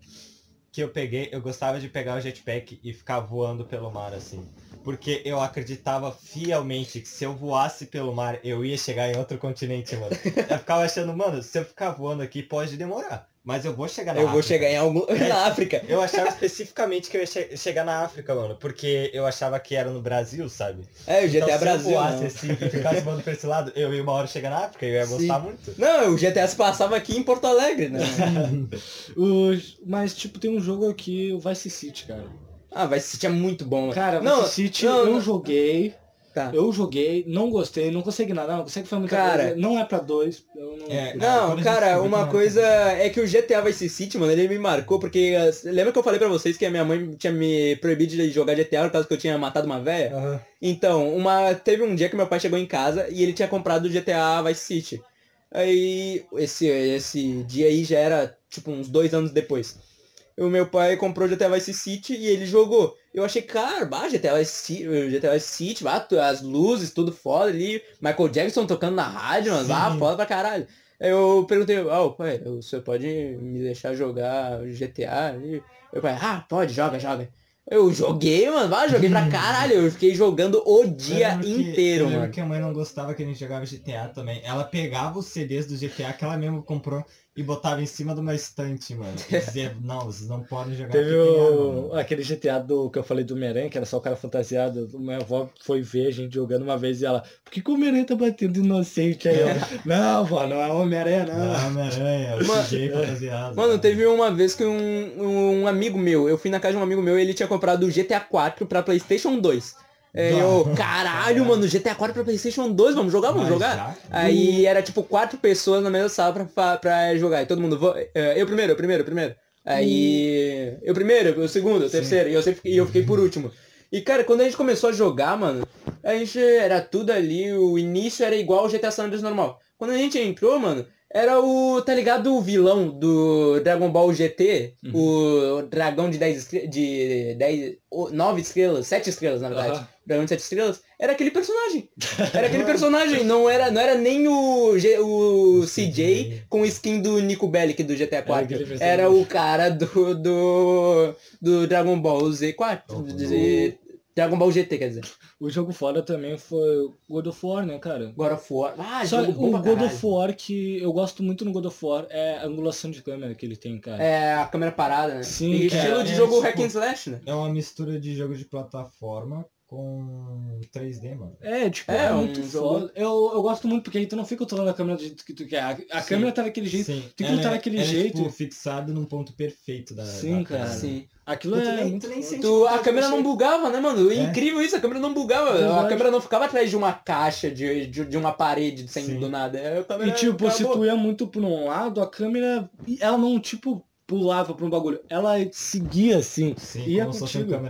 [0.73, 4.45] Que eu peguei, eu gostava de pegar o jetpack e ficar voando pelo mar, assim.
[4.83, 9.39] Porque eu acreditava fielmente que se eu voasse pelo mar, eu ia chegar em outro
[9.39, 10.17] continente, mano.
[10.49, 13.32] Eu ficava achando, mano, se eu ficar voando aqui, pode demorar.
[13.45, 14.55] Mas eu vou chegar na Eu vou África.
[14.55, 15.05] chegar em algum.
[15.29, 15.83] na África.
[15.89, 18.55] Eu achava especificamente que eu ia che- chegar na África, mano.
[18.57, 20.85] Porque eu achava que era no Brasil, sabe?
[21.09, 21.87] É, o GTA então, Brasil.
[21.87, 22.27] se eu voasse não.
[22.27, 24.93] assim e ficasse voando pra esse lado, eu ia uma hora chegar na África, eu
[24.95, 25.17] ia Sim.
[25.19, 25.75] gostar muito.
[25.77, 27.99] Não, o GTA se passava aqui em Porto Alegre, né?
[29.17, 32.25] Os- Mas, tipo, tem um jogo aqui, o Vice City, cara.
[32.71, 33.91] ah, vai City é muito bom.
[33.91, 35.21] Cara, não, Vice City não, eu não.
[35.21, 35.95] joguei.
[36.35, 36.51] Tá.
[36.53, 39.43] Eu joguei, não gostei, não consegui nada, não consegui fazer muita Cara.
[39.45, 39.57] coisa.
[39.57, 40.43] Não é pra dois.
[40.57, 40.91] Eu não...
[40.91, 44.59] É, Não, cara, uma não coisa é que o GTA Vice City, mano, ele me
[44.59, 48.17] marcou porque lembra que eu falei pra vocês que a minha mãe tinha me proibido
[48.17, 50.17] de jogar GTA por causa que eu tinha matado uma véia?
[50.17, 50.41] Aham.
[50.61, 53.85] Então, uma teve um dia que meu pai chegou em casa e ele tinha comprado
[53.87, 55.03] o GTA Vice City.
[55.51, 59.77] Aí esse esse dia aí já era tipo uns dois anos depois.
[60.39, 62.97] O meu pai comprou o GTA Vice City e ele jogou.
[63.15, 67.51] Eu achei, cara, bah, GTA Vice City, GTA Vice City, bah, as luzes, tudo foda
[67.51, 67.83] ali.
[68.01, 70.67] Michael Jackson tocando na rádio, mas ah, foda pra caralho.
[70.99, 75.37] Eu perguntei, ah, pai, o senhor pode me deixar jogar GTA?
[75.43, 77.29] E meu pai, ah, pode, joga, joga.
[77.71, 79.75] Eu joguei, mano, vai, joguei pra caralho.
[79.75, 82.33] Eu fiquei jogando o dia Eu lembro que- inteiro, eu lembro mano.
[82.33, 84.41] que a mãe não gostava que a gente jogava GTA também.
[84.45, 87.05] Ela pegava os CDs do GTA que ela mesmo comprou
[87.35, 89.15] e botava em cima de uma estante, mano.
[89.31, 91.95] E dizia, não, vocês não podem jogar Teve o...
[91.95, 94.89] aquele GTA do que eu falei do Homem-Aranha, que era só o cara fantasiado.
[94.93, 97.75] Minha avó foi ver a gente jogando uma vez e ela, por que, que o
[97.75, 99.41] Homem-Aranha tá batendo inocente aí?
[99.41, 99.47] Eu,
[99.87, 101.39] não, vó, não é o Homem-Aranha, não.
[101.39, 103.57] Não, Homem-Aranha, o Mano- CJ fantasiado.
[103.57, 106.83] Mano, teve uma vez que um, um amigo meu, eu fui na casa de um
[106.83, 109.75] amigo meu e ele tinha comprado o GTA 4 pra Playstation 2.
[110.15, 113.77] É, eu, caralho, mano, GTA 4 pra Playstation 2, vamos jogar, vamos Mas jogar?
[113.77, 113.97] já?
[114.11, 117.43] Aí era tipo quatro pessoas na mesma sala pra, fa- pra jogar.
[117.43, 119.35] E todo mundo, "Vou- é, eu primeiro, eu primeiro, eu primeiro.
[119.65, 120.77] Aí.
[120.83, 123.51] Eu primeiro, eu segundo, eu terceiro, e eu, sempre, e eu fiquei por último.
[123.91, 125.67] E cara, quando a gente começou a jogar, mano,
[126.03, 129.59] a gente era tudo ali, o início era igual ao GTA San Andreas normal.
[129.79, 134.75] Quando a gente entrou, mano, era o, tá ligado, o vilão do Dragon Ball GT,
[134.95, 137.77] o dragão de 10 estrelas, de 10,
[138.13, 139.73] 9 estrelas, 7 estrelas na verdade.
[139.77, 139.89] Aham.
[140.07, 141.89] Dragão de 7 estrelas, era aquele personagem.
[142.35, 147.21] Era aquele personagem, não era, não era nem o, G- o CJ com skin do
[147.21, 148.45] Nico Bellic do GTA 4.
[148.45, 148.89] aquele personagem.
[148.89, 152.83] Era o cara do, do, do Dragon Ball Z4.
[152.89, 153.79] Oh, de-
[154.15, 155.05] Dragon Ball GT, quer dizer.
[155.41, 158.13] O jogo foda também foi God of War, né, cara?
[158.15, 158.75] God of War.
[158.79, 161.79] Ah, Só jogo bom o God of War que eu gosto muito no God of
[161.85, 164.03] War é a angulação de câmera que ele tem, cara.
[164.03, 165.23] É, a câmera parada, né?
[165.23, 167.21] Sim, e estilo de é, jogo tipo- hack and slash, né?
[167.25, 169.47] É uma mistura de jogo de plataforma
[169.77, 171.35] com 3D, mano.
[171.41, 172.93] É, tipo, É, é, um muito jogo- foda.
[172.95, 175.33] Eu, eu gosto muito porque aí tu não fica controlando a câmera do jeito que
[175.33, 175.63] tu quer.
[175.63, 176.87] A, a câmera tá daquele jeito.
[176.87, 178.19] Sim, tem que ela lutar é- daquele ela é, jeito.
[178.19, 180.67] tipo, fixado num ponto perfeito da Sim, da cara.
[180.69, 181.07] Sim.
[181.25, 184.11] Aquilo Tu é nem- muito tu nem Tu, a câmera não bugava, né, mano?
[184.11, 184.15] É.
[184.17, 185.51] Incrível isso, a câmera não bugava.
[185.51, 185.89] A Verdade.
[185.89, 189.19] câmera não ficava atrás de uma caixa, de, de, de uma parede, sem Sim.
[189.21, 189.59] do nada.
[189.89, 190.79] Câmera E tipo, se acabou.
[190.81, 192.69] tu ia muito por um lado, a câmera,
[193.01, 193.83] ela não, tipo,
[194.19, 195.01] pulava pra um bagulho.
[195.09, 196.55] Ela seguia assim.
[196.59, 197.67] Sim, Ia como se fosse um contigo.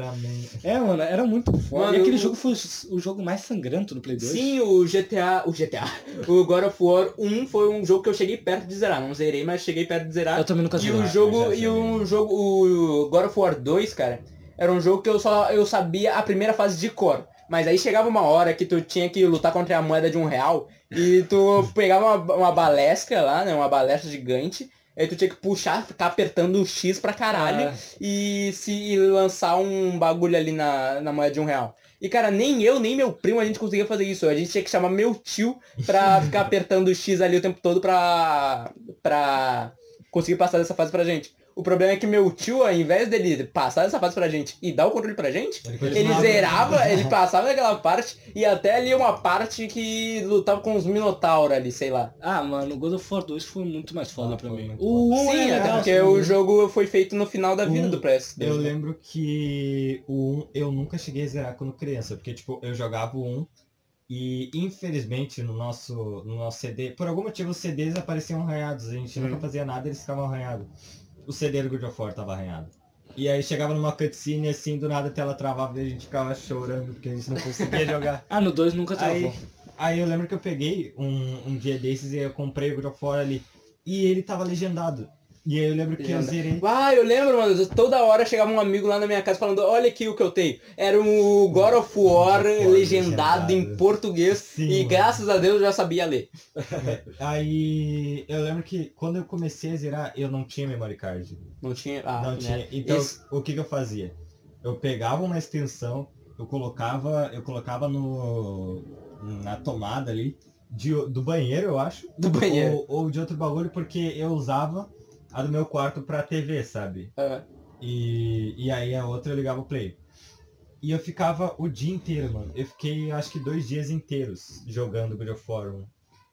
[0.65, 1.87] É, mano, era muito foda.
[1.87, 2.53] Mano, e aquele eu- jogo foi
[2.91, 4.33] o jogo mais sangrento do Play 2.
[4.33, 5.85] Sim, o GTA, o GTA,
[6.27, 9.01] o God of War 1 foi um jogo que eu cheguei perto de zerar.
[9.01, 10.39] Não zerei, mas cheguei perto de zerar.
[10.39, 11.01] Eu também nunca E joguei.
[11.03, 14.21] o jogo, e o jogo, o God of War 2, cara,
[14.59, 17.25] era um jogo que eu só eu sabia a primeira fase de cor.
[17.49, 20.25] Mas aí chegava uma hora que tu tinha que lutar contra a moeda de um
[20.25, 23.55] real e tu pegava uma, uma balestra lá, né?
[23.55, 24.71] Uma balestra gigante.
[24.97, 28.99] Aí tu tinha que puxar, ficar apertando o X pra caralho Ah, e se e
[28.99, 31.75] lançar um bagulho ali na, na moeda de um real.
[32.01, 34.29] E cara, nem eu, nem meu primo a gente conseguia fazer isso.
[34.29, 37.61] A gente tinha que chamar meu tio pra ficar apertando o X ali o tempo
[37.63, 38.71] todo pra,
[39.03, 39.73] pra
[40.11, 41.33] conseguir passar dessa fase pra gente.
[41.55, 44.73] O problema é que meu tio, ao invés dele passar essa fase pra gente e
[44.73, 48.95] dar o controle pra gente, Ele ele zerava, ele passava daquela parte e até ali
[48.95, 52.15] uma parte que lutava com os Minotauro ali, sei lá.
[52.21, 54.75] Ah, mano, o God of War 2 foi muito mais foda Ah, pra mim.
[54.79, 57.65] O 1 Sim, é até legal, porque assim, o jogo foi feito no final da
[57.65, 58.35] vida Um, do PS2.
[58.41, 58.63] Eu né?
[58.71, 63.17] lembro que o 1 eu nunca cheguei a zerar quando criança, porque tipo, eu jogava
[63.17, 63.47] o 1
[64.11, 65.95] e infelizmente no nosso,
[66.27, 69.23] no nosso CD, por algum motivo os CDs apareciam arranhados, a gente Hum.
[69.25, 70.67] nunca fazia nada, eles ficavam arranhados.
[71.27, 72.69] O CD do God of War tava arranhado.
[73.17, 76.35] E aí chegava numa cutscene assim, do nada a tela travava e a gente ficava
[76.35, 78.25] chorando porque a gente não conseguia jogar.
[78.29, 79.39] Ah, no 2 nunca Aí, travou.
[79.77, 82.87] aí eu lembro que eu peguei um, um dia desses e eu comprei o God
[82.87, 83.43] of War ali.
[83.85, 85.09] E ele tava legendado.
[85.45, 86.61] E aí eu lembro que eu zerei.
[86.63, 89.89] Ah, eu lembro, mano, toda hora chegava um amigo lá na minha casa falando, olha
[89.89, 90.59] aqui o que eu tenho.
[90.77, 93.77] Era um God of War War legendado em legendado.
[93.77, 94.89] português Sim, e mano.
[94.89, 96.31] graças a Deus eu já sabia ler.
[97.19, 101.37] Aí eu lembro que quando eu comecei a zerar, eu não tinha memory card.
[101.61, 102.03] Não tinha.
[102.05, 102.39] Ah, não né?
[102.39, 102.69] tinha.
[102.71, 104.15] Então o que, que eu fazia?
[104.63, 106.07] Eu pegava uma extensão,
[106.39, 108.81] eu colocava, eu colocava no
[109.43, 110.37] na tomada ali
[110.71, 112.09] de, do banheiro, eu acho.
[112.17, 112.75] Do banheiro.
[112.75, 114.89] Ou, ou de outro bagulho, porque eu usava
[115.33, 117.13] a do meu quarto pra TV, sabe?
[117.17, 117.43] Ah,
[117.81, 119.97] E, e aí a outra eu ligava o play.
[120.83, 122.53] E eu ficava o dia inteiro, mano.
[122.55, 125.87] Eu fiquei acho que dois dias inteiros jogando God of War 1 God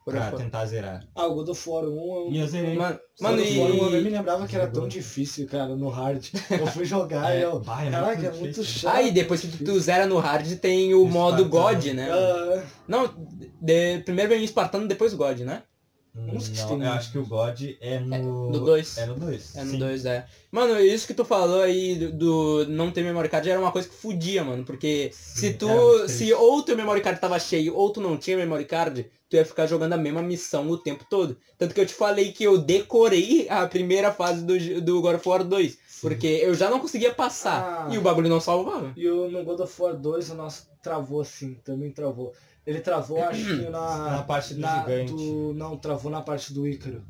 [0.06, 0.36] pra War.
[0.36, 1.08] tentar zerar.
[1.14, 2.28] Ah, o God of War 1 eu...
[2.32, 2.76] E eu zerei.
[2.76, 3.56] Mano, mano no e...
[3.56, 6.26] Fórum eu nem me lembrava que era tão difícil, cara, no hard.
[6.50, 7.62] Eu fui jogar e É, eu.
[7.62, 8.96] vai, é Caraca, muito é muito chato.
[8.96, 11.76] Ah, e depois que tu, tu zera no hard tem o O modo Espartano.
[11.80, 12.10] God, né?
[12.12, 13.08] Ah, Não,
[13.62, 15.62] de- primeiro vem o Espartano, depois o God, né?
[16.14, 18.50] Não sei se tem- eu acho que o God é no.
[18.50, 18.98] no dois.
[18.98, 19.56] É no 2.
[19.56, 20.26] É no 2, é.
[20.52, 23.88] Mano, isso que tu falou aí do, do não ter memory card era uma coisa
[23.88, 24.64] que fudia, mano.
[24.66, 25.70] Porque se tu.
[25.70, 29.06] era muito Se ou teu memory card tava cheio ou tu não tinha memory card,
[29.30, 31.38] tu ia ficar jogando a mesma missão o tempo todo.
[31.58, 35.30] Tanto que eu te falei que eu decorei a primeira fase do, do God of
[35.30, 35.78] War 2.
[36.02, 37.88] Porque eu já não conseguia passar.
[37.88, 37.94] Ah.
[37.94, 38.92] E o bagulho não salvava.
[38.96, 42.34] E o, no God of War 2 o nosso travou assim, também travou.
[42.70, 43.98] Ele travou, acho que na.
[44.18, 45.12] Na parte do na- gigante.
[45.14, 47.02] do- não, travou na parte do Ícaro.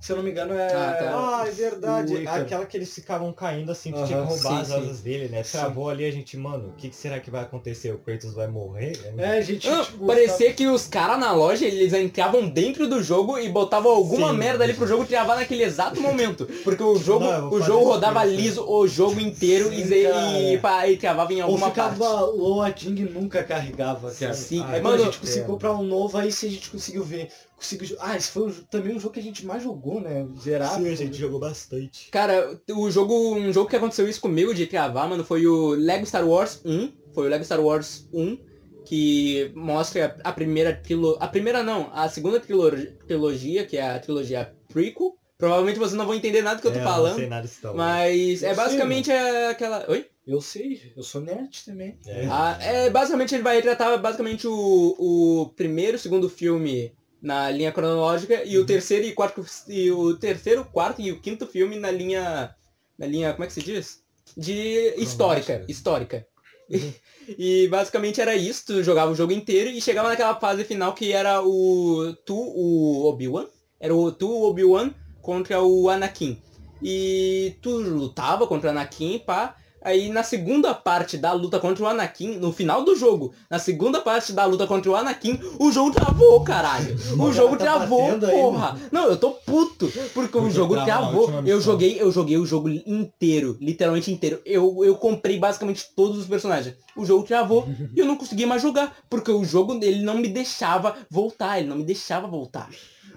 [0.00, 0.66] Se eu não me engano é.
[0.72, 1.40] Ah, tá.
[1.42, 2.14] Ah, é verdade.
[2.14, 2.42] Ícaro.
[2.42, 4.74] Aquela que eles ficavam caindo assim, que Aham, tinha que roubar sim, as sim.
[4.74, 5.42] asas dele, né?
[5.42, 7.92] Travou ali a gente, mano, o que, que será que vai acontecer?
[7.92, 8.98] O Kratos vai morrer?
[9.18, 9.68] É, a gente.
[9.68, 13.92] Não, tipo, parecia que os caras na loja, eles entravam dentro do jogo e botavam
[13.92, 14.38] alguma Sim.
[14.38, 16.46] merda ali pro jogo travar naquele exato momento.
[16.64, 18.40] Porque o jogo, Não, o jogo isso rodava mesmo.
[18.40, 22.36] liso o jogo inteiro Sim, e, e, pá, e travava em Ou alguma ficava parte.
[22.38, 24.32] loading e nunca carregava, cara.
[24.32, 25.46] Sim, Aí mano, quando a gente conseguiu é.
[25.46, 27.28] comprar um novo, aí sim a gente conseguiu ver.
[27.60, 27.96] Conseguiu...
[28.00, 30.26] Ah, esse foi também um jogo que a gente mais jogou, né?
[30.40, 30.76] Zerar.
[30.76, 32.08] Sim, a gente jogou bastante.
[32.10, 36.06] Cara, o jogo, um jogo que aconteceu isso comigo de travar, mano, foi o Lego
[36.06, 36.90] Star Wars 1.
[37.12, 38.38] Foi o Lego Star Wars 1,
[38.86, 41.18] que mostra a primeira trilogia.
[41.20, 42.70] A primeira não, a segunda trilo-
[43.06, 45.16] trilogia, que é a trilogia prequel.
[45.36, 47.16] Provavelmente vocês não vão entender nada do que eu tô É, Não falando.
[47.16, 47.78] sei nada Star Wars.
[47.78, 49.84] Mas Eu é sei, basicamente aquela.
[49.90, 50.06] Oi?
[50.26, 51.98] Eu sei, eu sou nerd também.
[52.06, 52.26] É.
[52.30, 54.52] Ah, é, basicamente ele vai retratar basicamente o,
[54.98, 60.64] o primeiro, segundo filme na linha cronológica e o terceiro e quarto e o terceiro,
[60.64, 62.54] quarto e o quinto filme na linha
[62.98, 64.02] na linha, como é que se diz?
[64.36, 66.26] De histórica, histórica.
[67.38, 71.12] E basicamente era isso, tu jogava o jogo inteiro e chegava naquela fase final que
[71.12, 73.46] era o tu, o Obi-Wan,
[73.78, 74.92] era o tu, o Obi-Wan
[75.22, 76.42] contra o Anakin.
[76.82, 81.86] E tu lutava contra o Anakin, pá, Aí na segunda parte da luta contra o
[81.86, 85.92] Anakin, no final do jogo, na segunda parte da luta contra o Anakin, o jogo
[85.92, 86.98] travou, caralho.
[87.20, 88.80] O jogo tá travou, batendo aí, porra.
[88.90, 91.30] Não, eu tô puto, porque o jogo travou.
[91.46, 94.40] Eu joguei, eu joguei o jogo inteiro, literalmente inteiro.
[94.44, 96.74] Eu, eu comprei basicamente todos os personagens.
[96.96, 100.28] O jogo travou e eu não conseguia mais jogar, porque o jogo ele não me
[100.28, 102.68] deixava voltar, ele não me deixava voltar.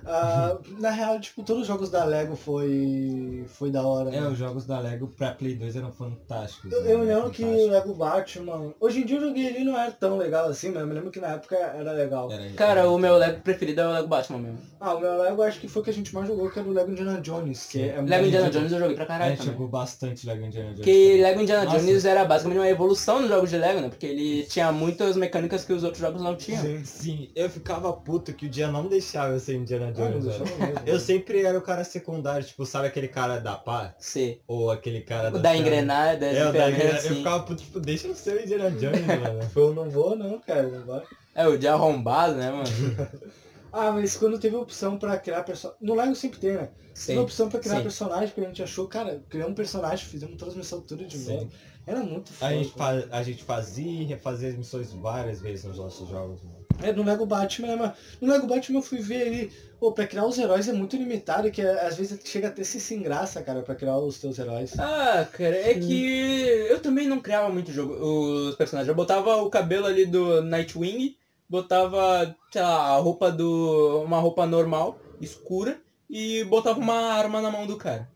[0.05, 4.09] Ah, na real, tipo, todos os jogos da Lego foi, foi da hora.
[4.13, 4.27] É, né?
[4.27, 6.71] os jogos da Lego pra Play 2 eram fantásticos.
[6.71, 6.93] Eu, né?
[6.93, 7.71] eu me lembro que o Fantástico.
[7.71, 8.73] Lego Batman.
[8.80, 10.93] Hoje em dia eu joguei ele e não era tão legal assim, mas eu me
[10.93, 12.31] lembro que na época era legal.
[12.31, 14.59] Era- Cara, era- o meu Lego preferido é o Lego Batman mesmo.
[14.80, 16.67] Ah, o meu Lego acho que foi o que a gente mais jogou, que era
[16.67, 17.67] o Lego Indiana Jones.
[17.67, 19.53] Que é Lego Indiana Jones eu joguei pra A caralho gente também.
[19.53, 20.77] jogou bastante Lego Indiana Jones.
[20.80, 21.21] Porque também.
[21.21, 21.80] Lego Indiana Nossa.
[21.80, 23.89] Jones era basicamente uma evolução nos jogos de Lego, né?
[23.89, 26.61] Porque ele tinha muitas mecânicas que os outros jogos não tinham.
[26.61, 26.84] Sim.
[26.84, 30.45] Sim, eu ficava puto que o dia não deixava eu ser Indiana Ah, não mesmo.
[30.86, 33.94] Eu sempre era o cara secundário, tipo, sabe aquele cara da pá?
[33.99, 34.41] C.
[34.48, 35.40] Ou aquele cara da...
[35.40, 36.88] da engrenagem, É, o da engrenagem.
[36.90, 37.15] Eu assim.
[37.15, 39.52] ficava puto, tipo, deixa eu ser o Indiana Jones, mano.
[39.56, 41.03] Eu não vou não, cara, não vai.
[41.36, 42.64] É, o de arrombado, né, mano?
[43.76, 45.80] Ah, mas quando teve a opção pra criar personagem.
[45.84, 46.70] No Lego sempre tem, né?
[46.94, 47.18] Teve a Sim.
[47.18, 47.82] opção pra criar Sim.
[47.82, 51.34] personagem, que a gente achou, cara, criamos um personagem, fizemos transmissão tudo de Sim.
[51.34, 51.49] novo.
[51.88, 52.52] Era muito A foda.
[52.53, 56.62] gente, fa- a gente fazia e refazia as missões várias vezes nos nossos jogos, mano.
[56.82, 60.08] É, no Lego Batman, né, mas no Lego Batman eu fui ver ali, pô, pra
[60.08, 63.41] criar os heróis é muito limitado, que é, às vezes chega até ser sem graça,
[63.41, 64.78] cara, pra criar os teus heróis.
[64.80, 68.90] Ah, cara, é que eu também não criava muito jogo, os personagens.
[68.90, 71.16] Eu botava o cabelo ali do Nightwing,
[71.48, 74.02] botava, sei lá, a roupa do.
[74.04, 75.80] uma roupa normal, escura,
[76.10, 78.10] e botava uma arma na mão do cara.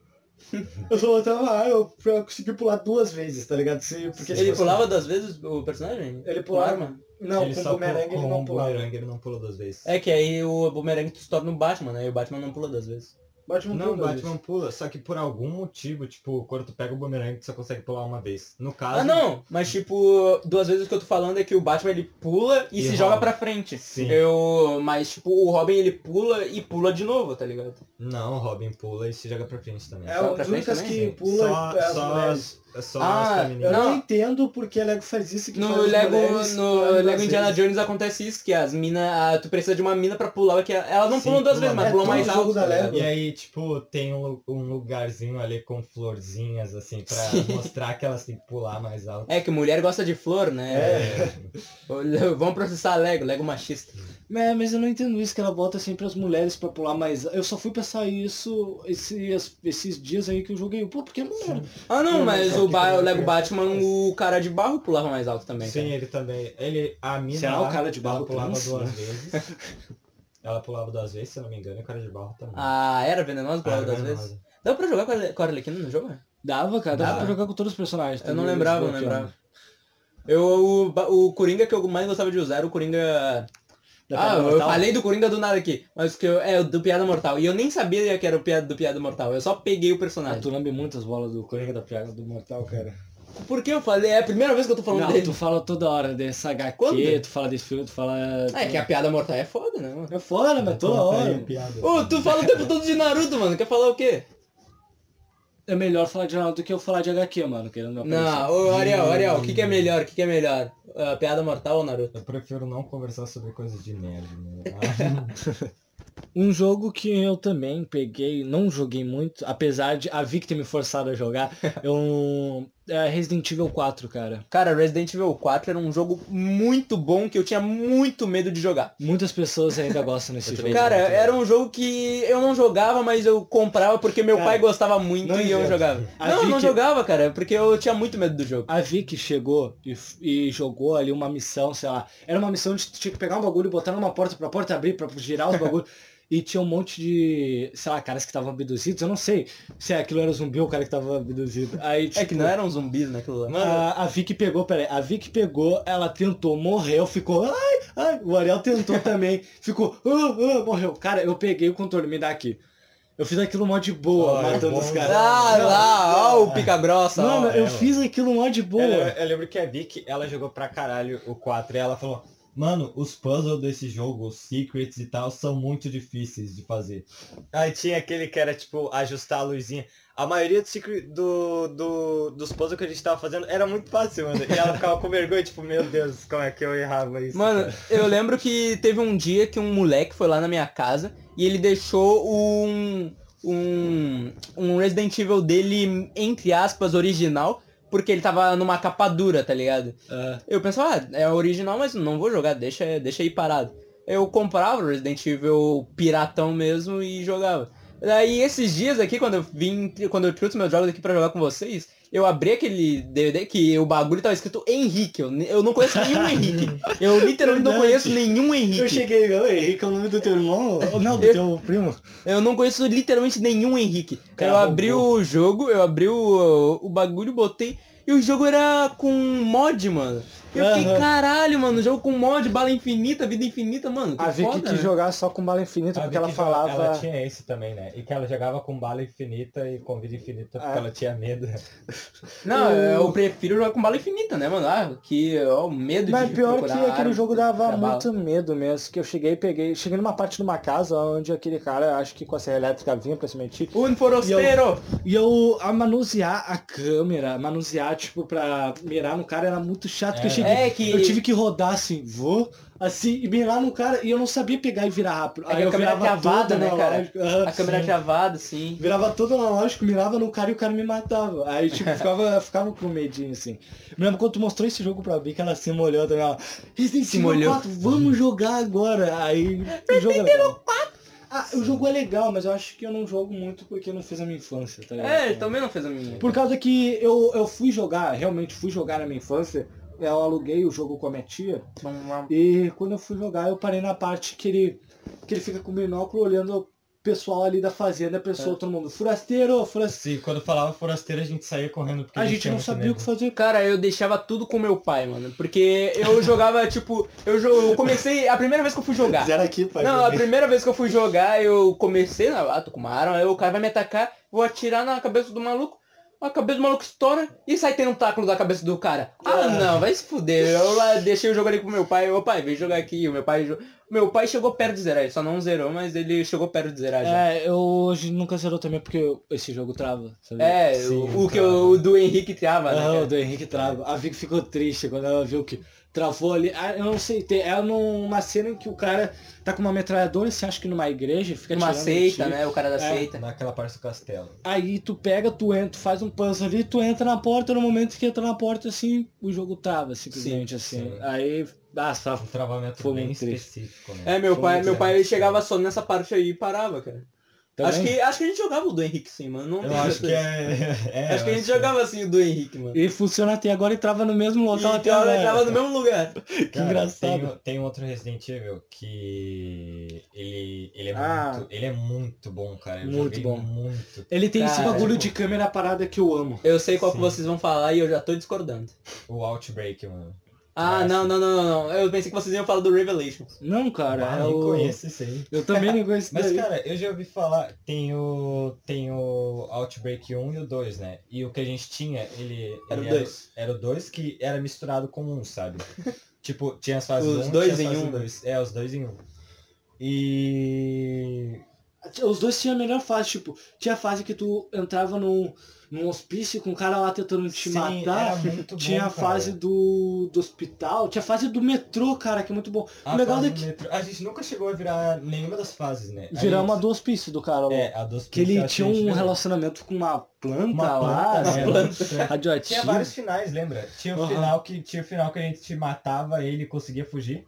[0.90, 3.82] Eu só botava, ah, eu pra conseguir pular duas vezes, tá ligado?
[3.82, 6.22] Se, porque Ele tipo, pulava duas vezes o personagem?
[6.26, 6.96] Ele pulava.
[7.19, 8.69] Não, ele com só o bumerangue com ele não o pulava.
[8.69, 9.85] bumerangue ele não pula duas vezes.
[9.85, 12.06] É que aí o boomerang se torna o Batman, né?
[12.06, 13.15] E o Batman não pula duas vezes.
[13.48, 16.98] Batman Não, pula, Batman pula, só que por algum motivo, tipo, quando tu pega o
[16.98, 18.56] bumerangue, tu só consegue pular uma vez.
[18.60, 18.99] No caso.
[18.99, 21.91] Ah, não, mas tipo, duas vezes o que eu tô falando é que o Batman
[21.91, 22.98] ele pula e, E se roda.
[22.98, 23.77] joga pra frente.
[23.77, 24.11] Sim.
[24.11, 27.73] Eu, mas tipo, o Robin ele pula e pula de novo, tá ligado?
[27.98, 30.10] Não, o Robin pula e se joga pra frente também.
[30.10, 30.85] É, Só o Lucas também?
[30.89, 33.72] que pula só, é só, as, é só Ah, as Eu.
[33.72, 33.84] Não.
[33.85, 37.64] não entendo porque Lego faz isso que No Lego, mulheres no Lego Indiana vezes.
[37.64, 41.10] Jones acontece isso, que as minas, tu precisa de uma mina pra pular, que elas
[41.10, 41.91] não Sim, pulam duas pula vezes, mas mais.
[41.91, 42.53] pulam É, mais alto.
[42.53, 42.89] da tá.
[42.94, 47.45] E aí, tipo, tem um, um lugarzinho ali com florzinhas, assim, pra Sim.
[47.53, 49.26] mostrar que elas têm que pular mais alto.
[49.31, 50.73] É que mulher gosta de flor, né?
[50.76, 51.34] É.
[52.38, 53.94] Vamos processar Lego, Lego machista.
[54.30, 57.23] É, mas eu não entendo isso, que ela bota sempre as mulheres pra pular mais.
[57.23, 60.85] Eu só fui pensar isso esses, esses dias aí que eu joguei.
[60.85, 61.61] Pô, porque mulher?
[61.88, 63.24] Ah não, Não, mas o, ba- o é Lego?
[63.24, 65.68] Batman, o cara de barro pulava mais alto também.
[65.70, 65.96] Sim, cara.
[65.96, 66.54] ele também.
[66.58, 69.54] Ele, a mina Será lá, o cara de barro ela pulava trans, duas vezes.
[70.44, 72.54] ela pulava duas vezes, se eu não me engano, e o cara de barro também.
[72.58, 74.22] Ah, era venenoso Ah, pulava duas venenosa.
[74.28, 74.40] vezes?
[74.64, 76.10] Dá pra jogar com a, Arlequina no jogo?
[76.10, 76.20] né?
[76.44, 77.26] Dava, cara, dava Dava.
[77.26, 78.24] pra jogar com todos os personagens.
[78.28, 79.34] Eu não lembrava, não lembrava.
[80.28, 83.46] Eu, o, o Coringa que eu mais gostava de usar era o Coringa...
[84.10, 86.80] Da ah, eu falei do Coringa do nada aqui, mas que eu, é o do
[86.80, 87.38] Piada Mortal.
[87.38, 89.96] E eu nem sabia que era o Piada, do Piada Mortal, eu só peguei o
[89.96, 90.42] Ah, personagem.
[90.42, 92.94] tu lambe muitas bolas do Coringa da Piada do Mortal, cara.
[93.48, 94.12] Por que eu falei?
[94.12, 95.26] É a primeira vez que eu tô falando Não, dele.
[95.26, 97.22] tu fala toda hora dessa HQ, Quando?
[97.22, 98.16] tu fala desse filme, tu fala...
[98.54, 100.08] Ah, é que a Piada Mortal é foda, né, mano?
[100.10, 101.44] É foda, mas toda hora.
[101.84, 103.58] Ô, tu fala o tempo todo de Naruto, mano.
[103.58, 104.24] Quer falar o quê?
[105.68, 108.22] É melhor falar de Naruto do que eu falar de HQ, mano, querendo aparecer.
[108.22, 110.02] Não, ô Ariel, Ariel, o que, que é melhor?
[110.02, 110.72] O que, que é melhor?
[110.95, 112.18] A piada mortal ou Naruto?
[112.18, 114.64] Eu prefiro não conversar sobre coisas de nerd, né?
[114.65, 115.68] Ah,
[116.35, 120.64] Um jogo que eu também peguei, não joguei muito, apesar de a Vic ter me
[120.64, 121.52] forçado a jogar,
[121.84, 122.68] eu...
[122.89, 124.45] É Resident Evil 4, cara.
[124.49, 128.61] Cara, Resident Evil 4 era um jogo muito bom que eu tinha muito medo de
[128.61, 128.95] jogar.
[128.99, 130.72] Muitas pessoas ainda gostam desse jogo.
[130.72, 134.59] Cara, era um jogo que eu não jogava, mas eu comprava porque meu Cara, pai
[134.59, 136.01] gostava muito e eu jogava.
[136.18, 138.65] A Não, eu não Vicky- jogava, cara, porque eu tinha muito medo do jogo.
[138.68, 142.07] A Vic chegou e, e jogou ali uma missão, sei lá.
[142.26, 144.76] Era uma missão de tinha que pegar um bagulho e botar numa porta pra porta
[144.76, 145.89] abrir, pra girar os bagulhos.
[146.30, 149.02] E tinha um monte de, sei lá, caras que estavam abduzidos.
[149.02, 149.48] Eu não sei
[149.80, 151.80] se aquilo era zumbi ou o cara que tava abduzido.
[151.82, 153.58] Aí, tipo, É que não eram zumbis naquilo lá.
[153.91, 158.36] A, a Vic pegou, peraí, a Vic pegou, ela tentou, morreu, ficou, ai, ai, o
[158.36, 160.10] Ariel tentou também, ficou, ah,
[160.60, 160.91] ah, morreu.
[160.94, 162.60] Cara, eu peguei o controle, me dá aqui.
[163.18, 164.99] Eu fiz aquilo mó de boa, é matando bom, os né?
[164.99, 165.16] caras.
[165.16, 167.40] Ah, lá, ó o pica grossa, ó.
[167.40, 167.70] Mano, eu ela.
[167.70, 168.84] fiz aquilo mó de boa.
[168.84, 172.24] eu, eu lembro que a Vicky, ela jogou pra caralho o 4 e ela falou,
[172.58, 177.06] mano, os puzzles desse jogo, os secrets e tal, são muito difíceis de fazer.
[177.54, 179.86] Aí tinha aquele que era, tipo, ajustar a luzinha.
[180.16, 183.88] A maioria do secret, do, do, dos puzzles que a gente tava fazendo era muito
[183.92, 184.44] fácil, mano.
[184.50, 187.38] E ela ficava com vergonha, tipo, meu Deus, como é que eu errava isso?
[187.38, 187.76] Mano, cara?
[187.92, 191.46] eu lembro que teve um dia que um moleque foi lá na minha casa e
[191.46, 193.14] ele deixou um,
[193.44, 199.53] um, um Resident Evil dele, entre aspas, original, porque ele tava numa capa dura, tá
[199.53, 199.93] ligado?
[200.09, 203.72] Ah, Eu pensava, ah, é original, mas não vou jogar, deixa, deixa aí parado.
[204.05, 207.69] Eu comprava o Resident Evil piratão mesmo e jogava.
[207.99, 211.30] Daí esses dias aqui, quando eu vim, quando eu trouxe meus jogos aqui pra jogar
[211.30, 215.22] com vocês, eu abri aquele DVD que o bagulho tava escrito Henrique.
[215.22, 216.70] Eu, eu não conheço nenhum Henrique.
[217.02, 218.80] Eu literalmente não conheço nenhum Henrique.
[218.80, 220.80] eu cheguei, ô Henrique, é o nome do teu irmão?
[220.94, 221.96] Ou Não, do Eu- teu primo.
[222.26, 224.20] Eu não conheço literalmente nenhum Henrique.
[224.36, 225.14] Cara, eu abri roubou.
[225.16, 227.78] o jogo, eu abri o, o bagulho, botei.
[228.06, 230.24] E o jogo era com mod, mano.
[230.56, 230.99] Eu fiquei, Aham.
[230.99, 234.15] caralho, mano, jogo com mod, bala infinita, vida infinita, mano.
[234.18, 234.78] Que A Vic foda, quis né?
[234.78, 236.72] jogar só com bala infinita, A porque ela Vicky falava...
[236.86, 237.91] Ela tinha esse também, né?
[237.95, 240.78] E que ela jogava com bala infinita e com vida infinita porque Ah.
[240.78, 241.48] ela tinha medo.
[242.45, 244.65] Não, O- eu prefiro jogar com bala infinita, né, mano?
[244.68, 247.91] Ah, que ó, o medo Mas de pior que aquele jogo dava pra bala.
[247.94, 251.32] muito medo mesmo, que eu cheguei e peguei, cheguei numa parte de uma casa onde
[251.32, 254.82] aquele cara, acho que com a serra elétrica vinha pra se mentir, Un forastero!
[255.06, 260.19] e eu a manusear a câmera, manusear, tipo, pra mirar no cara era muito chato,
[260.22, 260.36] que eu É.
[260.43, 264.09] cheguei, É que- eu tive que rodar assim, vou, assim, e mirar no cara, e
[264.11, 265.47] eu não sabia pegar e virar rápido.
[265.49, 267.11] É Aí a eu câmera virava travada, né, cara?
[267.47, 267.85] A câmera sim.
[267.85, 268.77] travada, sim.
[268.80, 271.49] Virava todo analógico, mirava no cara e o cara me matava.
[271.49, 273.57] Aí, tipo, ficava, ficava com medinho, assim.
[273.97, 276.38] Me lembro quando tu mostrou esse jogo pra mim, que ela se molhou também, ela...
[276.76, 277.53] Resident Evil molhou.
[277.53, 279.23] 4, vamos jogar agora.
[279.23, 280.64] Aí, o jogo é legal.
[281.30, 284.01] Ah, o jogo é legal, mas eu acho que eu não jogo muito porque não
[284.01, 285.11] fez a minha infância, tá ligado?
[285.11, 286.18] É, ele também não fez a minha.
[286.18, 289.68] Por causa que eu, eu fui jogar, realmente fui jogar na minha infância,
[289.99, 291.61] eu aluguei o jogo com a minha tia,
[292.30, 294.82] e quando eu fui jogar eu parei na parte que ele,
[295.26, 296.68] que ele fica com o binóculo olhando
[297.03, 300.18] pessoal ali da fazenda, a pessoa, todo mundo, forasteiro, forasteiro.
[300.19, 302.95] Sim, quando falava forasteiro a gente saía correndo porque A gente tinha não sabia o
[302.95, 303.32] que fazer.
[303.32, 305.32] Cara, eu deixava tudo com meu pai, mano.
[305.38, 308.28] Porque eu jogava, tipo, eu, jo- eu comecei.
[308.28, 309.26] A primeira vez que eu fui jogar.
[309.26, 309.86] Zero aqui, pai.
[309.86, 312.90] Não, a primeira vez que eu fui jogar, eu comecei, na- ah, tô com uma
[312.91, 315.78] arma, aí o cara vai me atacar, vou atirar na cabeça do maluco,
[316.22, 319.11] a cabeça do maluco estoura e sai tendo um taco da cabeça do cara.
[319.23, 320.48] Ah, não, vai se fuder.
[320.48, 323.07] Eu lá deixei o jogo ali pro meu pai, ô pai, vem jogar aqui.
[323.07, 323.48] O meu pai,
[323.89, 326.80] meu pai chegou perto de zerar, ele só não zerou, mas ele chegou perto de
[326.80, 327.30] zerar já.
[327.30, 330.41] É, eu hoje nunca zerou também porque esse jogo trava, sabe?
[330.44, 332.81] É, Sim, o, o que o, o do Henrique trava, né?
[332.81, 333.03] Cara?
[333.03, 333.85] o do Henrique trava.
[333.85, 335.61] A Vic ficou triste quando ela viu que
[335.93, 336.51] travou ali.
[336.53, 339.73] Ah, eu não sei, tem, é numa cena em que o cara tá com uma
[339.73, 342.30] metralhadora, você acha que numa igreja, fica Uma seita, tiro.
[342.30, 342.45] né?
[342.45, 342.93] O cara da É.
[342.97, 343.19] seita.
[343.19, 344.30] Naquela parte do castelo.
[344.43, 347.61] Aí tu pega, tu entra, tu faz um puzzle ali, tu entra na porta, no
[347.61, 350.81] momento que entra na porta, assim, o jogo trava, simplesmente assim.
[350.81, 350.97] sim.
[351.01, 353.59] Aí, ah, só Um travamento Foi bem triste.
[353.59, 354.15] específico, né?
[354.15, 357.03] É, meu Foi pai, meu pai ele chegava só nessa parte aí e parava, cara.
[357.58, 357.72] Também?
[357.72, 359.50] Acho que, acho que a gente jogava o do Henrique sim, mano.
[359.50, 360.78] Não Eu acho que é...
[360.94, 362.78] é Acho que a gente jogava assim o do Henrique, mano.
[362.78, 365.24] E funciona até agora e trava no mesmo local E até agora.
[365.24, 366.14] tava no mesmo lugar.
[366.24, 367.20] Que Cara, engraçado.
[367.44, 371.32] Tem, tem outro Resident Evil que ele, ele, é, Ah.
[371.36, 372.82] muito, ele é muito bom, cara.
[372.84, 373.38] Eu Muito bom.
[373.40, 374.06] muito.
[374.12, 376.40] Ele tem esse Cara, bagulho tipo- de câmera parada que eu amo.
[376.44, 377.02] Eu sei qual que Sim.
[377.04, 378.72] vocês vão falar e eu já tô discordando.
[379.08, 380.16] O Outbreak, mano.
[380.60, 381.72] Ah, não, não, não, não, não.
[381.72, 383.38] Eu pensei que vocês iam falar do Revelations.
[383.40, 384.42] Não, cara, ah, é o...
[384.42, 385.24] conheço isso aí.
[385.32, 386.36] Eu também não conheço Mas, daí.
[386.36, 390.98] cara, eu já ouvi falar, tem o, tem o Outbreak 1 e o 2, né?
[391.12, 393.30] E o que a gente tinha, ele, Era o ele dois.
[393.36, 395.60] era o 2 que era misturado com um, sabe?
[396.24, 397.92] tipo, tinha as fases Os 1 dois em um.
[397.92, 398.26] 2.
[398.26, 398.98] É, os dois em um.
[399.80, 401.40] E...
[402.03, 405.34] Os dois tinham a melhor fase, tipo, tinha a fase que tu entrava num,
[405.69, 408.18] num hospício com o cara lá tentando te Sim, matar.
[408.23, 409.07] muito bom, Tinha a cara.
[409.07, 412.68] fase do, do hospital, tinha a fase do metrô, cara, que é muito bom.
[412.85, 415.91] A o legal é do que A gente nunca chegou a virar nenhuma das fases,
[415.91, 416.09] né?
[416.15, 417.53] A virar gente- uma do hospício do cara lá.
[417.53, 421.43] É, a dos que ele tinha um relacionamento com uma planta, Uma lá, planta, né?
[421.43, 423.68] planta Tinha vários finais, lembra?
[423.77, 424.07] Tinha o Aham.
[424.15, 427.23] final que tinha o final que a gente matava ele conseguia fugir.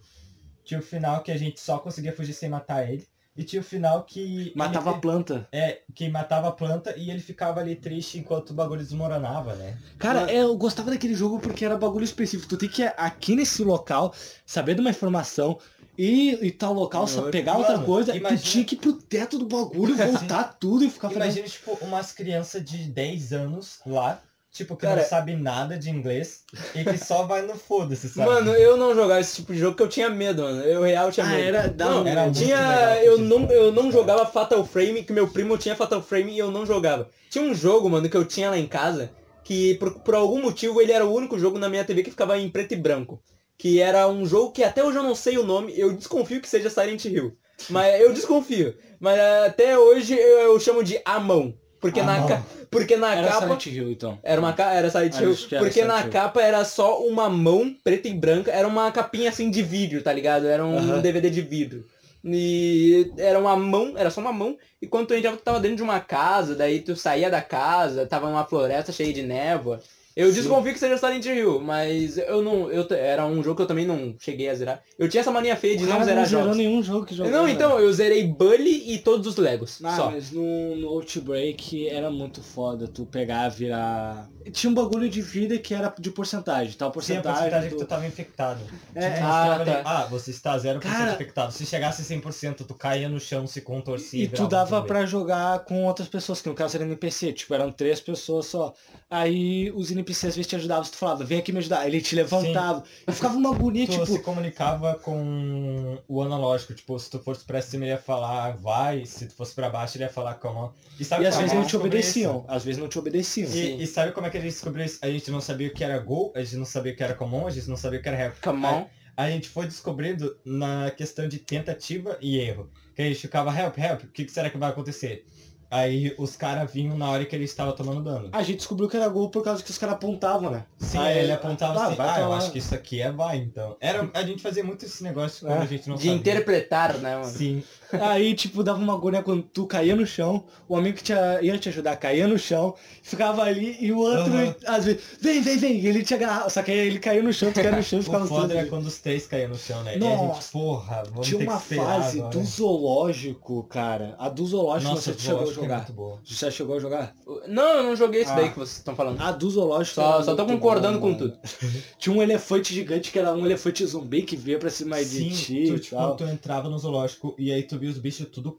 [0.63, 3.07] Tinha o final que a gente só conseguia fugir sem matar ele.
[3.39, 5.47] E tinha o final que Matava a ele, planta.
[5.49, 9.77] é que matava a planta e ele ficava ali triste enquanto o bagulho desmoronava, né?
[9.97, 12.49] Cara, é, eu gostava daquele jogo porque era bagulho específico.
[12.49, 14.13] Tu tem que ir aqui nesse local,
[14.45, 15.57] saber de uma informação,
[15.97, 18.91] ir e tal local, só Mano, pegar outra coisa, imagina- tu tinha que ir pro
[18.93, 21.23] teto do bagulho, voltar tudo e ficar fazendo...
[21.37, 24.21] Imagina, tipo, umas crianças de 10 anos lá,
[24.59, 26.43] tipo, que Cara- não sabe nada de inglês
[26.75, 28.29] e que só vai no foda-se, sabe?
[28.29, 30.61] Mano, eu não jogava esse tipo de jogo porque eu tinha medo, mano.
[30.61, 31.41] Eu real tinha Ah, medo.
[31.57, 35.57] era- não, Era tinha, eu não, jogo, eu não jogava Fatal Frame, que meu primo
[35.57, 37.09] tinha Fatal Frame e eu não jogava.
[37.29, 39.11] Tinha um jogo, mano, que eu tinha lá em casa,
[39.43, 42.37] que por, por algum motivo ele era o único jogo na minha TV que ficava
[42.37, 43.21] em preto e branco.
[43.57, 46.47] Que era um jogo que até hoje eu não sei o nome, eu desconfio que
[46.47, 47.35] seja Silent Hill.
[47.69, 48.73] Mas eu desconfio.
[49.01, 51.53] Mas até hoje eu, eu chamo de A Mão.
[51.79, 53.39] Porque, A na, ca- porque na Era capa.
[53.41, 54.19] Silent Hill, então.
[54.21, 54.73] Era uma ca...
[54.73, 56.11] era Silent Ah, Hill, era porque Silent na Hill.
[56.11, 60.11] capa era só uma mão preta e branca, era uma capinha assim de vidro, tá
[60.11, 60.45] ligado?
[60.47, 61.01] Era um Aham.
[61.01, 61.85] DVD de vidro.
[62.23, 65.77] E era uma mão, era só uma mão, e quando tu entrava, tu tava dentro
[65.77, 69.81] de uma casa, daí tu saía da casa, tava uma floresta cheia de névoa.
[70.15, 70.35] Eu Sim.
[70.35, 72.69] desconfio que seja Silent Hill, mas eu não.
[72.69, 74.83] Eu, era um jogo que eu também não cheguei a zerar.
[74.97, 76.57] Eu tinha essa mania feia de não zerar não jogos.
[76.57, 77.31] nenhum jogo que jogou.
[77.31, 77.51] Não, né?
[77.51, 79.79] então, eu zerei Bully e todos os Legos.
[79.83, 80.11] Ah, só.
[80.11, 84.29] mas no, no Outbreak era muito foda tu pegar, virar...
[84.51, 87.23] Tinha um bagulho de vida que era de porcentagem, tal Sim, a porcentagem.
[87.41, 88.59] porcentagem do- que tu tava infectado.
[88.95, 89.81] É, Tipo, ah, mostrava ali, tá.
[89.85, 91.51] ah, você está 0% Cara- infectado.
[91.53, 94.23] Se chegasse 100%, tu caía no chão, se contorcia.
[94.23, 97.53] E tu virava dava pra jogar com outras pessoas, que no caso era NPC, tipo,
[97.53, 98.73] eram três pessoas só.
[99.09, 101.87] Aí os NPCs às vezes te ajudavam, se tu falava, vem aqui me ajudar.
[101.87, 102.83] Ele te levantava.
[103.07, 104.05] E ficava uma agonia, Tu tipo.
[104.05, 109.05] se comunicava com o analógico, tipo, se tu fosse pra cima ele ia falar vai,
[109.05, 110.69] se tu fosse pra baixo ele ia falar come
[110.99, 112.45] E, sabe E às vezes a não te obedeciam.
[112.47, 113.49] Às vezes não te obedeciam.
[113.49, 113.77] Sim.
[113.77, 114.99] E, e sabe como é que a gente descobriu isso?
[115.01, 117.13] A gente não sabia o que era gol, a gente não sabia o que era
[117.13, 118.35] common, a gente não sabia o que era help.
[118.43, 118.87] Come on.
[119.15, 122.69] A, a gente foi descobrindo na questão de tentativa e erro.
[122.95, 125.25] Que a gente ficava help, help, o que, que será que vai acontecer?
[125.71, 128.29] Aí os caras vinham na hora que ele estava tomando dano.
[128.31, 130.65] A gente descobriu que era gol por causa que os caras apontavam, né?
[130.79, 133.37] Sim, Aí, ele apontava ah, assim, vai ah, eu acho que isso aqui é vai,
[133.37, 133.77] então.
[133.79, 136.17] Era, a gente fazia muito esse negócio quando É, a gente não De sabia.
[136.17, 137.25] interpretar, né, mano?
[137.31, 137.63] Sim,
[137.93, 141.57] Aí, tipo, dava uma agonia quando tu caía no chão, o amigo que te, ia
[141.57, 144.55] te ajudar caía no chão, ficava ali e o outro, Aham.
[144.67, 146.49] às vezes, vem, vem, vem, e ele te agarrava.
[146.49, 148.65] Só que aí ele caiu no chão, tu caiu no chão e ficava foda é
[148.65, 149.97] quando os três caíam no chão, né?
[149.97, 150.51] E a gente, Nossa.
[150.51, 152.37] porra, vamos Tinha ter uma fase agora.
[152.37, 154.15] do zoológico, cara.
[154.19, 155.77] A do zoológico, Nossa, você chegou a é jogar.
[155.77, 156.19] muito boa.
[156.23, 157.15] Já chegou a jogar?
[157.47, 158.35] Não, eu não joguei esse Ah.
[158.35, 159.19] daí que vocês estão falando.
[159.19, 159.95] Ah, do zoológico.
[159.95, 161.31] Só, era só tô concordando bom, com mano.
[161.31, 161.39] tudo.
[161.97, 165.29] Tinha um elefante gigante que era um elefante zumbi que veio pra cima de Sim,
[165.29, 168.51] ti tu, tipo, tu entrava no zoológico e aí tu via os bichos tudo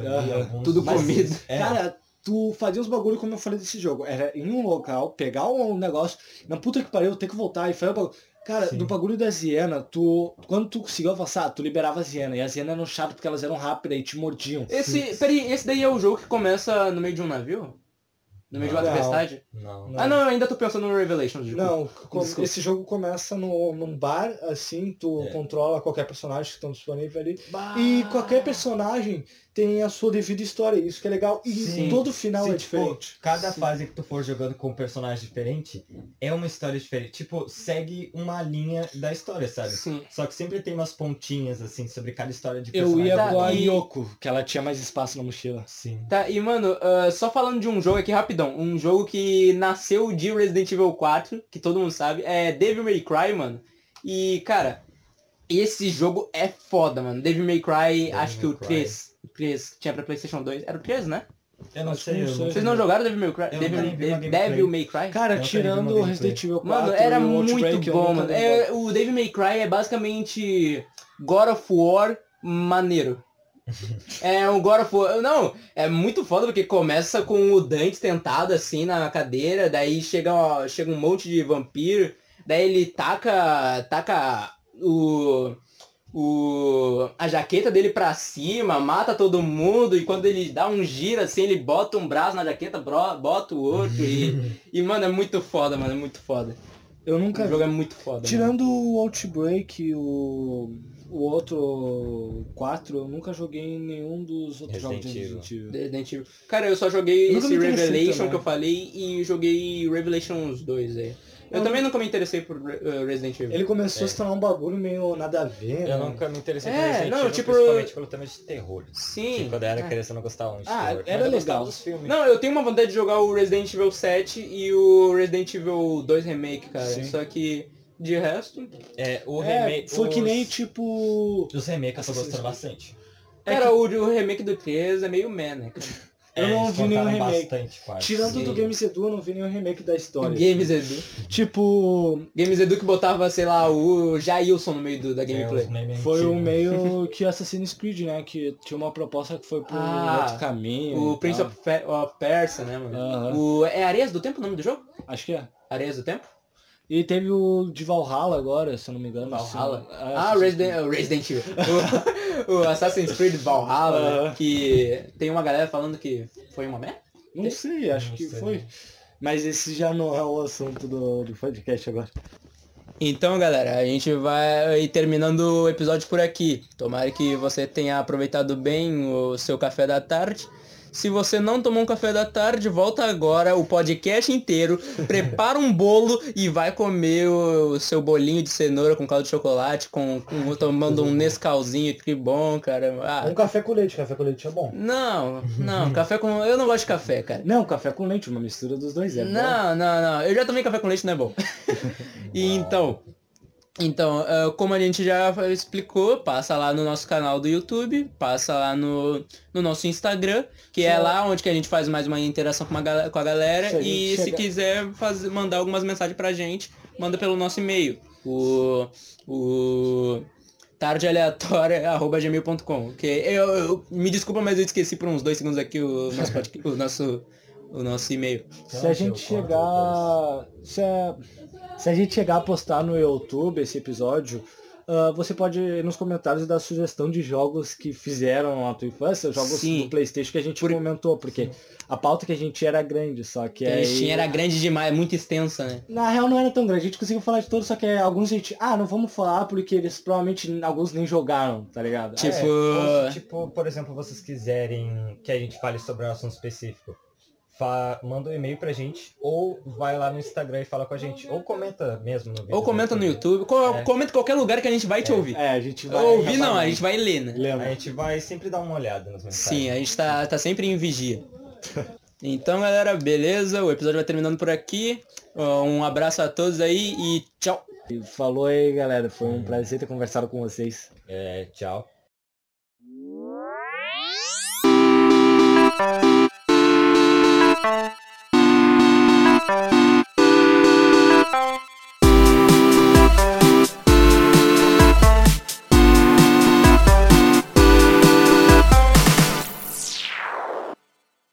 [0.00, 0.34] Aham.
[0.40, 1.36] alguns- Tudo comido.
[1.48, 4.04] É, Cara, tu fazia os bagulho como eu falei desse jogo.
[4.06, 7.74] Era em um local, pegar um negócio, na puta que pariu, ter que voltar e
[7.74, 8.14] fazer o bagulho.
[8.46, 8.78] Cara, Sim.
[8.78, 10.32] do bagulho da hiena, tu.
[10.46, 12.38] Quando tu conseguiu avançar, tu liberava as hienas.
[12.38, 14.64] E as hienas eram chatas porque elas eram rápidas e te mordiam.
[14.70, 17.74] Esse, peraí, esse daí é o jogo que começa no meio de um navio?
[18.50, 18.92] No meio de uma Não.
[18.92, 19.42] tempestade?
[19.52, 19.88] Não.
[19.88, 20.00] Não.
[20.00, 21.44] Ah não, eu ainda tô pensando no Revelations.
[21.46, 21.70] desculpa.
[21.70, 21.84] Não,
[22.20, 22.42] Desculpa.
[22.44, 25.32] esse jogo começa no, num bar, assim, tu É.
[25.32, 27.40] controla qualquer personagem que estão disponível ali.
[27.50, 27.74] Bah.
[27.76, 29.24] E qualquer personagem
[29.56, 31.40] tem a sua devida história, isso que é legal.
[31.42, 31.88] E Sim.
[31.88, 33.16] todo final Sim, é tipo, diferente.
[33.22, 35.82] Cada fase que tu for jogando com um personagem diferente
[36.20, 37.12] é uma história diferente.
[37.12, 39.70] Tipo, segue uma linha da história, sabe?
[39.70, 40.02] Sim.
[40.10, 43.06] Só que sempre tem umas pontinhas, assim, sobre cada história de Eu personagem.
[43.06, 45.64] ia Tá, com a e- Yoko, que ela tinha mais espaço na mochila.
[45.66, 46.04] Sim.
[46.06, 50.12] Tá, e mano, ah, só falando de um jogo aqui rapidão, um jogo que nasceu
[50.12, 53.58] de Resident Evil 4, que todo mundo sabe, é Devil May Cry, mano.
[54.04, 54.82] E, cara,
[55.48, 57.22] esse jogo é foda, mano.
[57.22, 58.66] Devil May Cry, Devil acho que o Cry.
[58.66, 61.26] 3, o 3 que tinha pra Playstation 2, era o 3, né?
[61.74, 63.48] Eu não sei, eu Vocês não jogaram Devil May Cry?
[63.52, 64.30] Eu Devil.
[64.30, 65.10] Devil May Cry?
[65.10, 66.02] Cara, Eu tirando o.
[66.02, 68.30] Resident Evil 4 Mano, era e o muito bom, mano.
[68.30, 70.84] É, o Devil May Cry é basicamente
[71.20, 73.22] God of War maneiro.
[74.22, 75.20] É um God of War.
[75.20, 80.32] Não, é muito foda porque começa com o Dante tentado assim na cadeira, daí chega,
[80.32, 82.14] ó, chega um monte de vampiro,
[82.46, 83.82] daí ele taca.
[83.90, 85.56] taca o.
[86.18, 91.20] o a jaqueta dele pra cima, mata todo mundo, e quando ele dá um giro
[91.20, 94.34] assim, ele bota um braço na jaqueta, bota o outro, e,
[94.72, 96.56] e mano, é muito foda, mano, é muito foda.
[97.04, 97.50] Eu nunca O vi.
[97.50, 98.16] jogo é muito foda.
[98.16, 98.26] mano.
[98.28, 100.70] Tirando o Outbreak e o,
[101.10, 105.18] o outro 4, eu nunca joguei nenhum dos outros Resident jogos de.
[105.18, 105.70] Resident Evil.
[105.70, 106.26] Resident Evil.
[106.48, 111.08] Cara, eu só joguei Eu esse Revelation que eu falei e joguei Revelations 2 aí.
[111.08, 111.14] Eu
[111.56, 113.54] Eu também nunca me interessei por uh, Resident Evil.
[113.54, 114.04] Ele começou É.
[114.04, 116.08] a se tornar um bagulho meio nada a ver, Eu né?
[116.08, 118.84] nunca me interessei É, por Resident não, Evil, tipo- principalmente pelo tema de terror.
[118.92, 119.34] Sim.
[119.34, 119.82] Que quando eu era é.
[119.88, 121.02] criança eu não gostava muito de Ah, terror.
[121.06, 121.64] era legal.
[121.64, 122.08] dos filmes.
[122.08, 126.02] Não, eu tenho uma vontade de jogar o Resident Evil 7 e o Resident Evil
[126.06, 126.86] 2 Remake, cara.
[126.86, 127.04] Sim.
[127.04, 127.68] Só que,
[127.98, 128.68] de resto...
[128.96, 129.90] É, o É, remake...
[129.90, 131.48] foi que os- nem tipo.
[131.54, 132.96] Os remakes eu tô gostando bastante.
[133.44, 135.70] Cara, o, o remake do 3 é meio man, né?
[135.74, 135.86] cara?
[136.36, 137.46] Eu não vi nenhum remake.
[137.48, 137.80] Bastante.
[138.00, 138.44] Tirando Sim.
[138.44, 140.36] do Games Edu, eu não vi nenhum remake da história.
[140.38, 141.02] Games Edu.
[141.28, 145.66] Tipo, Games Edu que botava, sei lá, o Jailson no meio do, da É, gameplay.
[145.68, 146.42] memes foi o antigos.
[146.42, 148.22] meio que Assassin's Creed, né?
[148.22, 151.12] Que tinha uma proposta que foi por Ah, outro caminho.
[151.12, 152.96] O Prince of, Pe of Persia, né, mano?
[152.98, 153.36] Aham.
[153.36, 154.82] O, é Areias do Tempo o nome do jogo?
[155.06, 155.48] Acho que é.
[155.70, 156.26] Areias do Tempo?
[156.88, 159.30] E teve o de Valhalla agora, se eu não me engano.
[159.30, 159.80] Valhalla?
[159.80, 159.94] Sim.
[159.94, 161.42] É, Ah, Assassin's Resident, o Resident Evil.
[162.46, 164.18] O, o Assassin's Creed Valhalla, né?
[164.20, 164.34] Aham.
[164.34, 166.98] que tem uma galera falando que foi uma merda.
[167.34, 168.38] Não sei, acho Não que sei.
[168.40, 168.64] foi.
[169.20, 172.08] Mas esse já não é o assunto do, do podcast agora.
[173.00, 176.64] Então, galera, a gente vai terminando o episódio por aqui.
[176.78, 180.48] Tomara que você tenha aproveitado bem o seu café da tarde.
[180.96, 185.70] Se você não tomou um café da tarde, volta agora o podcast inteiro, prepara um
[185.70, 190.54] bolo e vai comer o seu bolinho de cenoura com caldo de chocolate, com, com-
[190.56, 192.94] tomando um Nescauzinho, que bom, cara.
[193.02, 194.70] Ah, Um café com leite, café com leite é bom.
[194.72, 196.42] não, não, café com.
[196.42, 197.42] Eu não gosto de café, cara.
[197.44, 199.32] Não, café com leite, uma mistura dos dois é bom.
[199.32, 200.22] Não, não, não.
[200.22, 201.34] Eu já tomei café com leite, não é bom.
[202.32, 203.00] e então,
[203.78, 208.54] então, ah, como a gente já explicou, passa lá no nosso canal do YouTube, passa
[208.54, 212.06] lá no, no nosso Instagram, que é Só- lá onde que a gente faz mais
[212.06, 213.70] uma interação com, uma com a galera.
[213.70, 217.36] Se a E gente se chega- quiser fazer, mandar algumas mensagens pra gente, manda pelo
[217.36, 217.98] nosso e-mail.
[218.24, 218.86] O.
[219.28, 220.22] O
[220.78, 226.12] tardealeatória.gmail.com que eu, eu- me desculpa, mas eu esqueci por uns dois segundos aqui o
[226.12, 227.22] nosso, podcast- o nosso,
[227.70, 228.44] o nosso e-mail.
[228.68, 230.46] Se a gente chegar.
[230.62, 231.16] Se a,
[231.78, 234.42] se a gente chegar a postar no YouTube esse episódio,
[234.88, 239.32] ah, você pode ir nos comentários dar sugestão de jogos que fizeram na tua infância,
[239.32, 239.82] jogos Sim.
[239.82, 241.50] do Playstation que a gente Por- comentou, porque
[241.88, 244.08] a pauta que a gente tinha era grande, só que a aí...
[244.10, 245.82] era grande demais, muito extensa, né?
[245.88, 248.30] Na real não era tão grande, a gente conseguiu falar de todos, só que alguns
[248.30, 252.14] a gente, ah, não vamos falar porque eles provavelmente alguns nem jogaram, tá ligado?
[252.14, 252.44] Tipo- É,
[253.06, 256.96] ou se, tipo, por exemplo, vocês quiserem que a gente fale sobre um assunto específico,
[257.58, 260.98] fa- manda um e-mail pra gente, ou vai lá no Instagram e fala com a
[260.98, 262.54] gente, ou comenta mesmo no vídeo.
[262.56, 263.82] Ou comenta no YouTube, co- É.
[263.82, 265.36] comenta em qualquer lugar que a gente vai te ouvir.
[265.36, 266.04] É, a gente vai...
[266.04, 267.32] Ouvir não, a gente vai ler, né?
[267.32, 267.68] A Lembra?
[267.70, 269.62] gente vai sempre dar uma olhada nos mensagens.
[269.62, 271.22] Sim, a gente tá, tá sempre em vigia.
[272.22, 273.62] Então, galera, beleza?
[273.62, 275.02] O episódio vai terminando por aqui.
[275.34, 277.64] Um abraço a todos aí e tchau.
[278.16, 280.90] Falou aí, galera, foi um prazer ter conversado com vocês.
[281.08, 281.86] É, tchau.
[287.66, 287.98] Thank
[291.32, 291.75] you.